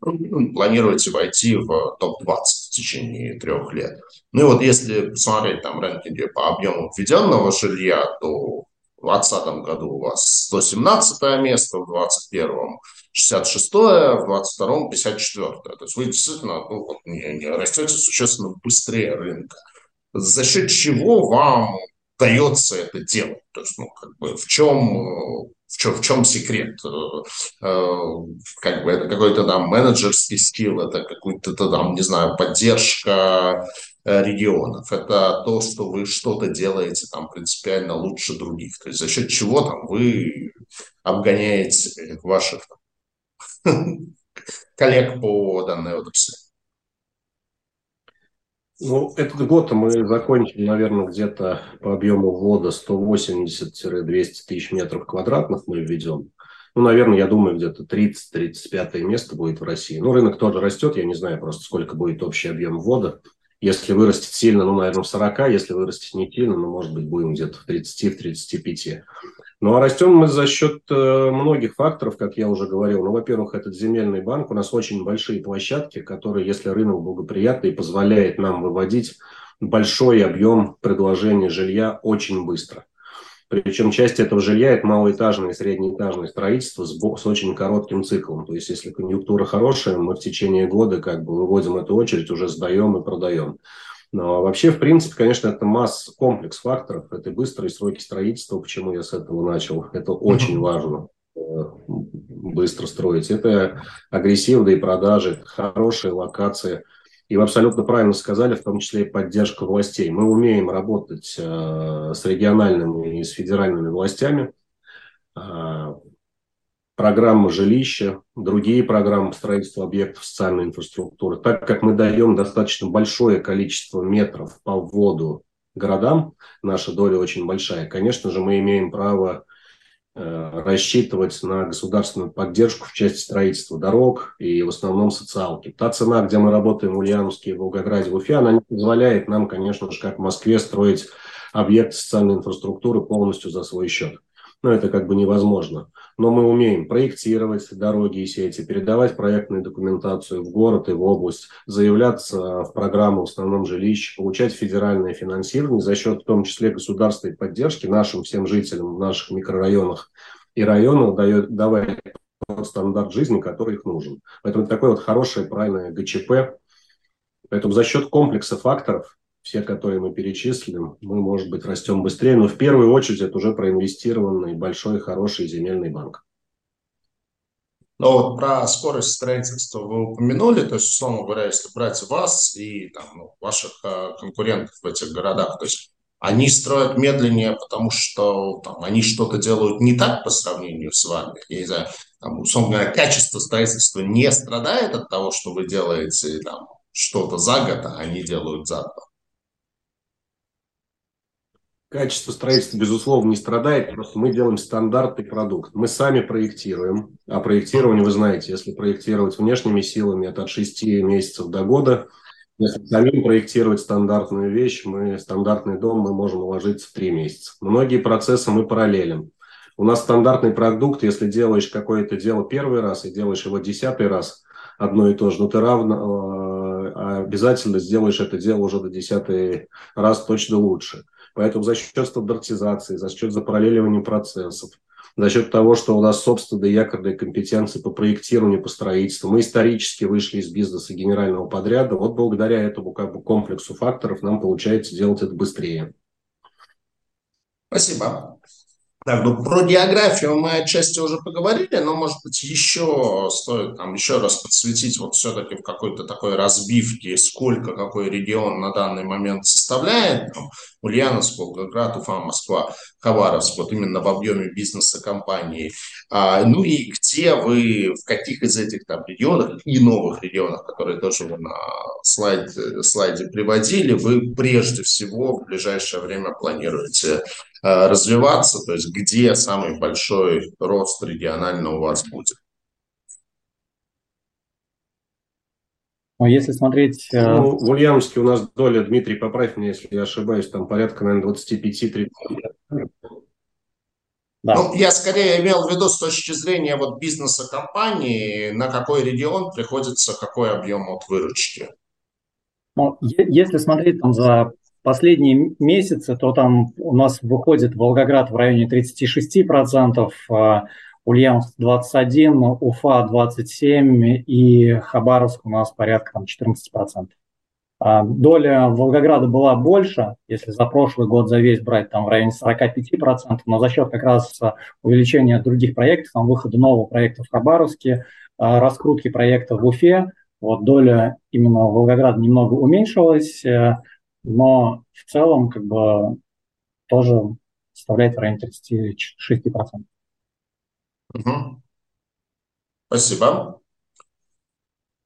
планируете 0.00 1.10
войти 1.10 1.56
в 1.56 1.96
топ-20 1.98 2.36
в 2.36 2.70
течение 2.70 3.38
трех 3.38 3.72
лет. 3.72 3.98
Ну 4.32 4.40
и 4.40 4.44
вот 4.44 4.62
если 4.62 5.10
посмотреть 5.10 5.62
там 5.62 5.80
рэнкинги 5.80 6.26
по 6.26 6.48
объему 6.48 6.90
введенного 6.96 7.52
жилья, 7.52 8.04
то 8.20 8.64
в 8.98 9.06
2020 9.06 9.64
году 9.64 9.90
у 9.90 10.00
вас 10.00 10.46
117 10.46 11.22
место, 11.40 11.78
в 11.78 11.86
2021 11.86 12.78
66 13.12 13.74
в 13.74 14.26
22 14.26 14.90
54 14.90 15.50
То 15.62 15.84
есть 15.84 15.96
вы 15.96 16.04
действительно 16.06 16.68
ну, 16.68 16.88
не, 17.04 17.38
не 17.38 17.48
растете 17.48 17.94
существенно 17.94 18.54
быстрее 18.62 19.14
рынка. 19.14 19.56
За 20.12 20.44
счет 20.44 20.70
чего 20.70 21.28
вам 21.28 21.74
дается 22.18 22.76
это 22.76 23.00
делать? 23.00 23.42
То 23.52 23.60
есть, 23.60 23.78
ну, 23.78 23.88
как 24.00 24.16
бы, 24.18 24.36
в 24.36 24.46
чем 24.46 25.48
в 25.68 25.76
чем, 25.76 25.94
в 25.94 26.00
чем 26.00 26.24
секрет? 26.24 26.78
Э, 26.84 26.88
э, 27.62 27.96
как 28.60 28.84
бы 28.84 28.90
это 28.90 29.08
какой-то 29.08 29.44
там 29.44 29.68
менеджерский 29.68 30.38
скилл, 30.38 30.80
это 30.80 31.04
какой-то 31.04 31.54
там, 31.54 31.94
не 31.94 32.02
знаю, 32.02 32.36
поддержка 32.36 33.66
Э, 34.08 34.22
регионов. 34.22 34.90
Это 34.90 35.42
то, 35.44 35.60
что 35.60 35.90
вы 35.90 36.06
что-то 36.06 36.48
делаете 36.48 37.06
там 37.12 37.28
принципиально 37.28 37.94
лучше 37.94 38.38
других. 38.38 38.78
То 38.78 38.88
есть 38.88 39.00
за 39.00 39.06
счет 39.06 39.28
чего 39.28 39.60
там 39.60 39.86
вы 39.86 40.52
обгоняете 41.02 42.18
ваших 42.22 42.66
коллег 44.76 45.20
по 45.20 45.62
данной 45.66 45.98
отрасли. 45.98 46.36
Ну, 48.80 49.12
этот 49.16 49.44
год 49.48 49.72
мы 49.72 49.90
закончили, 50.06 50.64
наверное, 50.64 51.06
где-то 51.06 51.62
по 51.80 51.94
объему 51.94 52.30
ввода 52.30 52.68
180-200 52.68 54.46
тысяч 54.46 54.70
метров 54.70 55.04
квадратных 55.04 55.62
мы 55.66 55.80
введем. 55.80 56.30
Ну, 56.76 56.82
наверное, 56.82 57.18
я 57.18 57.26
думаю, 57.26 57.56
где-то 57.56 57.82
30-35 57.82 59.00
место 59.00 59.34
будет 59.34 59.60
в 59.60 59.64
России. 59.64 59.98
Ну, 59.98 60.12
рынок 60.12 60.38
тоже 60.38 60.60
растет, 60.60 60.96
я 60.96 61.04
не 61.04 61.14
знаю 61.14 61.40
просто, 61.40 61.64
сколько 61.64 61.96
будет 61.96 62.22
общий 62.22 62.48
объем 62.48 62.78
ввода. 62.78 63.20
Если 63.60 63.92
вырастет 63.92 64.32
сильно, 64.32 64.64
ну, 64.64 64.76
наверное, 64.76 65.02
в 65.02 65.08
40, 65.08 65.50
если 65.50 65.72
вырастет 65.72 66.14
не 66.14 66.30
сильно, 66.30 66.56
ну, 66.56 66.70
может 66.70 66.94
быть, 66.94 67.06
будем 67.06 67.34
где-то 67.34 67.58
в 67.58 67.64
30, 67.64 68.14
в 68.14 68.18
35. 68.18 69.02
Ну, 69.60 69.74
а 69.74 69.80
растем 69.80 70.14
мы 70.14 70.28
за 70.28 70.46
счет 70.46 70.82
э, 70.88 71.30
многих 71.30 71.74
факторов, 71.74 72.16
как 72.16 72.36
я 72.36 72.48
уже 72.48 72.68
говорил. 72.68 73.04
Ну, 73.04 73.10
во-первых, 73.10 73.54
этот 73.54 73.74
земельный 73.74 74.20
банк. 74.20 74.52
У 74.52 74.54
нас 74.54 74.72
очень 74.72 75.02
большие 75.02 75.42
площадки, 75.42 76.00
которые, 76.00 76.46
если 76.46 76.68
рынок 76.68 77.00
благоприятный, 77.02 77.72
позволяет 77.72 78.38
нам 78.38 78.62
выводить 78.62 79.18
большой 79.60 80.24
объем 80.24 80.76
предложения 80.80 81.48
жилья 81.48 81.98
очень 82.04 82.46
быстро. 82.46 82.84
Причем 83.48 83.90
часть 83.90 84.20
этого 84.20 84.40
жилья– 84.40 84.72
это 84.74 84.86
малоэтажное 84.86 85.50
и 85.50 85.54
среднеэтажное 85.54 86.28
строительство 86.28 86.84
с, 86.84 86.96
с 86.96 87.26
очень 87.26 87.54
коротким 87.56 88.04
циклом. 88.04 88.46
То 88.46 88.54
есть, 88.54 88.68
если 88.68 88.90
конъюнктура 88.90 89.44
хорошая, 89.44 89.96
мы 89.96 90.14
в 90.14 90.20
течение 90.20 90.68
года 90.68 91.00
как 91.00 91.24
бы 91.24 91.34
выводим 91.34 91.78
эту 91.78 91.96
очередь, 91.96 92.30
уже 92.30 92.46
сдаем 92.46 92.96
и 92.96 93.02
продаем. 93.04 93.58
Но 94.12 94.42
вообще, 94.42 94.70
в 94.70 94.78
принципе, 94.78 95.14
конечно, 95.16 95.48
это 95.48 95.64
масс, 95.64 96.10
комплекс 96.16 96.58
факторов. 96.58 97.12
Это 97.12 97.30
быстрые 97.30 97.70
сроки 97.70 98.00
строительства, 98.00 98.58
почему 98.58 98.92
я 98.92 99.02
с 99.02 99.12
этого 99.12 99.48
начал. 99.48 99.86
Это 99.92 100.12
очень 100.12 100.58
важно 100.58 101.08
э, 101.36 101.40
быстро 101.86 102.86
строить. 102.86 103.30
Это 103.30 103.82
агрессивные 104.10 104.78
продажи, 104.78 105.42
хорошие 105.44 106.12
локации– 106.12 106.82
и 107.28 107.36
вы 107.36 107.42
абсолютно 107.42 107.84
правильно 107.84 108.14
сказали, 108.14 108.54
в 108.54 108.62
том 108.62 108.78
числе 108.78 109.02
и 109.02 109.10
поддержка 109.10 109.66
властей. 109.66 110.08
Мы 110.10 110.24
умеем 110.24 110.70
работать 110.70 111.36
э, 111.38 112.12
с 112.14 112.24
региональными 112.24 113.20
и 113.20 113.24
с 113.24 113.32
федеральными 113.32 113.88
властями. 113.88 114.52
Программы 116.98 117.48
жилища, 117.48 118.20
другие 118.36 118.82
программы 118.84 119.32
строительства 119.32 119.84
объектов 119.84 120.24
социальной 120.24 120.64
инфраструктуры. 120.64 121.38
Так 121.38 121.66
как 121.66 121.82
мы 121.82 121.94
даем 121.94 122.36
достаточно 122.36 122.90
большое 122.90 123.40
количество 123.40 124.02
метров 124.02 124.58
по 124.64 124.78
вводу 124.78 125.44
городам, 125.74 126.34
наша 126.62 126.92
доля 126.92 127.16
очень 127.16 127.46
большая, 127.46 127.86
конечно 127.86 128.30
же, 128.30 128.40
мы 128.40 128.58
имеем 128.58 128.90
право 128.90 129.46
Э, 130.20 130.62
рассчитывать 130.64 131.40
на 131.44 131.66
государственную 131.66 132.32
поддержку 132.32 132.88
в 132.88 132.92
части 132.92 133.18
строительства 133.18 133.78
дорог 133.78 134.34
и 134.40 134.62
в 134.62 134.68
основном 134.68 135.12
социалки. 135.12 135.70
Та 135.70 135.90
цена, 135.90 136.22
где 136.22 136.38
мы 136.38 136.50
работаем 136.50 136.94
в 136.94 136.98
Ульяновске, 136.98 137.54
в 137.54 137.58
Волгограде, 137.58 138.10
в 138.10 138.16
Уфе, 138.16 138.34
она 138.34 138.50
не 138.50 138.60
позволяет 138.60 139.28
нам, 139.28 139.46
конечно 139.46 139.88
же, 139.92 140.00
как 140.00 140.18
в 140.18 140.20
Москве, 140.20 140.58
строить 140.58 141.06
объекты 141.52 141.94
социальной 141.94 142.34
инфраструктуры 142.34 143.00
полностью 143.00 143.52
за 143.52 143.62
свой 143.62 143.86
счет. 143.86 144.16
Но 144.62 144.72
это 144.72 144.88
как 144.88 145.06
бы 145.06 145.14
невозможно. 145.14 145.90
Но 146.16 146.32
мы 146.32 146.42
умеем 146.48 146.88
проектировать 146.88 147.68
дороги 147.70 148.18
и 148.18 148.26
сети, 148.26 148.64
передавать 148.64 149.16
проектную 149.16 149.62
документацию 149.62 150.42
в 150.42 150.50
город 150.50 150.88
и 150.88 150.92
в 150.92 151.02
область, 151.02 151.48
заявляться 151.66 152.64
в 152.64 152.72
программу 152.72 153.20
в 153.20 153.30
основном 153.30 153.66
жилищ, 153.66 154.16
получать 154.16 154.52
федеральное 154.52 155.14
финансирование 155.14 155.80
за 155.80 155.94
счет 155.94 156.22
в 156.22 156.24
том 156.24 156.42
числе 156.42 156.70
государственной 156.70 157.36
поддержки 157.36 157.86
нашим 157.86 158.24
всем 158.24 158.48
жителям 158.48 158.96
в 158.96 158.98
наших 158.98 159.30
микрорайонах 159.30 160.10
и 160.56 160.64
районах, 160.64 161.14
дает, 161.14 161.54
давая 161.54 162.00
тот 162.48 162.66
стандарт 162.66 163.12
жизни, 163.12 163.40
который 163.40 163.74
их 163.74 163.84
нужен. 163.84 164.20
Поэтому 164.42 164.64
это 164.64 164.74
такое 164.74 164.90
вот 164.90 165.00
хорошее, 165.00 165.46
правильное 165.46 165.92
ГЧП. 165.92 166.58
Поэтому 167.48 167.72
за 167.72 167.84
счет 167.84 168.08
комплекса 168.08 168.56
факторов 168.56 169.17
все, 169.48 169.62
которые 169.62 169.98
мы 169.98 170.12
перечислим, 170.12 170.98
мы, 171.00 171.16
может 171.22 171.48
быть, 171.48 171.64
растем 171.64 172.02
быстрее, 172.02 172.36
но 172.36 172.48
в 172.48 172.58
первую 172.58 172.92
очередь 172.92 173.22
это 173.22 173.34
уже 173.38 173.54
проинвестированный 173.54 174.52
большой, 174.52 175.00
хороший 175.00 175.46
земельный 175.46 175.88
банк. 175.88 176.26
Но 177.98 178.12
вот 178.12 178.36
про 178.36 178.66
скорость 178.68 179.14
строительства 179.14 179.80
вы 179.80 180.12
упомянули, 180.12 180.60
то 180.66 180.74
есть, 180.74 180.88
условно 180.88 181.22
говоря, 181.22 181.46
если 181.46 181.70
брать 181.74 182.00
вас 182.10 182.54
и 182.56 182.90
там, 182.90 183.06
ну, 183.16 183.34
ваших 183.40 183.72
э, 183.84 184.10
конкурентов 184.20 184.76
в 184.82 184.86
этих 184.86 185.12
городах, 185.12 185.58
то 185.58 185.64
есть 185.64 185.92
они 186.20 186.50
строят 186.50 186.98
медленнее, 186.98 187.56
потому 187.56 187.90
что 187.90 188.60
там, 188.62 188.84
они 188.84 189.02
что-то 189.02 189.38
делают 189.38 189.80
не 189.80 189.96
так 189.96 190.24
по 190.24 190.30
сравнению 190.30 190.92
с 190.92 191.06
вами. 191.06 191.40
Я 191.48 191.60
не 191.60 191.66
знаю, 191.66 191.88
там, 192.20 192.40
условно 192.40 192.76
говоря, 192.76 192.90
качество 192.90 193.38
строительства 193.38 194.00
не 194.00 194.30
страдает 194.30 194.94
от 194.94 195.08
того, 195.08 195.30
что 195.30 195.54
вы 195.54 195.66
делаете 195.66 196.38
там, 196.40 196.68
что-то 196.92 197.38
за 197.38 197.64
год, 197.64 197.86
а 197.86 197.96
они 197.96 198.22
делают 198.22 198.68
за 198.68 198.82
два. 198.82 199.07
Качество 201.90 202.32
строительства, 202.32 202.76
безусловно, 202.76 203.30
не 203.30 203.36
страдает, 203.36 203.94
просто 203.94 204.18
мы 204.18 204.30
делаем 204.30 204.58
стандартный 204.58 205.24
продукт. 205.24 205.70
Мы 205.72 205.88
сами 205.88 206.20
проектируем, 206.20 207.16
а 207.26 207.40
проектирование, 207.40 208.04
вы 208.04 208.10
знаете, 208.10 208.52
если 208.52 208.72
проектировать 208.72 209.38
внешними 209.38 209.80
силами, 209.80 210.26
это 210.26 210.42
от 210.42 210.50
6 210.50 210.84
месяцев 211.02 211.46
до 211.46 211.64
года. 211.64 212.08
Если 212.58 212.84
самим 212.84 213.22
проектировать 213.22 213.80
стандартную 213.80 214.52
вещь, 214.52 214.84
мы 214.84 215.18
стандартный 215.18 215.78
дом 215.78 216.00
мы 216.00 216.12
можем 216.12 216.40
уложиться 216.40 216.88
в 216.88 216.92
3 216.92 217.10
месяца. 217.10 217.52
Многие 217.62 217.98
процессы 217.98 218.50
мы 218.50 218.66
параллелим. 218.66 219.30
У 219.78 219.84
нас 219.84 220.02
стандартный 220.02 220.50
продукт, 220.50 221.02
если 221.02 221.26
делаешь 221.26 221.68
какое-то 221.68 222.16
дело 222.16 222.46
первый 222.46 222.80
раз 222.80 223.06
и 223.06 223.14
делаешь 223.14 223.46
его 223.46 223.60
десятый 223.60 224.08
раз, 224.08 224.42
одно 224.76 225.08
и 225.08 225.14
то 225.14 225.30
же, 225.30 225.40
но 225.40 225.48
ты 225.48 225.58
равно 225.58 226.84
э, 226.84 227.22
обязательно 227.22 227.78
сделаешь 227.78 228.20
это 228.20 228.36
дело 228.36 228.58
уже 228.58 228.78
до 228.78 228.90
десятый 228.90 229.68
раз 229.94 230.26
точно 230.26 230.58
лучше. 230.58 231.04
Поэтому 231.38 231.62
за 231.62 231.76
счет 231.76 232.04
стандартизации, 232.04 232.96
за 232.96 233.08
счет 233.08 233.32
запараллеливания 233.32 234.00
процессов, 234.00 234.72
за 235.16 235.30
счет 235.30 235.52
того, 235.52 235.76
что 235.76 235.96
у 235.96 236.02
нас 236.02 236.20
собственные 236.24 236.72
якорные 236.72 237.14
компетенции 237.14 237.80
по 237.80 237.92
проектированию, 237.92 238.60
по 238.60 238.68
строительству. 238.68 239.30
Мы 239.30 239.38
исторически 239.38 240.04
вышли 240.04 240.38
из 240.38 240.50
бизнеса 240.50 240.94
генерального 240.94 241.46
подряда. 241.46 241.94
Вот 241.94 242.16
благодаря 242.16 242.60
этому 242.60 242.90
как 242.90 243.12
бы 243.12 243.22
комплексу 243.22 243.76
факторов 243.76 244.20
нам 244.20 244.40
получается 244.40 244.96
делать 244.96 245.22
это 245.22 245.32
быстрее. 245.32 245.94
Спасибо. 247.68 248.40
Так, 249.06 249.24
ну 249.24 249.42
про 249.42 249.62
географию 249.62 250.36
мы 250.38 250.50
отчасти 250.50 250.98
уже 250.98 251.18
поговорили, 251.18 251.76
но, 251.76 251.94
может 251.94 252.18
быть, 252.24 252.42
еще 252.42 253.28
стоит 253.30 253.76
там 253.76 253.94
еще 253.94 254.18
раз 254.18 254.42
подсветить 254.42 254.98
вот 254.98 255.14
все-таки 255.14 255.54
в 255.54 255.62
какой-то 255.62 256.04
такой 256.04 256.34
разбивке, 256.34 257.16
сколько 257.16 257.74
какой 257.74 258.10
регион 258.10 258.60
на 258.60 258.72
данный 258.72 259.04
момент 259.04 259.46
составляет. 259.46 260.32
Там, 260.34 260.50
Ульяновск, 260.82 261.38
Волгоград, 261.38 261.96
Уфа, 261.96 262.18
Москва, 262.18 262.74
Хабаровск, 263.00 263.56
вот 263.58 263.72
именно 263.72 264.00
в 264.00 264.08
объеме 264.08 264.52
бизнеса 264.52 265.00
компании. 265.00 265.72
А, 266.10 266.44
ну 266.44 266.64
и 266.64 266.90
где 266.90 267.34
вы, 267.34 267.94
в 267.94 268.04
каких 268.04 268.42
из 268.42 268.56
этих 268.56 268.84
там 268.84 269.04
регионах 269.06 269.60
и 269.64 269.78
новых 269.78 270.22
регионах, 270.22 270.66
которые 270.66 271.00
тоже 271.00 271.24
вы 271.24 271.38
на 271.38 271.56
слайде, 272.02 272.82
слайде 272.82 273.26
приводили, 273.26 273.92
вы 273.92 274.34
прежде 274.34 274.82
всего 274.82 275.38
в 275.38 275.44
ближайшее 275.46 276.02
время 276.02 276.34
планируете 276.34 277.22
развиваться, 277.62 278.58
то 278.64 278.72
есть 278.72 278.92
где 278.92 279.34
самый 279.34 279.78
большой 279.78 280.52
рост 280.58 281.02
регионально 281.02 281.76
у 281.76 281.80
вас 281.80 282.06
будет? 282.08 282.36
Но 286.18 286.26
если 286.26 286.52
смотреть... 286.52 287.08
Э, 287.12 287.36
ну, 287.36 287.56
в 287.58 287.70
Ульяновске 287.70 288.20
у 288.20 288.24
нас 288.24 288.48
доля, 288.54 288.82
Дмитрий, 288.82 289.14
поправь 289.14 289.56
меня, 289.56 289.68
если 289.68 289.88
я 289.92 290.02
ошибаюсь, 290.02 290.50
там 290.50 290.66
порядка, 290.66 291.04
наверное, 291.04 291.32
25-30. 291.32 292.08
Да. 294.42 294.54
Ну, 294.54 294.74
я 294.74 294.90
скорее 294.90 295.40
имел 295.40 295.66
в 295.66 295.70
виду 295.70 295.88
с 295.88 295.98
точки 295.98 296.32
зрения 296.32 296.76
вот 296.76 297.00
бизнеса 297.00 297.48
компании, 297.48 298.50
на 298.50 298.68
какой 298.68 299.02
регион 299.04 299.52
приходится 299.52 300.18
какой 300.18 300.50
объем 300.50 300.88
от 300.88 301.08
выручки. 301.08 301.68
Ну, 302.76 302.96
если 303.00 303.58
смотреть 303.58 304.00
там 304.00 304.12
за 304.12 304.52
последние 304.88 305.54
месяцы, 305.58 306.16
то 306.16 306.32
там 306.32 306.68
у 306.78 306.96
нас 306.96 307.18
выходит 307.20 307.76
Волгоград 307.76 308.30
в 308.30 308.36
районе 308.36 308.66
36%, 308.66 310.08
а 310.30 310.64
Ульяновск 311.04 311.52
21, 311.58 312.56
Уфа 312.58 313.06
27 313.06 314.24
и 314.26 314.78
Хабаровск 314.80 315.44
у 315.44 315.50
нас 315.50 315.72
порядка 315.72 316.12
там, 316.14 316.24
14%. 316.24 317.08
А 317.80 318.02
доля 318.02 318.68
Волгограда 318.68 319.26
была 319.26 319.56
больше, 319.56 320.14
если 320.26 320.52
за 320.52 320.64
прошлый 320.64 321.06
год 321.06 321.28
за 321.28 321.38
весь 321.38 321.60
брать, 321.60 321.90
там 321.90 322.06
в 322.06 322.08
районе 322.08 322.30
45%, 322.30 323.40
но 323.44 323.58
за 323.58 323.68
счет 323.68 323.90
как 323.90 324.02
раз 324.02 324.40
увеличения 324.82 325.38
других 325.42 325.74
проектов, 325.74 326.12
там 326.14 326.26
выхода 326.26 326.56
нового 326.56 326.86
проекта 326.86 327.24
в 327.24 327.28
Хабаровске, 327.28 328.06
а, 328.38 328.58
раскрутки 328.58 329.08
проекта 329.10 329.58
в 329.58 329.66
Уфе, 329.66 330.12
вот 330.40 330.64
доля 330.64 331.16
именно 331.30 331.66
Волгограда 331.66 332.18
немного 332.18 332.54
уменьшилась, 332.54 333.44
э, 333.44 333.76
но 334.24 334.84
в 334.92 335.10
целом 335.10 335.50
как 335.50 335.64
бы 335.64 336.18
тоже 336.86 337.20
составляет 337.72 338.14
в 338.14 338.18
районе 338.18 338.38
36%. 338.38 339.84
Угу. 341.14 341.62
Спасибо. 342.88 343.60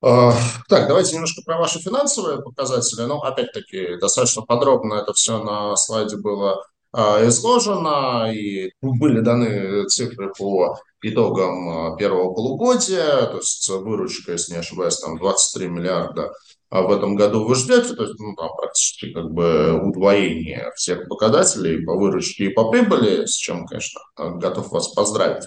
А, 0.00 0.32
так, 0.68 0.88
давайте 0.88 1.14
немножко 1.14 1.42
про 1.42 1.58
ваши 1.58 1.78
финансовые 1.78 2.42
показатели. 2.42 3.02
Ну, 3.02 3.18
опять-таки, 3.18 3.96
достаточно 4.00 4.42
подробно 4.42 4.94
это 4.94 5.12
все 5.12 5.42
на 5.42 5.76
слайде 5.76 6.16
было 6.16 6.64
а, 6.92 7.26
изложено, 7.28 8.32
и 8.32 8.72
были 8.82 9.20
даны 9.20 9.86
цифры 9.86 10.32
по 10.36 10.76
итогам 11.02 11.68
а, 11.68 11.96
первого 11.96 12.34
полугодия, 12.34 13.26
то 13.26 13.36
есть 13.36 13.68
выручка, 13.68 14.32
если 14.32 14.54
не 14.54 14.58
ошибаюсь, 14.58 14.98
там 14.98 15.18
23 15.18 15.68
миллиарда 15.68 16.32
в 16.80 16.90
этом 16.90 17.16
году 17.16 17.44
вы 17.44 17.54
ждете, 17.54 17.94
то 17.94 18.04
есть 18.04 18.18
ну, 18.18 18.34
там 18.34 18.48
практически 18.56 19.12
как 19.12 19.30
бы 19.30 19.78
удвоение 19.82 20.70
всех 20.74 21.06
показателей 21.06 21.84
по 21.84 21.94
выручке 21.94 22.46
и 22.46 22.48
по 22.48 22.70
прибыли, 22.70 23.26
с 23.26 23.34
чем, 23.34 23.66
конечно, 23.66 24.00
готов 24.16 24.70
вас 24.70 24.88
поздравить. 24.88 25.44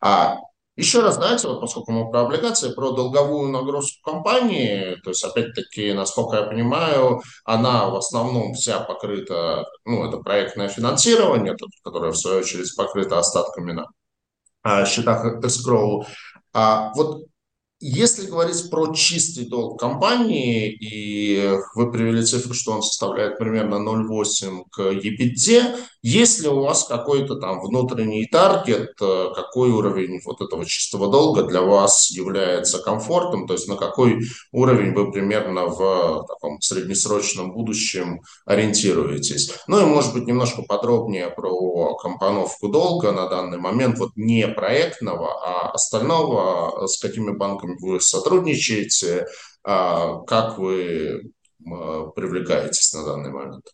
А 0.00 0.36
еще 0.76 1.02
раз, 1.02 1.16
знаете, 1.16 1.48
вот 1.48 1.60
поскольку 1.60 1.92
мы 1.92 2.10
про 2.10 2.22
облигации, 2.22 2.72
про 2.72 2.92
долговую 2.92 3.50
нагрузку 3.50 3.98
компании, 4.02 4.96
то 5.02 5.10
есть, 5.10 5.24
опять-таки, 5.24 5.92
насколько 5.92 6.36
я 6.36 6.42
понимаю, 6.44 7.20
она 7.44 7.90
в 7.90 7.96
основном 7.96 8.54
вся 8.54 8.80
покрыта, 8.80 9.64
ну, 9.84 10.08
это 10.08 10.18
проектное 10.18 10.68
финансирование, 10.68 11.56
которое, 11.84 12.12
в 12.12 12.16
свою 12.16 12.38
очередь, 12.38 12.74
покрыто 12.76 13.18
остатками 13.18 13.72
на 13.72 13.88
а, 14.62 14.86
счетах 14.86 15.26
escrow. 15.44 16.06
А 16.52 16.92
вот 16.94 17.24
если 17.80 18.26
говорить 18.26 18.68
про 18.70 18.92
чистый 18.92 19.46
долг 19.46 19.80
компании, 19.80 20.70
и 20.70 21.50
вы 21.74 21.90
привели 21.90 22.22
цифру, 22.22 22.52
что 22.52 22.72
он 22.72 22.82
составляет 22.82 23.38
примерно 23.38 23.76
0,8 23.76 24.64
к 24.70 24.80
EBITDA, 24.80 25.76
есть 26.02 26.40
ли 26.40 26.48
у 26.48 26.60
вас 26.60 26.84
какой-то 26.84 27.36
там 27.36 27.60
внутренний 27.60 28.26
таргет, 28.26 28.92
э, 29.00 29.28
какой 29.34 29.70
уровень 29.70 30.20
вот 30.24 30.42
этого 30.42 30.64
чистого 30.66 31.10
долга 31.10 31.44
для 31.44 31.62
вас 31.62 32.10
является 32.10 32.78
комфортным, 32.78 33.46
то 33.46 33.54
есть 33.54 33.68
на 33.68 33.76
какой 33.76 34.20
уровень 34.52 34.94
вы 34.94 35.10
примерно 35.10 35.66
в 35.66 36.26
таком 36.26 36.60
среднесрочном 36.60 37.52
будущем 37.52 38.20
ориентируетесь? 38.44 39.54
Ну 39.66 39.80
и, 39.80 39.84
может 39.84 40.12
быть, 40.12 40.26
немножко 40.26 40.62
подробнее 40.62 41.28
про 41.30 41.94
компоновку 41.94 42.68
долга 42.68 43.12
на 43.12 43.28
данный 43.28 43.58
момент, 43.58 43.98
вот 43.98 44.10
не 44.16 44.48
проектного, 44.48 45.32
а 45.42 45.70
остального, 45.70 46.86
с 46.86 46.98
какими 46.98 47.30
банками 47.30 47.69
вы 47.78 48.00
сотрудничаете, 48.00 49.26
а, 49.62 50.22
как 50.22 50.58
вы 50.58 51.32
привлекаетесь 51.62 52.92
на 52.94 53.04
данный 53.04 53.30
момент? 53.30 53.66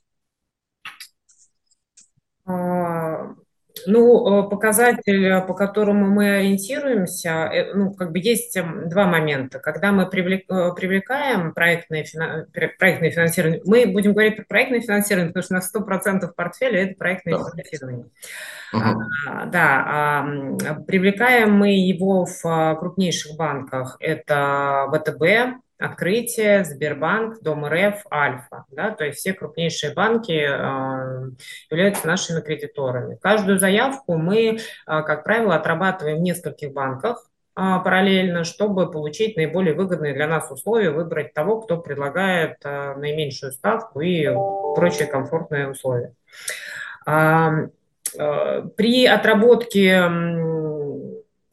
Ну, 3.85 4.47
э, 4.47 4.49
показатель, 4.49 5.43
по 5.47 5.55
которому 5.55 6.07
мы 6.07 6.37
ориентируемся, 6.37 7.51
э, 7.53 7.74
ну, 7.74 7.93
как 7.93 8.12
бы 8.12 8.18
есть 8.18 8.57
эм, 8.57 8.89
два 8.89 9.07
момента. 9.07 9.59
Когда 9.59 9.93
мы 9.93 10.07
привлек, 10.07 10.51
э, 10.51 10.72
привлекаем 10.74 11.53
проектное, 11.53 12.05
проектное 12.53 13.11
финансирование, 13.11 13.61
мы 13.66 13.87
будем 13.87 14.12
говорить 14.12 14.37
про 14.37 14.45
проектное 14.45 14.81
финансирование, 14.81 15.33
потому 15.33 15.43
что 15.43 15.55
на 15.55 15.61
100% 15.61 16.33
портфеля 16.35 16.85
это 16.85 16.95
проектное 16.97 17.39
да. 17.39 17.51
финансирование. 17.51 18.07
Uh-huh. 18.74 18.95
А, 19.29 19.47
да, 19.47 19.85
а, 19.87 20.74
привлекаем 20.87 21.53
мы 21.53 21.70
его 21.77 22.27
в 22.27 22.45
а, 22.45 22.74
крупнейших 22.74 23.37
банках. 23.37 23.97
Это 24.01 24.89
ВТБ, 24.93 25.61
Открытие, 25.79 26.64
Сбербанк, 26.64 27.43
Дом 27.43 27.66
РФ, 27.66 28.07
Альфа. 28.11 28.64
Да, 28.70 28.91
то 28.93 29.05
есть 29.05 29.18
все 29.18 29.35
крупнейшие 29.35 29.93
банки 29.93 30.33
э, 30.33 31.31
являются 31.70 32.07
нашими 32.07 32.41
кредиторами. 32.41 33.18
Каждую 33.20 33.59
заявку 33.59 34.16
мы, 34.16 34.57
э, 34.57 34.59
как 34.87 35.24
правило, 35.24 35.55
отрабатываем 35.55 36.18
в 36.18 36.22
нескольких 36.22 36.72
банках 36.72 37.29
э, 37.57 37.61
параллельно, 37.85 38.45
чтобы 38.45 38.91
получить 38.91 39.37
наиболее 39.37 39.74
выгодные 39.74 40.14
для 40.14 40.27
нас 40.27 40.51
условия, 40.51 40.91
выбрать 40.91 41.35
того, 41.35 41.61
кто 41.61 41.77
предлагает 41.77 42.57
э, 42.64 42.95
наименьшую 42.97 43.53
ставку 43.53 44.01
и 44.01 44.27
прочие 44.77 45.07
комфортные 45.07 45.68
условия. 45.68 46.14
Э, 47.07 47.68
э, 48.18 48.62
при 48.77 49.05
отработке 49.05 50.09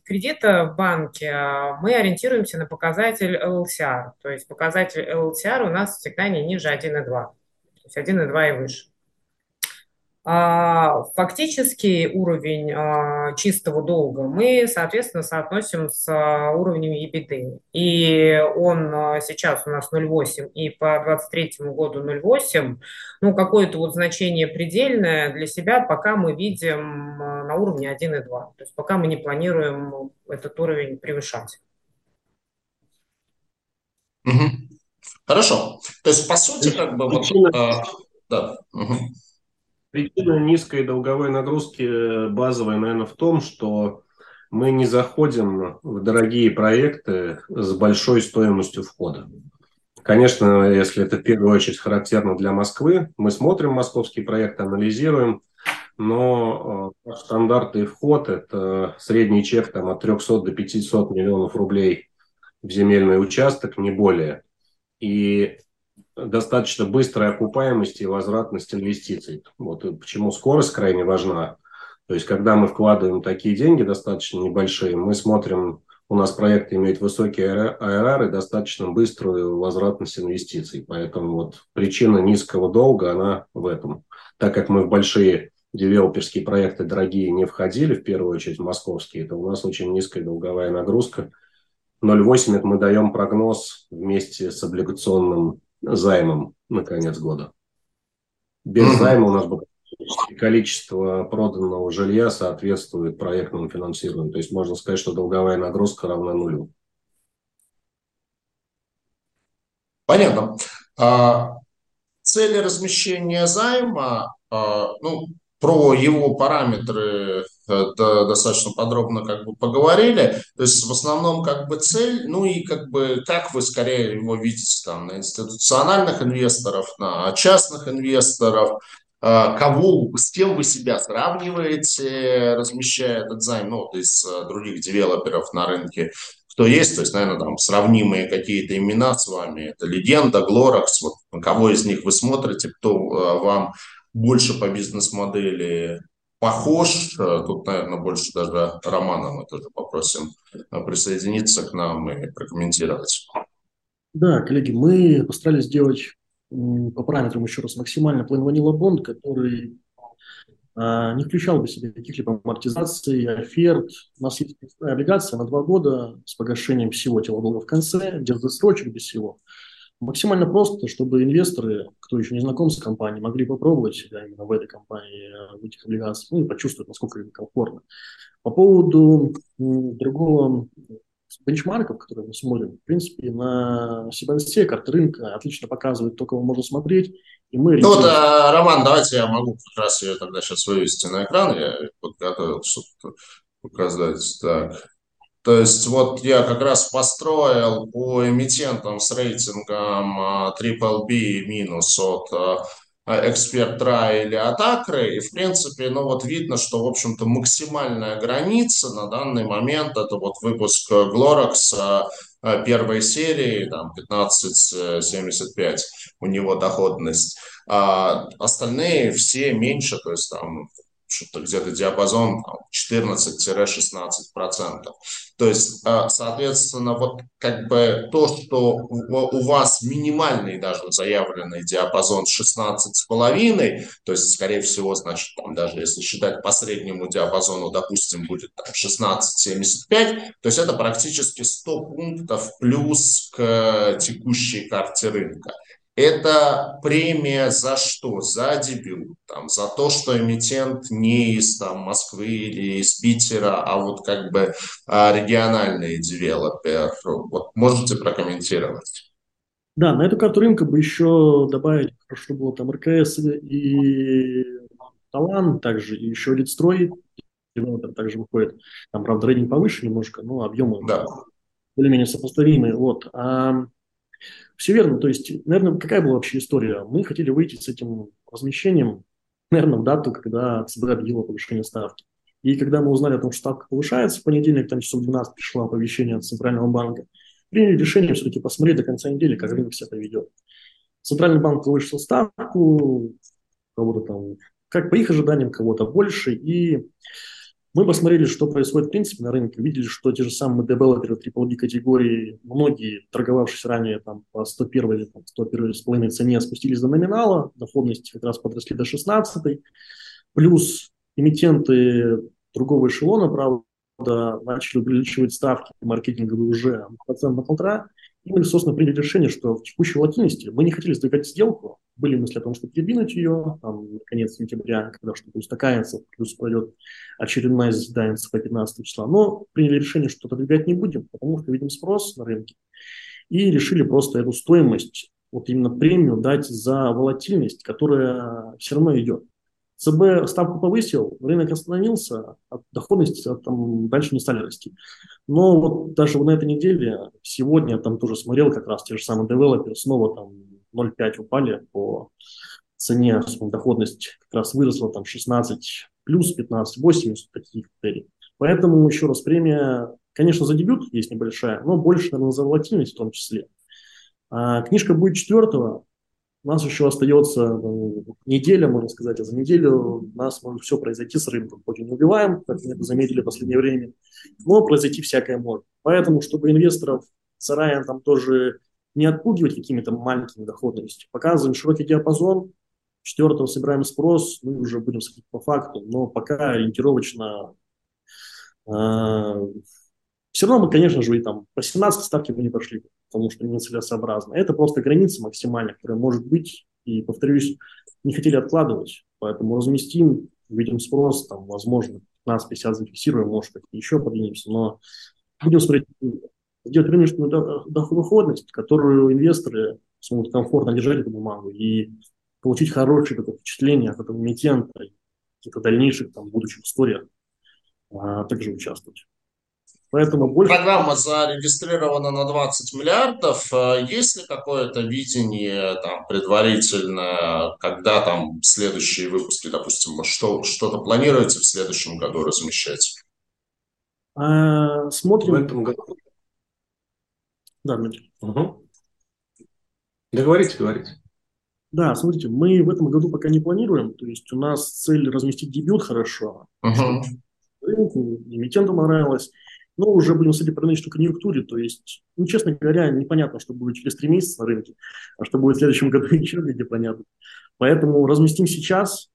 кредита 0.04 0.66
в 0.66 0.76
банке 0.76 1.32
а, 1.32 1.78
мы 1.82 1.93
ориентируемся 1.93 2.58
на 2.58 2.66
показатель 2.66 3.36
LCR. 3.36 4.12
То 4.22 4.30
есть 4.30 4.47
показатель 4.47 5.04
LCR 5.04 5.64
у 5.64 5.70
нас 5.70 5.97
всегда 5.97 6.30
не 6.30 6.45
ниже 6.45 6.70
1,2. 6.70 7.06
То 7.06 7.36
есть 7.84 7.97
1,2 7.97 8.49
и 8.49 8.58
выше. 8.58 8.93
А, 10.26 11.04
фактический 11.16 12.08
уровень 12.08 12.72
а, 12.72 13.36
чистого 13.36 13.84
долга 13.84 14.24
мы, 14.24 14.66
соответственно, 14.70 15.22
соотносим 15.22 15.90
с 15.90 16.08
а, 16.08 16.52
уровнем 16.52 16.94
EBITDA. 16.94 17.60
И 17.74 18.42
он 18.56 19.20
сейчас 19.22 19.64
у 19.66 19.70
нас 19.70 19.92
0,8 19.92 20.50
и 20.54 20.70
по 20.70 21.04
2023 21.06 21.68
году 21.72 22.02
0,8. 22.04 22.78
Ну, 23.20 23.36
какое-то 23.36 23.78
вот 23.80 23.94
значение 23.94 24.48
предельное 24.48 25.34
для 25.34 25.46
себя 25.46 25.82
пока 25.82 26.16
мы 26.16 26.34
видим 26.34 27.18
на 27.18 27.56
уровне 27.56 27.92
1,2. 27.92 28.24
То 28.30 28.54
есть 28.60 28.74
пока 28.76 28.98
мы 28.98 29.08
не 29.08 29.18
планируем 29.18 30.12
этот 30.30 30.58
уровень 30.58 30.98
превышать. 31.00 31.60
Угу. 34.26 34.44
Хорошо. 35.28 35.82
То 36.02 36.10
есть, 36.12 36.30
по 36.30 36.38
сути, 36.38 36.72
как 36.72 36.96
бы... 36.96 37.10
Вот, 37.10 37.26
а, 37.54 37.84
да. 38.30 38.58
Угу. 38.72 38.96
Причина 39.94 40.39
низкой 40.39 40.84
долговой 40.84 41.30
нагрузки 41.30 41.84
э, 41.84 42.28
базовая, 42.30 42.78
наверное, 42.78 43.06
в 43.06 43.14
том, 43.14 43.41
что 43.41 44.02
мы 44.50 44.72
не 44.72 44.88
заходим 44.88 45.78
в 45.84 46.02
дорогие 46.02 46.50
проекты 46.50 47.38
с 47.48 47.76
большой 47.76 48.24
стоимостью 48.24 48.82
входа. 48.82 49.30
Конечно, 50.02 50.68
если 50.72 51.04
это 51.04 51.18
в 51.18 51.22
первую 51.22 51.54
очередь 51.54 51.78
характерно 51.78 52.36
для 52.36 52.52
Москвы, 52.52 53.14
мы 53.18 53.30
смотрим 53.30 53.74
московские 53.74 54.26
проекты, 54.26 54.64
анализируем, 54.64 55.44
но 55.96 56.96
э, 57.06 57.12
стандартный 57.14 57.86
вход– 57.86 58.30
это 58.30 58.96
средний 58.98 59.44
чек 59.44 59.72
там, 59.72 59.89
от 59.89 60.02
300 60.02 60.41
до 60.41 60.52
500 60.54 61.12
миллионов 61.12 61.56
рублей 61.56 62.10
в 62.64 62.72
земельный 62.72 63.22
участок, 63.22 63.78
не 63.78 63.91
более. 63.91 64.41
И 65.00 65.60
достаточно 66.16 66.86
быстрая 66.86 67.32
окупаемость 67.32 68.01
и 68.01 68.05
возвратность 68.05 68.74
инвестиций. 68.74 69.43
Вот 69.57 69.82
почему 69.99 70.32
скорость 70.32 70.74
крайне 70.74 71.03
важна. 71.03 71.57
То 72.07 72.14
есть, 72.14 72.26
когда 72.26 72.55
мы 72.55 72.68
вкладываем 72.68 73.22
такие 73.22 73.55
деньги, 73.55 73.84
достаточно 73.84 74.39
небольшие, 74.39 74.95
мы 74.95 75.14
смотрим, 75.14 75.82
у 76.09 76.16
нас 76.16 76.32
проект 76.32 76.74
имеет 76.74 76.99
высокий 76.99 77.43
АРР 77.43 78.24
и 78.28 78.32
достаточно 78.32 78.91
быструю 78.91 79.57
возвратность 79.57 80.20
инвестиций. 80.20 80.84
Поэтому 80.88 81.34
вот 81.34 81.64
причина 81.74 82.20
низкого 82.20 82.72
долга, 82.72 83.11
она 83.11 83.45
в 83.53 83.66
этом. 83.66 84.03
Так 84.38 84.53
как 84.53 84.70
мы 84.70 84.84
в 84.84 84.89
большие 84.89 85.51
девелоперские 85.74 86.43
проекты 86.43 86.84
дорогие 86.84 87.32
не 87.32 87.45
входили, 87.45 87.95
в 87.95 88.03
первую 88.03 88.36
очередь 88.36 88.59
московские, 88.59 89.26
это 89.26 89.36
у 89.36 89.49
нас 89.49 89.66
очень 89.66 89.91
низкая 89.91 90.24
долговая 90.24 90.72
нагрузка. 90.72 91.32
0,8 92.03 92.57
это 92.57 92.68
мы 92.68 92.78
даем 92.78 93.14
прогноз 93.14 93.88
вместе 93.89 94.51
с 94.51 94.61
облигационным 94.61 95.61
займом 95.84 96.56
на 96.70 96.84
конец 96.84 97.18
года. 97.20 97.52
Без 98.66 98.88
mm-hmm. 98.88 98.98
займа 99.00 99.28
у 99.28 99.32
нас 99.32 99.46
количество 100.40 101.24
проданного 101.26 101.92
жилья 101.92 102.30
соответствует 102.30 103.18
проектному 103.18 103.70
финансированию. 103.70 104.32
То 104.32 104.38
есть 104.40 104.52
можно 104.52 104.76
сказать, 104.76 105.00
что 105.00 105.14
долговая 105.14 105.58
нагрузка 105.58 106.08
равна 106.08 106.34
нулю. 106.34 106.72
Понятно. 110.06 110.58
А, 110.98 111.58
цели 112.22 112.58
размещения 112.58 113.48
займа, 113.48 114.36
а, 114.50 114.94
ну, 115.02 115.28
про 115.60 115.94
его 115.94 116.36
параметры 116.36 117.46
достаточно 117.68 118.72
подробно 118.72 119.24
как 119.24 119.45
бы 119.45 119.55
поговорили. 119.55 120.41
То 120.55 120.64
есть 120.64 120.86
в 120.86 120.91
основном 120.91 121.43
как 121.43 121.68
бы 121.68 121.78
цель, 121.78 122.28
ну 122.28 122.45
и 122.45 122.64
как 122.64 122.89
бы 122.89 123.24
как 123.26 123.53
вы 123.53 123.61
скорее 123.61 124.14
его 124.14 124.36
видите 124.36 124.84
там 124.86 125.07
на 125.07 125.18
институциональных 125.18 126.22
инвесторов, 126.22 126.88
на 126.97 127.32
частных 127.34 127.88
инвесторов, 127.88 128.82
э, 129.22 129.57
кого, 129.57 130.11
с 130.18 130.32
кем 130.32 130.55
вы 130.55 130.64
себя 130.64 130.99
сравниваете, 130.99 132.55
размещая 132.55 133.24
этот 133.24 133.41
займ, 133.41 133.70
ну, 133.70 133.88
то 133.88 133.97
есть 133.97 134.26
э, 134.26 134.47
других 134.47 134.82
девелоперов 134.82 135.53
на 135.53 135.66
рынке, 135.66 136.11
кто 136.49 136.68
есть, 136.68 136.95
то 136.95 137.01
есть, 137.01 137.14
наверное, 137.14 137.39
там 137.39 137.57
сравнимые 137.57 138.28
какие-то 138.28 138.78
имена 138.78 139.18
с 139.18 139.28
вами, 139.28 139.72
это 139.72 139.88
Легенда, 139.88 140.41
Глоракс, 140.41 141.01
вот 141.01 141.14
на 141.32 141.41
кого 141.41 141.72
из 141.72 141.84
них 141.84 142.03
вы 142.03 142.11
смотрите, 142.11 142.70
кто 142.70 142.95
вам 142.95 143.74
больше 144.14 144.59
по 144.59 144.70
бизнес-модели 144.70 145.99
похож. 146.44 147.16
Э, 147.18 147.41
тут, 147.48 147.66
наверное, 147.66 148.02
больше 148.02 148.34
даже 148.34 148.74
Романа 148.84 149.32
мы 149.32 149.46
тоже 149.46 149.70
попросим 149.74 150.32
э, 150.54 150.84
присоединиться 150.86 151.64
к 151.64 151.72
нам 151.72 152.10
и 152.10 152.30
прокомментировать. 152.32 153.30
Да, 154.14 154.41
коллеги, 154.41 154.72
мы 154.72 155.24
постарались 155.24 155.66
сделать 155.66 156.02
по 156.50 157.04
параметрам 157.04 157.46
еще 157.46 157.62
раз 157.62 157.78
максимально 157.78 158.26
план 158.26 158.44
ванила 158.44 158.74
бонд, 158.74 159.06
который 159.06 159.80
а, 160.76 161.14
не 161.14 161.24
включал 161.24 161.60
бы 161.60 161.66
в 161.66 161.72
себя 161.72 161.91
каких-либо 161.91 162.41
амортизаций, 162.44 163.26
оферт. 163.26 163.89
У 164.20 164.24
нас 164.24 164.39
есть 164.41 164.58
облигация 164.82 165.38
на 165.38 165.46
два 165.46 165.64
года 165.64 166.20
с 166.26 166.36
погашением 166.36 166.91
всего 166.91 167.22
тела 167.22 167.41
долга 167.41 167.62
в 167.62 167.66
конце, 167.66 168.20
без 168.20 168.39
досрочек, 168.39 168.89
без 168.89 169.04
всего. 169.04 169.39
Максимально 170.04 170.45
просто, 170.45 170.88
чтобы 170.88 171.24
инвесторы, 171.24 171.88
кто 171.99 172.20
еще 172.20 172.36
не 172.36 172.41
знаком 172.41 172.70
с 172.70 172.78
компанией, 172.82 173.22
могли 173.22 173.45
попробовать 173.45 173.95
себя 173.95 174.26
именно 174.26 174.45
в 174.45 174.51
этой 174.51 174.68
компании, 174.68 175.30
э, 175.30 175.58
в 175.60 175.64
этих 175.64 175.86
облигациях, 175.86 176.32
ну 176.32 176.41
и 176.43 176.47
почувствовать, 176.47 176.89
насколько 176.89 177.20
им 177.20 177.32
комфортно. 177.32 177.82
По 178.41 178.51
поводу 178.51 179.34
другого 179.58 180.68
бенчмарков, 181.45 181.97
которые 181.97 182.28
мы 182.28 182.34
смотрим, 182.34 182.78
в 182.78 182.86
принципе, 182.86 183.32
на 183.32 184.10
Сибансе 184.12 184.66
карта 184.66 184.91
рынка 184.91 185.34
отлично 185.34 185.68
показывает 185.68 186.16
то, 186.16 186.26
кого 186.26 186.43
можно 186.43 186.64
смотреть. 186.64 187.16
И 187.51 187.58
мы 187.58 187.78
ну 187.78 187.95
вот, 187.95 188.04
а, 188.06 188.51
Роман, 188.51 188.84
давайте 188.84 189.18
я 189.18 189.28
могу 189.28 189.54
как 189.54 189.84
раз 189.84 190.01
ее 190.01 190.16
тогда 190.16 190.41
сейчас 190.41 190.66
вывести 190.68 191.08
на 191.08 191.26
экран. 191.26 191.56
Я 191.58 191.78
подготовил, 191.99 192.62
чтобы 192.64 193.16
показать. 193.62 194.39
Так. 194.41 194.88
То 195.44 195.60
есть 195.60 195.88
вот 195.88 196.24
я 196.24 196.44
как 196.44 196.62
раз 196.62 196.89
построил 196.89 197.88
по 197.88 198.26
эмитентам 198.28 199.00
с 199.00 199.12
рейтингом 199.12 200.18
Triple 200.60 201.06
B 201.06 201.46
минус 201.46 202.00
от 202.00 202.30
Эксперт 203.06 203.80
Тра 203.80 204.14
или 204.14 204.36
от 204.36 204.62
Акры, 204.62 205.18
и 205.18 205.20
в 205.20 205.30
принципе, 205.32 205.89
ну 205.89 206.04
вот 206.04 206.24
видно, 206.24 206.56
что, 206.56 206.82
в 206.82 206.88
общем-то, 206.88 207.26
максимальная 207.26 208.18
граница 208.18 208.94
на 208.94 209.08
данный 209.08 209.44
момент 209.44 209.98
это 209.98 210.16
вот 210.16 210.36
выпуск 210.41 210.89
Glorax 210.89 212.06
первой 212.66 213.02
серии, 213.02 213.70
там 213.70 213.91
15.75 214.10 215.78
у 216.22 216.28
него 216.28 216.56
доходность. 216.56 217.38
А 217.68 218.30
остальные 218.39 219.12
все 219.12 219.52
меньше, 219.54 219.98
то 219.98 220.12
есть 220.12 220.30
там 220.30 220.70
что-то 221.14 221.41
где-то 221.41 221.72
диапазон 221.72 222.43
14-16%. 222.72 224.84
То 225.38 225.47
есть, 225.47 225.86
а, 225.86 226.09
соответственно, 226.09 226.97
вот 226.97 227.22
как 227.38 227.68
бы 227.68 228.09
то, 228.11 228.28
что 228.28 228.78
у 228.78 229.45
вас 229.45 229.82
минимальный 229.82 230.59
даже 230.59 230.84
заявленный 230.89 231.64
диапазон 231.64 232.26
16,5, 232.26 233.88
то 234.05 234.11
есть, 234.11 234.34
скорее 234.34 234.61
всего, 234.61 234.95
значит, 234.95 235.36
там 235.36 235.53
даже 235.53 235.80
если 235.80 236.01
считать 236.01 236.41
по 236.41 236.51
среднему 236.51 237.07
диапазону, 237.07 237.70
допустим, 237.72 238.26
будет 238.28 238.51
там 238.55 238.66
16,75, 238.74 240.34
то 240.41 240.47
есть 240.47 240.57
это 240.57 240.74
практически 240.74 241.43
100 241.43 241.86
пунктов 241.86 242.57
плюс 242.59 243.30
к 243.34 243.97
текущей 243.99 244.68
карте 244.68 245.09
рынка. 245.09 245.51
Это 245.96 246.80
премия 246.82 247.52
за 247.52 247.78
что? 247.78 248.20
За 248.22 248.58
дебют, 248.58 249.16
там, 249.28 249.48
за 249.48 249.68
то, 249.68 249.91
что 249.91 250.18
эмитент 250.18 250.89
не 250.89 251.36
из 251.36 251.60
там, 251.60 251.80
Москвы 251.80 252.26
или 252.26 252.80
из 252.80 253.00
Питера, 253.00 253.62
а 253.62 253.78
вот 253.78 254.04
как 254.04 254.32
бы 254.32 254.54
а, 254.88 255.14
региональный 255.14 256.00
девелопер. 256.00 256.91
Вот 257.04 257.56
можете 257.56 257.96
прокомментировать? 257.98 259.14
Да, 259.76 259.94
на 259.94 260.06
эту 260.06 260.18
карту 260.18 260.39
рынка 260.39 260.66
бы 260.66 260.80
еще 260.80 261.48
добавить, 261.52 261.94
что 262.14 262.34
было 262.34 262.56
там 262.56 262.72
РКС 262.72 263.20
и 263.20 264.46
Талан, 265.12 265.60
также 265.60 265.96
и 265.96 266.08
еще 266.08 266.34
Лидстрой, 266.34 266.91
девелопер 267.56 267.94
также 267.94 268.18
выходит. 268.18 268.60
Там, 268.91 269.04
правда, 269.04 269.28
рейтинг 269.28 269.52
повыше 269.52 269.86
немножко, 269.86 270.24
но 270.24 270.41
объемы 270.41 270.80
да. 270.88 271.06
более-менее 271.76 272.08
сопоставимые. 272.08 272.76
Вот. 272.76 273.08
А 273.14 273.66
все 274.58 274.74
верно. 274.74 274.97
То 274.99 275.08
есть, 275.08 275.45
наверное, 275.45 275.78
какая 275.78 276.01
была 276.01 276.16
вообще 276.16 276.38
история? 276.38 276.84
Мы 276.84 277.04
хотели 277.04 277.30
выйти 277.30 277.56
с 277.56 277.68
этим 277.68 278.10
размещением, 278.32 279.04
наверное, 279.51 279.80
в 279.80 279.84
дату, 279.84 280.12
когда 280.12 280.64
ЦБ 280.64 280.86
объявила 280.86 281.24
повышение 281.24 281.64
ставки. 281.64 282.06
И 282.43 282.58
когда 282.58 282.82
мы 282.82 282.91
узнали 282.91 283.16
о 283.16 283.20
том, 283.20 283.32
что 283.32 283.39
ставка 283.39 283.68
повышается, 283.70 284.20
в 284.20 284.24
понедельник, 284.24 284.70
там 284.70 284.82
часов 284.82 285.04
12 285.04 285.34
пришло 285.36 285.64
оповещение 285.64 286.18
от 286.18 286.26
Центрального 286.26 286.68
банка, 286.68 287.06
приняли 287.49 287.78
решение 287.78 288.14
все-таки 288.14 288.39
посмотреть 288.39 288.78
до 288.78 288.84
конца 288.84 289.10
недели, 289.10 289.36
как 289.36 289.51
рынок 289.51 289.74
себя 289.74 289.88
поведет. 289.89 290.30
Центральный 291.01 291.39
банк 291.39 291.64
повысил 291.64 291.99
ставку, 291.99 293.14
кого-то 293.76 294.01
там, 294.01 294.38
как 294.70 294.89
по 294.89 294.95
их 294.95 295.10
ожиданиям, 295.10 295.51
кого-то 295.51 295.86
больше, 295.86 296.34
и 296.34 296.86
мы 297.74 297.88
посмотрели, 297.88 298.26
что 298.26 298.48
происходит 298.48 298.90
в 298.90 298.92
принципе 298.92 299.24
на 299.24 299.32
рынке, 299.32 299.60
увидели, 299.60 299.84
что 299.84 300.12
те 300.12 300.24
же 300.24 300.30
самые 300.30 300.68
девелоперы 300.68 301.16
AAA 301.16 301.56
категории, 301.56 302.40
многие, 302.44 303.08
торговавшись 303.10 303.66
ранее 303.66 304.00
там, 304.00 304.26
по 304.32 304.46
101 304.46 304.94
или 304.94 305.06
там, 305.06 305.24
101,5 305.38 306.10
цене, 306.10 306.40
спустились 306.40 306.82
до 306.82 306.88
номинала, 306.88 307.52
доходности 307.56 308.12
как 308.12 308.24
раз 308.24 308.38
подросли 308.38 308.76
до 308.76 308.86
16, 308.86 309.60
плюс 310.34 310.92
эмитенты 311.16 312.30
другого 312.54 312.88
эшелона, 312.88 313.28
правда, 313.28 314.40
начали 314.44 314.82
увеличивать 314.82 315.34
ставки 315.34 315.72
маркетинговые 315.82 316.50
уже 316.50 316.78
на 316.78 316.98
процент 317.06 317.36
на 317.36 317.42
полтора, 317.42 317.88
мы, 318.26 318.44
собственно, 318.44 318.76
приняли 318.76 318.96
решение, 318.96 319.30
что 319.30 319.56
в 319.56 319.64
текущей 319.64 320.00
волатильности 320.00 320.50
мы 320.50 320.64
не 320.64 320.72
хотели 320.72 320.94
сдвигать 320.94 321.28
сделку, 321.28 321.80
были 321.96 322.16
мысли 322.16 322.40
о 322.40 322.42
том, 322.42 322.54
чтобы 322.54 322.74
передвинуть 322.74 323.14
ее, 323.14 323.60
там, 323.62 323.88
конец 324.06 324.36
сентября, 324.36 324.92
когда 324.92 325.14
что-то 325.16 325.38
устаканится, 325.38 326.04
плюс 326.16 326.34
пройдет 326.34 326.74
очередное 327.20 327.72
заседание 327.72 328.16
по 328.32 328.40
15 328.40 328.86
числа. 328.86 329.08
Но 329.08 329.46
приняли 329.52 329.76
решение, 329.76 330.10
что 330.10 330.28
отодвигать 330.28 330.68
не 330.68 330.74
будем, 330.74 331.08
потому 331.12 331.40
что 331.40 331.52
видим 331.52 331.70
спрос 331.70 332.16
на 332.18 332.26
рынке. 332.26 332.56
И 333.30 333.52
решили 333.52 333.84
просто 333.84 334.20
эту 334.20 334.32
стоимость, 334.32 335.12
вот 335.32 335.50
именно 335.50 335.70
премию 335.70 336.18
дать 336.18 336.46
за 336.46 336.92
волатильность, 336.92 337.64
которая 337.64 338.56
все 338.58 338.76
равно 338.76 338.98
идет. 339.00 339.24
ЦБ 339.84 340.30
ставку 340.30 340.60
повысил, 340.60 341.18
рынок 341.22 341.52
остановился, 341.52 342.38
а 342.50 342.60
доходности 342.72 343.30
там 343.44 343.90
дальше 343.90 344.16
не 344.16 344.20
стали 344.20 344.40
расти. 344.40 344.74
Но 345.28 345.60
вот 345.60 345.94
даже 345.94 346.24
на 346.24 346.32
этой 346.32 346.46
неделе, 346.46 347.10
сегодня 347.22 347.78
там 347.78 347.98
тоже 347.98 348.16
смотрел 348.16 348.52
как 348.52 348.68
раз 348.68 348.84
те 348.84 348.98
же 348.98 349.04
самые 349.04 349.28
девелоперы, 349.28 349.76
снова 349.76 350.16
там 350.16 350.34
0,5 350.74 351.20
упали 351.20 351.66
по 351.72 352.10
цене 352.78 353.22
доходность 353.42 354.18
как 354.20 354.40
раз 354.40 354.54
выросла 354.54 354.92
там 354.92 355.06
16 355.06 355.88
плюс, 356.06 356.34
15, 356.34 356.82
80, 356.82 357.32
таких 357.32 357.68
критерий. 357.82 358.08
Поэтому, 358.38 358.88
еще 358.88 359.08
раз, 359.08 359.22
премия, 359.22 359.90
конечно, 360.14 360.46
за 360.46 360.54
дебют 360.54 360.94
есть 360.94 361.12
небольшая, 361.12 361.62
но 361.64 361.78
больше, 361.78 362.10
наверное, 362.12 362.32
за 362.32 362.44
волатильность 362.44 362.94
в 362.94 362.98
том 362.98 363.12
числе. 363.12 363.48
А 364.30 364.62
книжка 364.64 364.94
будет 364.94 365.16
четвертого, 365.16 365.86
у 366.44 366.48
нас 366.50 366.64
еще 366.64 366.88
остается 366.88 367.48
ну, 367.48 368.18
неделя, 368.26 368.68
можно 368.68 368.89
сказать, 368.89 369.20
а 369.20 369.24
за 369.24 369.36
неделю 369.36 370.02
у 370.02 370.12
нас 370.16 370.44
может 370.44 370.62
все 370.62 370.78
произойти 370.78 371.18
с 371.18 371.28
рынком. 371.28 371.64
Хоть 371.66 371.80
и 371.80 371.84
не 371.84 371.91
убиваем, 371.91 372.44
как 372.46 372.62
мы 372.64 372.74
это 372.74 372.84
заметили 372.84 373.22
в 373.22 373.26
последнее 373.26 373.58
время, 373.58 373.94
но 374.46 374.66
произойти 374.66 375.02
всякое 375.02 375.38
может. 375.38 375.66
Поэтому, 375.84 376.22
чтобы 376.22 376.52
инвесторов 376.52 377.06
заранее 377.38 377.84
там 377.86 378.02
тоже 378.02 378.60
не 378.94 379.06
отпугивать 379.06 379.56
какими-то 379.56 379.91
маленькими 379.91 380.46
доходностями, 380.46 381.10
показываем 381.12 381.54
широкий 381.54 381.86
диапазон, 381.86 382.52
четвертого 383.04 383.48
собираем 383.48 383.84
спрос, 383.84 384.39
мы 384.44 384.60
уже 384.60 384.80
будем 384.80 385.02
смотреть 385.02 385.26
по 385.32 385.39
факту, 385.39 385.82
но 385.82 386.08
пока 386.08 386.52
ориентировочно 386.52 387.56
э, 388.68 388.72
все 390.34 390.48
равно 390.48 390.66
мы, 390.66 390.72
конечно 390.72 391.02
же, 391.02 391.18
и 391.18 391.22
там 391.22 391.46
по 391.54 391.62
17 391.62 392.04
ставки 392.04 392.32
мы 392.32 392.42
не 392.42 392.50
пошли, 392.50 392.84
потому 393.12 393.30
что 393.30 393.46
нецелесообразно. 393.46 394.34
Это 394.34 394.54
просто 394.54 394.82
граница 394.82 395.22
максимальная, 395.22 395.76
которая 395.76 395.98
может 395.98 396.26
быть, 396.26 396.66
и, 396.86 397.04
повторюсь, 397.04 397.58
не 398.04 398.14
хотели 398.14 398.36
откладывать, 398.36 399.06
поэтому 399.20 399.56
разместим, 399.56 400.30
видим 400.50 400.80
спрос, 400.80 401.28
там, 401.28 401.46
возможно, 401.46 402.02
15-50 402.28 402.74
зафиксируем, 402.74 403.30
может, 403.30 403.54
еще 403.72 404.00
подвинемся, 404.00 404.52
но 404.52 404.80
будем 405.42 405.60
смотреть, 405.60 405.86
сделать 406.66 406.90
рыночную 406.90 407.30
доходность, 407.70 408.52
которую 408.52 409.14
инвесторы 409.14 409.78
смогут 410.00 410.32
комфортно 410.32 410.74
держать 410.74 411.00
эту 411.00 411.12
бумагу 411.12 411.50
и 411.50 411.92
получить 412.42 412.72
хорошее 412.72 413.18
такое 413.18 413.36
впечатление 413.36 413.92
от 413.92 414.00
этого 414.00 414.18
эмитента, 414.18 414.74
каких-то 415.40 415.62
дальнейших 415.62 416.12
там 416.12 416.30
будущих 416.30 416.64
историях, 416.64 417.06
а 417.92 418.24
также 418.24 418.52
участвовать. 418.52 419.06
Поэтому 419.94 420.28
больше... 420.28 420.52
Программа 420.52 420.96
зарегистрирована 420.96 422.10
на 422.10 422.26
20 422.26 422.74
миллиардов. 422.74 423.48
А 423.54 423.78
есть 423.78 424.18
ли 424.18 424.26
какое-то 424.26 424.82
видение 424.82 425.80
там, 425.84 426.08
предварительно, 426.08 427.56
когда 427.60 428.04
там 428.04 428.41
следующие 428.41 429.10
выпуски, 429.10 429.52
допустим, 429.52 430.04
что, 430.04 430.41
что-то 430.41 430.80
планируете 430.80 431.38
в 431.38 431.46
следующем 431.46 432.00
году 432.00 432.24
размещать? 432.24 432.96
А, 434.16 434.89
смотрим. 434.89 435.34
В 435.34 435.36
этом 435.36 435.64
году. 435.64 435.86
Да, 437.64 437.78
Дмитрий. 437.78 438.12
Угу. 438.22 438.68
Договорите, 440.12 440.58
говорите. 440.58 440.89
Да, 441.72 441.94
смотрите, 441.94 442.30
мы 442.30 442.64
в 442.64 442.70
этом 442.72 442.89
году 442.89 443.12
пока 443.12 443.30
не 443.30 443.39
планируем. 443.39 443.94
То 443.94 444.08
есть 444.08 444.34
у 444.34 444.39
нас 444.39 444.72
цель 444.72 445.08
разместить 445.12 445.52
дебют 445.52 445.84
хорошо. 445.84 446.48
Угу. 446.64 447.04
Рынку, 447.62 448.18
эмитенту 448.26 448.76
понравилось. 448.76 449.30
Но 449.78 449.92
уже 449.92 450.14
будем 450.14 450.34
судить 450.34 450.56
про 450.56 450.66
нынешнюю 450.66 450.92
конъюнктуре, 450.92 451.42
то 451.44 451.58
есть, 451.58 452.04
ну, 452.16 452.28
честно 452.28 452.52
говоря, 452.52 452.92
непонятно, 452.92 453.40
что 453.40 453.54
будет 453.54 453.76
через 453.76 453.96
три 453.96 454.08
месяца 454.08 454.42
на 454.42 454.48
рынке, 454.48 454.76
а 455.18 455.26
что 455.26 455.40
будет 455.40 455.56
в 455.56 455.60
следующем 455.60 455.90
году, 455.90 456.08
еще 456.12 456.42
где 456.42 456.64
понятно. 456.64 457.04
Поэтому 457.58 458.06
разместим 458.06 458.46
сейчас 458.46 459.10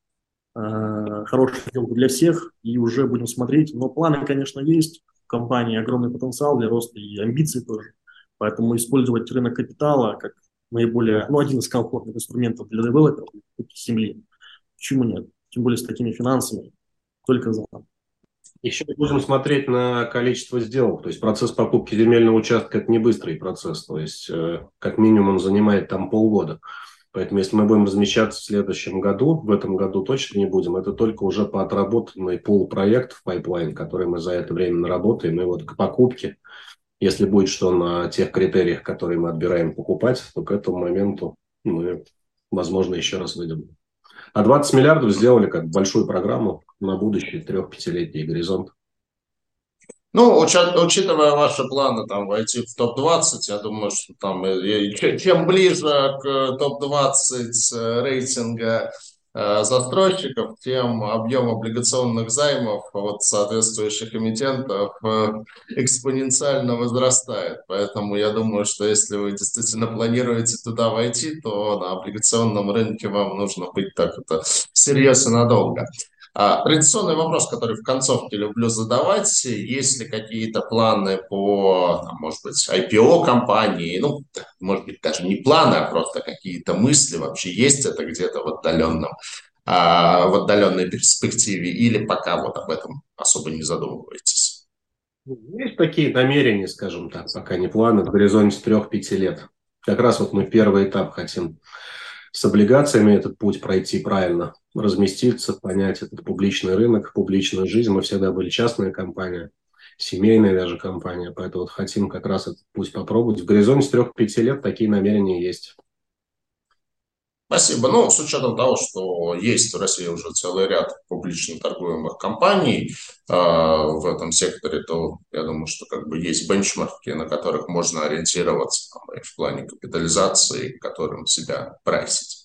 э, 0.57 1.25
хорошую 1.27 1.61
сделку 1.71 1.95
для 1.95 2.09
всех 2.09 2.53
и 2.63 2.77
уже 2.79 3.07
будем 3.07 3.27
смотреть. 3.27 3.73
Но 3.75 3.89
планы, 3.89 4.25
конечно, 4.27 4.61
есть. 4.61 5.05
У 5.25 5.29
компании 5.29 5.79
огромный 5.79 6.11
потенциал 6.11 6.59
для 6.59 6.69
роста 6.69 6.99
и 6.99 7.19
амбиции 7.19 7.61
тоже. 7.61 7.93
Поэтому 8.39 8.75
использовать 8.77 9.31
рынок 9.31 9.55
капитала 9.57 10.17
как 10.17 10.33
наиболее, 10.71 11.27
ну, 11.29 11.39
один 11.39 11.59
из 11.59 11.69
комфортных 11.69 12.17
инструментов 12.17 12.69
для 12.69 12.83
девелоперов 12.83 13.29
земли. 13.75 14.25
Почему 14.77 15.05
нет? 15.05 15.27
Тем 15.51 15.63
более 15.63 15.77
с 15.77 15.83
такими 15.83 16.13
финансами. 16.13 16.73
Только 17.27 17.53
за. 17.53 17.65
Еще 18.61 18.85
будем 18.97 19.21
смотреть 19.21 19.69
на 19.69 20.05
количество 20.07 20.59
сделок. 20.59 21.03
То 21.03 21.09
есть 21.09 21.21
процесс 21.21 21.53
покупки 21.53 21.95
земельного 21.95 22.37
участка– 22.37 22.79
это 22.79 22.91
не 22.91 22.99
быстрый 22.99 23.37
процесс. 23.37 23.85
То 23.85 23.99
есть 23.99 24.29
э, 24.31 24.67
как 24.81 24.99
минимум 24.99 25.35
он 25.35 25.39
занимает 25.39 25.89
там 25.89 26.11
полгода. 26.11 26.59
Поэтому 27.13 27.39
если 27.39 27.57
мы 27.57 27.67
будем 27.67 27.85
размещаться 27.85 28.41
в 28.41 28.45
следующем 28.45 29.01
году, 29.01 29.41
в 29.41 29.51
этом 29.51 29.77
году 29.77 30.03
точно 30.03 30.39
не 30.39 30.47
будем, 30.47 30.77
это 30.77 30.93
только 30.93 31.23
уже 31.23 31.47
по 31.47 31.63
отработанной 31.63 32.39
пул 32.39 32.69
проектов 32.69 33.23
pipeline, 33.25 33.75
который 33.75 34.07
мы 34.07 34.19
за 34.19 34.33
это 34.33 34.53
время 34.53 34.81
наработаем. 34.81 35.41
И 35.41 35.45
вот 35.45 35.65
к 35.65 35.77
покупке, 35.77 36.37
если 37.01 37.27
будет 37.27 37.49
что 37.49 37.71
на 37.71 38.09
тех 38.09 38.33
критериях, 38.33 38.83
которые 38.83 39.19
мы 39.19 39.31
отбираем 39.31 39.75
покупать, 39.75 40.23
то 40.35 40.43
к 40.43 40.51
этому 40.51 40.79
моменту 40.79 41.37
мы, 41.65 42.05
возможно, 42.51 42.97
еще 42.97 43.19
раз 43.19 43.37
выйдем. 43.37 43.78
А 44.33 44.43
20 44.43 44.75
миллиардов 44.75 45.13
сделали 45.13 45.47
как 45.47 45.69
большую 45.69 46.07
программу 46.07 46.63
на 46.81 46.97
будущий 46.97 47.41
трех-пятилетний 47.41 48.25
горизонт. 48.25 48.71
Ну, 50.15 50.39
учитывая 50.39 51.33
ваши 51.33 51.65
планы 51.69 52.07
там 52.07 52.27
войти 52.27 52.63
в 52.63 52.75
топ-20, 52.75 53.23
я 53.49 53.59
думаю, 53.59 53.91
что 53.91 54.15
там 54.19 54.43
чем 55.19 55.47
ближе 55.47 56.17
к 56.23 56.57
топ-20 56.59 57.51
э, 57.75 58.03
рейтинга 58.03 58.91
Э, 58.91 58.91
застройщиков, 59.35 60.59
тем 60.61 61.05
объем 61.05 61.49
облигационных 61.49 62.31
займов 62.31 62.85
от 62.93 63.23
соответствующих 63.23 64.15
эмитентов 64.15 64.93
э, 65.05 65.29
экспоненциально 65.77 66.77
возрастает. 66.77 67.59
Поэтому 67.69 68.17
я 68.17 68.31
думаю, 68.31 68.65
что 68.65 68.87
если 68.87 69.17
вы 69.17 69.33
действительно 69.33 69.87
планируете 69.87 70.57
туда 70.65 70.89
войти, 70.89 71.41
то 71.41 71.79
на 71.79 71.93
облигационном 71.93 72.71
рынке 72.71 73.09
вам 73.09 73.37
нужно 73.37 73.71
быть 73.73 73.95
так 73.95 74.19
это 74.19 74.43
серьезно 74.73 75.45
надолго. 75.45 75.85
А, 76.41 76.63
традиционный 76.63 77.17
вопрос, 77.17 77.49
который 77.49 77.75
в 77.75 77.83
концовке 77.83 78.37
люблю 78.37 78.69
задавать, 78.69 79.45
есть 79.45 79.99
ли 79.99 80.07
какие-то 80.07 80.61
планы 80.61 81.19
по, 81.29 82.09
может 82.21 82.39
быть, 82.45 82.69
IPO 82.71 83.25
компании, 83.25 83.99
ну, 83.99 84.21
может 84.61 84.85
быть, 84.85 85.01
даже 85.03 85.25
не 85.25 85.35
планы, 85.43 85.75
а 85.75 85.91
просто 85.91 86.21
какие-то 86.21 86.75
мысли 86.75 87.17
вообще 87.17 87.53
есть 87.53 87.85
это 87.85 88.05
где-то 88.05 88.45
в 88.45 88.47
отдаленном, 88.55 89.11
а, 89.65 90.29
в 90.29 90.35
отдаленной 90.37 90.89
перспективе, 90.89 91.73
или 91.73 92.07
пока 92.07 92.41
вот 92.41 92.57
об 92.57 92.71
этом 92.71 93.03
особо 93.17 93.51
не 93.51 93.63
задумываетесь? 93.63 94.69
Есть 95.27 95.77
такие 95.77 96.15
намерения, 96.15 96.69
скажем 96.69 97.11
так, 97.11 97.33
пока 97.35 97.57
не 97.57 97.67
планы, 97.67 98.05
в 98.05 98.13
горизонте 98.13 98.61
трех-пяти 98.61 99.17
лет. 99.17 99.49
Как 99.81 99.99
раз 99.99 100.21
вот 100.21 100.33
мы 100.33 100.45
первый 100.45 100.89
этап 100.89 101.15
хотим 101.15 101.59
с 102.39 102.45
облигациями 102.45 103.15
этот 103.15 103.37
путь 103.37 103.61
пройти 103.61 103.99
правильно, 103.99 104.55
разместиться, 104.73 105.55
понять 105.55 106.03
этот 106.03 106.25
публичный 106.25 106.77
рынок, 106.77 107.13
публичную 107.13 107.67
жизнь. 107.67 107.91
Мы 107.91 108.03
всегда 108.03 108.31
были 108.31 108.49
частная 108.49 108.93
компания, 108.93 109.51
семейная 109.97 110.55
даже 110.55 110.79
компания, 110.79 111.33
поэтому 111.33 111.65
вот 111.65 111.71
хотим 111.71 112.09
как 112.09 112.27
раз 112.27 112.47
этот 112.47 112.61
путь 112.73 112.93
попробовать. 112.93 113.41
В 113.41 113.45
горизонте 113.45 113.91
трех-пяти 113.91 114.43
лет 114.43 114.63
такие 114.63 114.89
намерения 114.89 115.43
есть. 115.45 115.75
Спасибо. 117.51 117.89
Ну, 117.89 118.11
с 118.11 118.21
учетом 118.21 118.57
того, 118.57 118.77
что 118.77 119.35
есть 119.35 119.73
в 119.73 119.81
России 119.81 120.07
уже 120.07 120.31
целый 120.33 120.69
ряд 120.69 120.93
публично 121.09 121.59
торгуемых 121.59 122.19
компаний 122.19 122.91
э, 122.91 123.33
в 123.33 124.05
этом 124.05 124.33
секторе, 124.33 124.83
то 124.83 125.17
я 125.33 125.45
думаю, 125.45 125.67
что 125.67 125.87
как 125.87 126.09
бы 126.09 126.19
есть 126.19 126.47
бенчмарки, 126.47 127.09
на 127.09 127.27
которых 127.27 127.69
можно 127.69 128.03
ориентироваться 128.05 128.91
там, 128.93 129.17
и 129.17 129.23
в 129.23 129.35
плане 129.35 129.67
капитализации, 129.67 130.77
которым 130.77 131.27
себя 131.27 131.79
прайсить. 131.85 132.45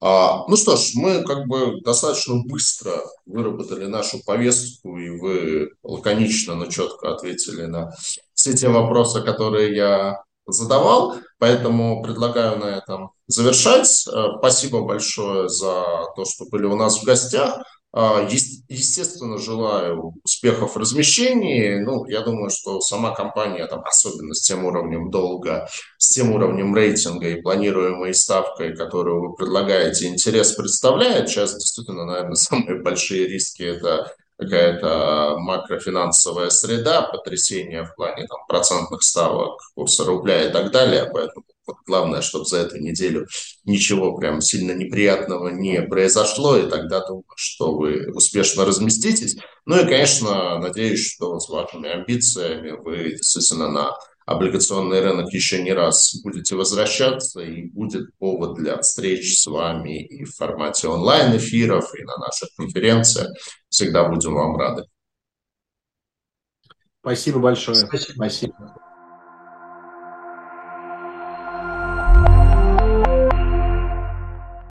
А, 0.00 0.46
ну 0.48 0.56
что 0.56 0.76
ж, 0.76 0.92
мы 0.94 1.22
как 1.22 1.46
бы 1.46 1.78
достаточно 1.82 2.36
быстро 2.42 2.94
выработали 3.26 3.84
нашу 3.84 4.24
повестку, 4.24 4.96
и 4.96 5.10
вы 5.10 5.72
лаконично, 5.82 6.54
но 6.54 6.64
четко 6.64 7.12
ответили 7.14 7.66
на 7.66 7.92
все 8.32 8.54
те 8.54 8.70
вопросы, 8.70 9.20
которые 9.20 9.76
я 9.76 10.22
задавал, 10.46 11.16
поэтому 11.38 12.02
предлагаю 12.02 12.58
на 12.58 12.78
этом 12.78 13.12
завершать. 13.32 14.06
Э, 14.08 14.38
спасибо 14.38 14.82
большое 14.82 15.48
за 15.48 15.84
то, 16.16 16.24
что 16.24 16.46
были 16.46 16.66
у 16.66 16.76
нас 16.76 17.00
в 17.00 17.04
гостях. 17.04 17.62
Э, 17.92 18.26
естественно, 18.68 19.38
желаю 19.38 20.14
успехов 20.24 20.74
в 20.74 20.78
размещении. 20.78 21.80
Ну, 21.80 22.06
я 22.06 22.20
думаю, 22.20 22.50
что 22.50 22.80
сама 22.80 23.14
компания, 23.14 23.66
там, 23.66 23.82
особенно 23.84 24.34
с 24.34 24.42
тем 24.42 24.64
уровнем 24.64 25.10
долга, 25.10 25.68
с 25.98 26.10
тем 26.10 26.32
уровнем 26.32 26.74
рейтинга 26.74 27.28
и 27.28 27.40
планируемой 27.40 28.14
ставкой, 28.14 28.76
которую 28.76 29.20
вы 29.20 29.34
предлагаете, 29.34 30.06
интерес 30.06 30.52
представляет. 30.52 31.28
Сейчас 31.28 31.54
действительно, 31.54 32.04
наверное, 32.04 32.34
самые 32.34 32.82
большие 32.82 33.26
риски– 33.26 33.62
это 33.64 34.12
какая-то 34.38 35.36
макрофинансовая 35.38 36.48
среда, 36.48 37.02
потрясение 37.02 37.84
в 37.84 37.94
плане 37.94 38.26
там, 38.26 38.38
процентных 38.48 39.02
ставок, 39.02 39.60
курса 39.74 40.04
рубля 40.04 40.48
и 40.48 40.52
так 40.52 40.70
далее. 40.70 41.10
Поэтому 41.12 41.44
главное, 41.86 42.22
чтобы 42.22 42.44
за 42.44 42.58
эту 42.58 42.78
неделю 42.78 43.26
ничего 43.64 44.16
прям 44.16 44.40
сильно 44.40 44.72
неприятного 44.72 45.48
не 45.48 45.82
произошло, 45.82 46.56
и 46.56 46.68
тогда 46.68 47.06
думаю, 47.06 47.24
что 47.36 47.74
вы 47.74 48.10
успешно 48.12 48.64
разместитесь. 48.64 49.36
Ну 49.66 49.80
и, 49.80 49.84
конечно, 49.84 50.58
надеюсь, 50.58 51.06
что 51.06 51.38
с 51.38 51.48
вашими 51.48 51.88
амбициями 51.88 52.70
вы 52.70 53.10
действительно 53.10 53.70
на 53.70 53.96
облигационный 54.26 55.00
рынок 55.00 55.32
еще 55.32 55.60
не 55.62 55.72
раз 55.72 56.14
будете 56.22 56.54
возвращаться, 56.54 57.40
и 57.40 57.66
будет 57.66 58.16
повод 58.18 58.56
для 58.56 58.78
встреч 58.78 59.38
с 59.38 59.46
вами 59.46 60.04
и 60.04 60.24
в 60.24 60.34
формате 60.36 60.88
онлайн-эфиров, 60.88 61.92
и 61.98 62.04
на 62.04 62.16
наших 62.16 62.48
конференциях. 62.56 63.28
Всегда 63.68 64.08
будем 64.08 64.34
вам 64.34 64.56
рады. 64.56 64.84
Спасибо 67.00 67.40
большое. 67.40 67.76
Спасибо. 67.76 68.12
Спасибо. 68.14 68.89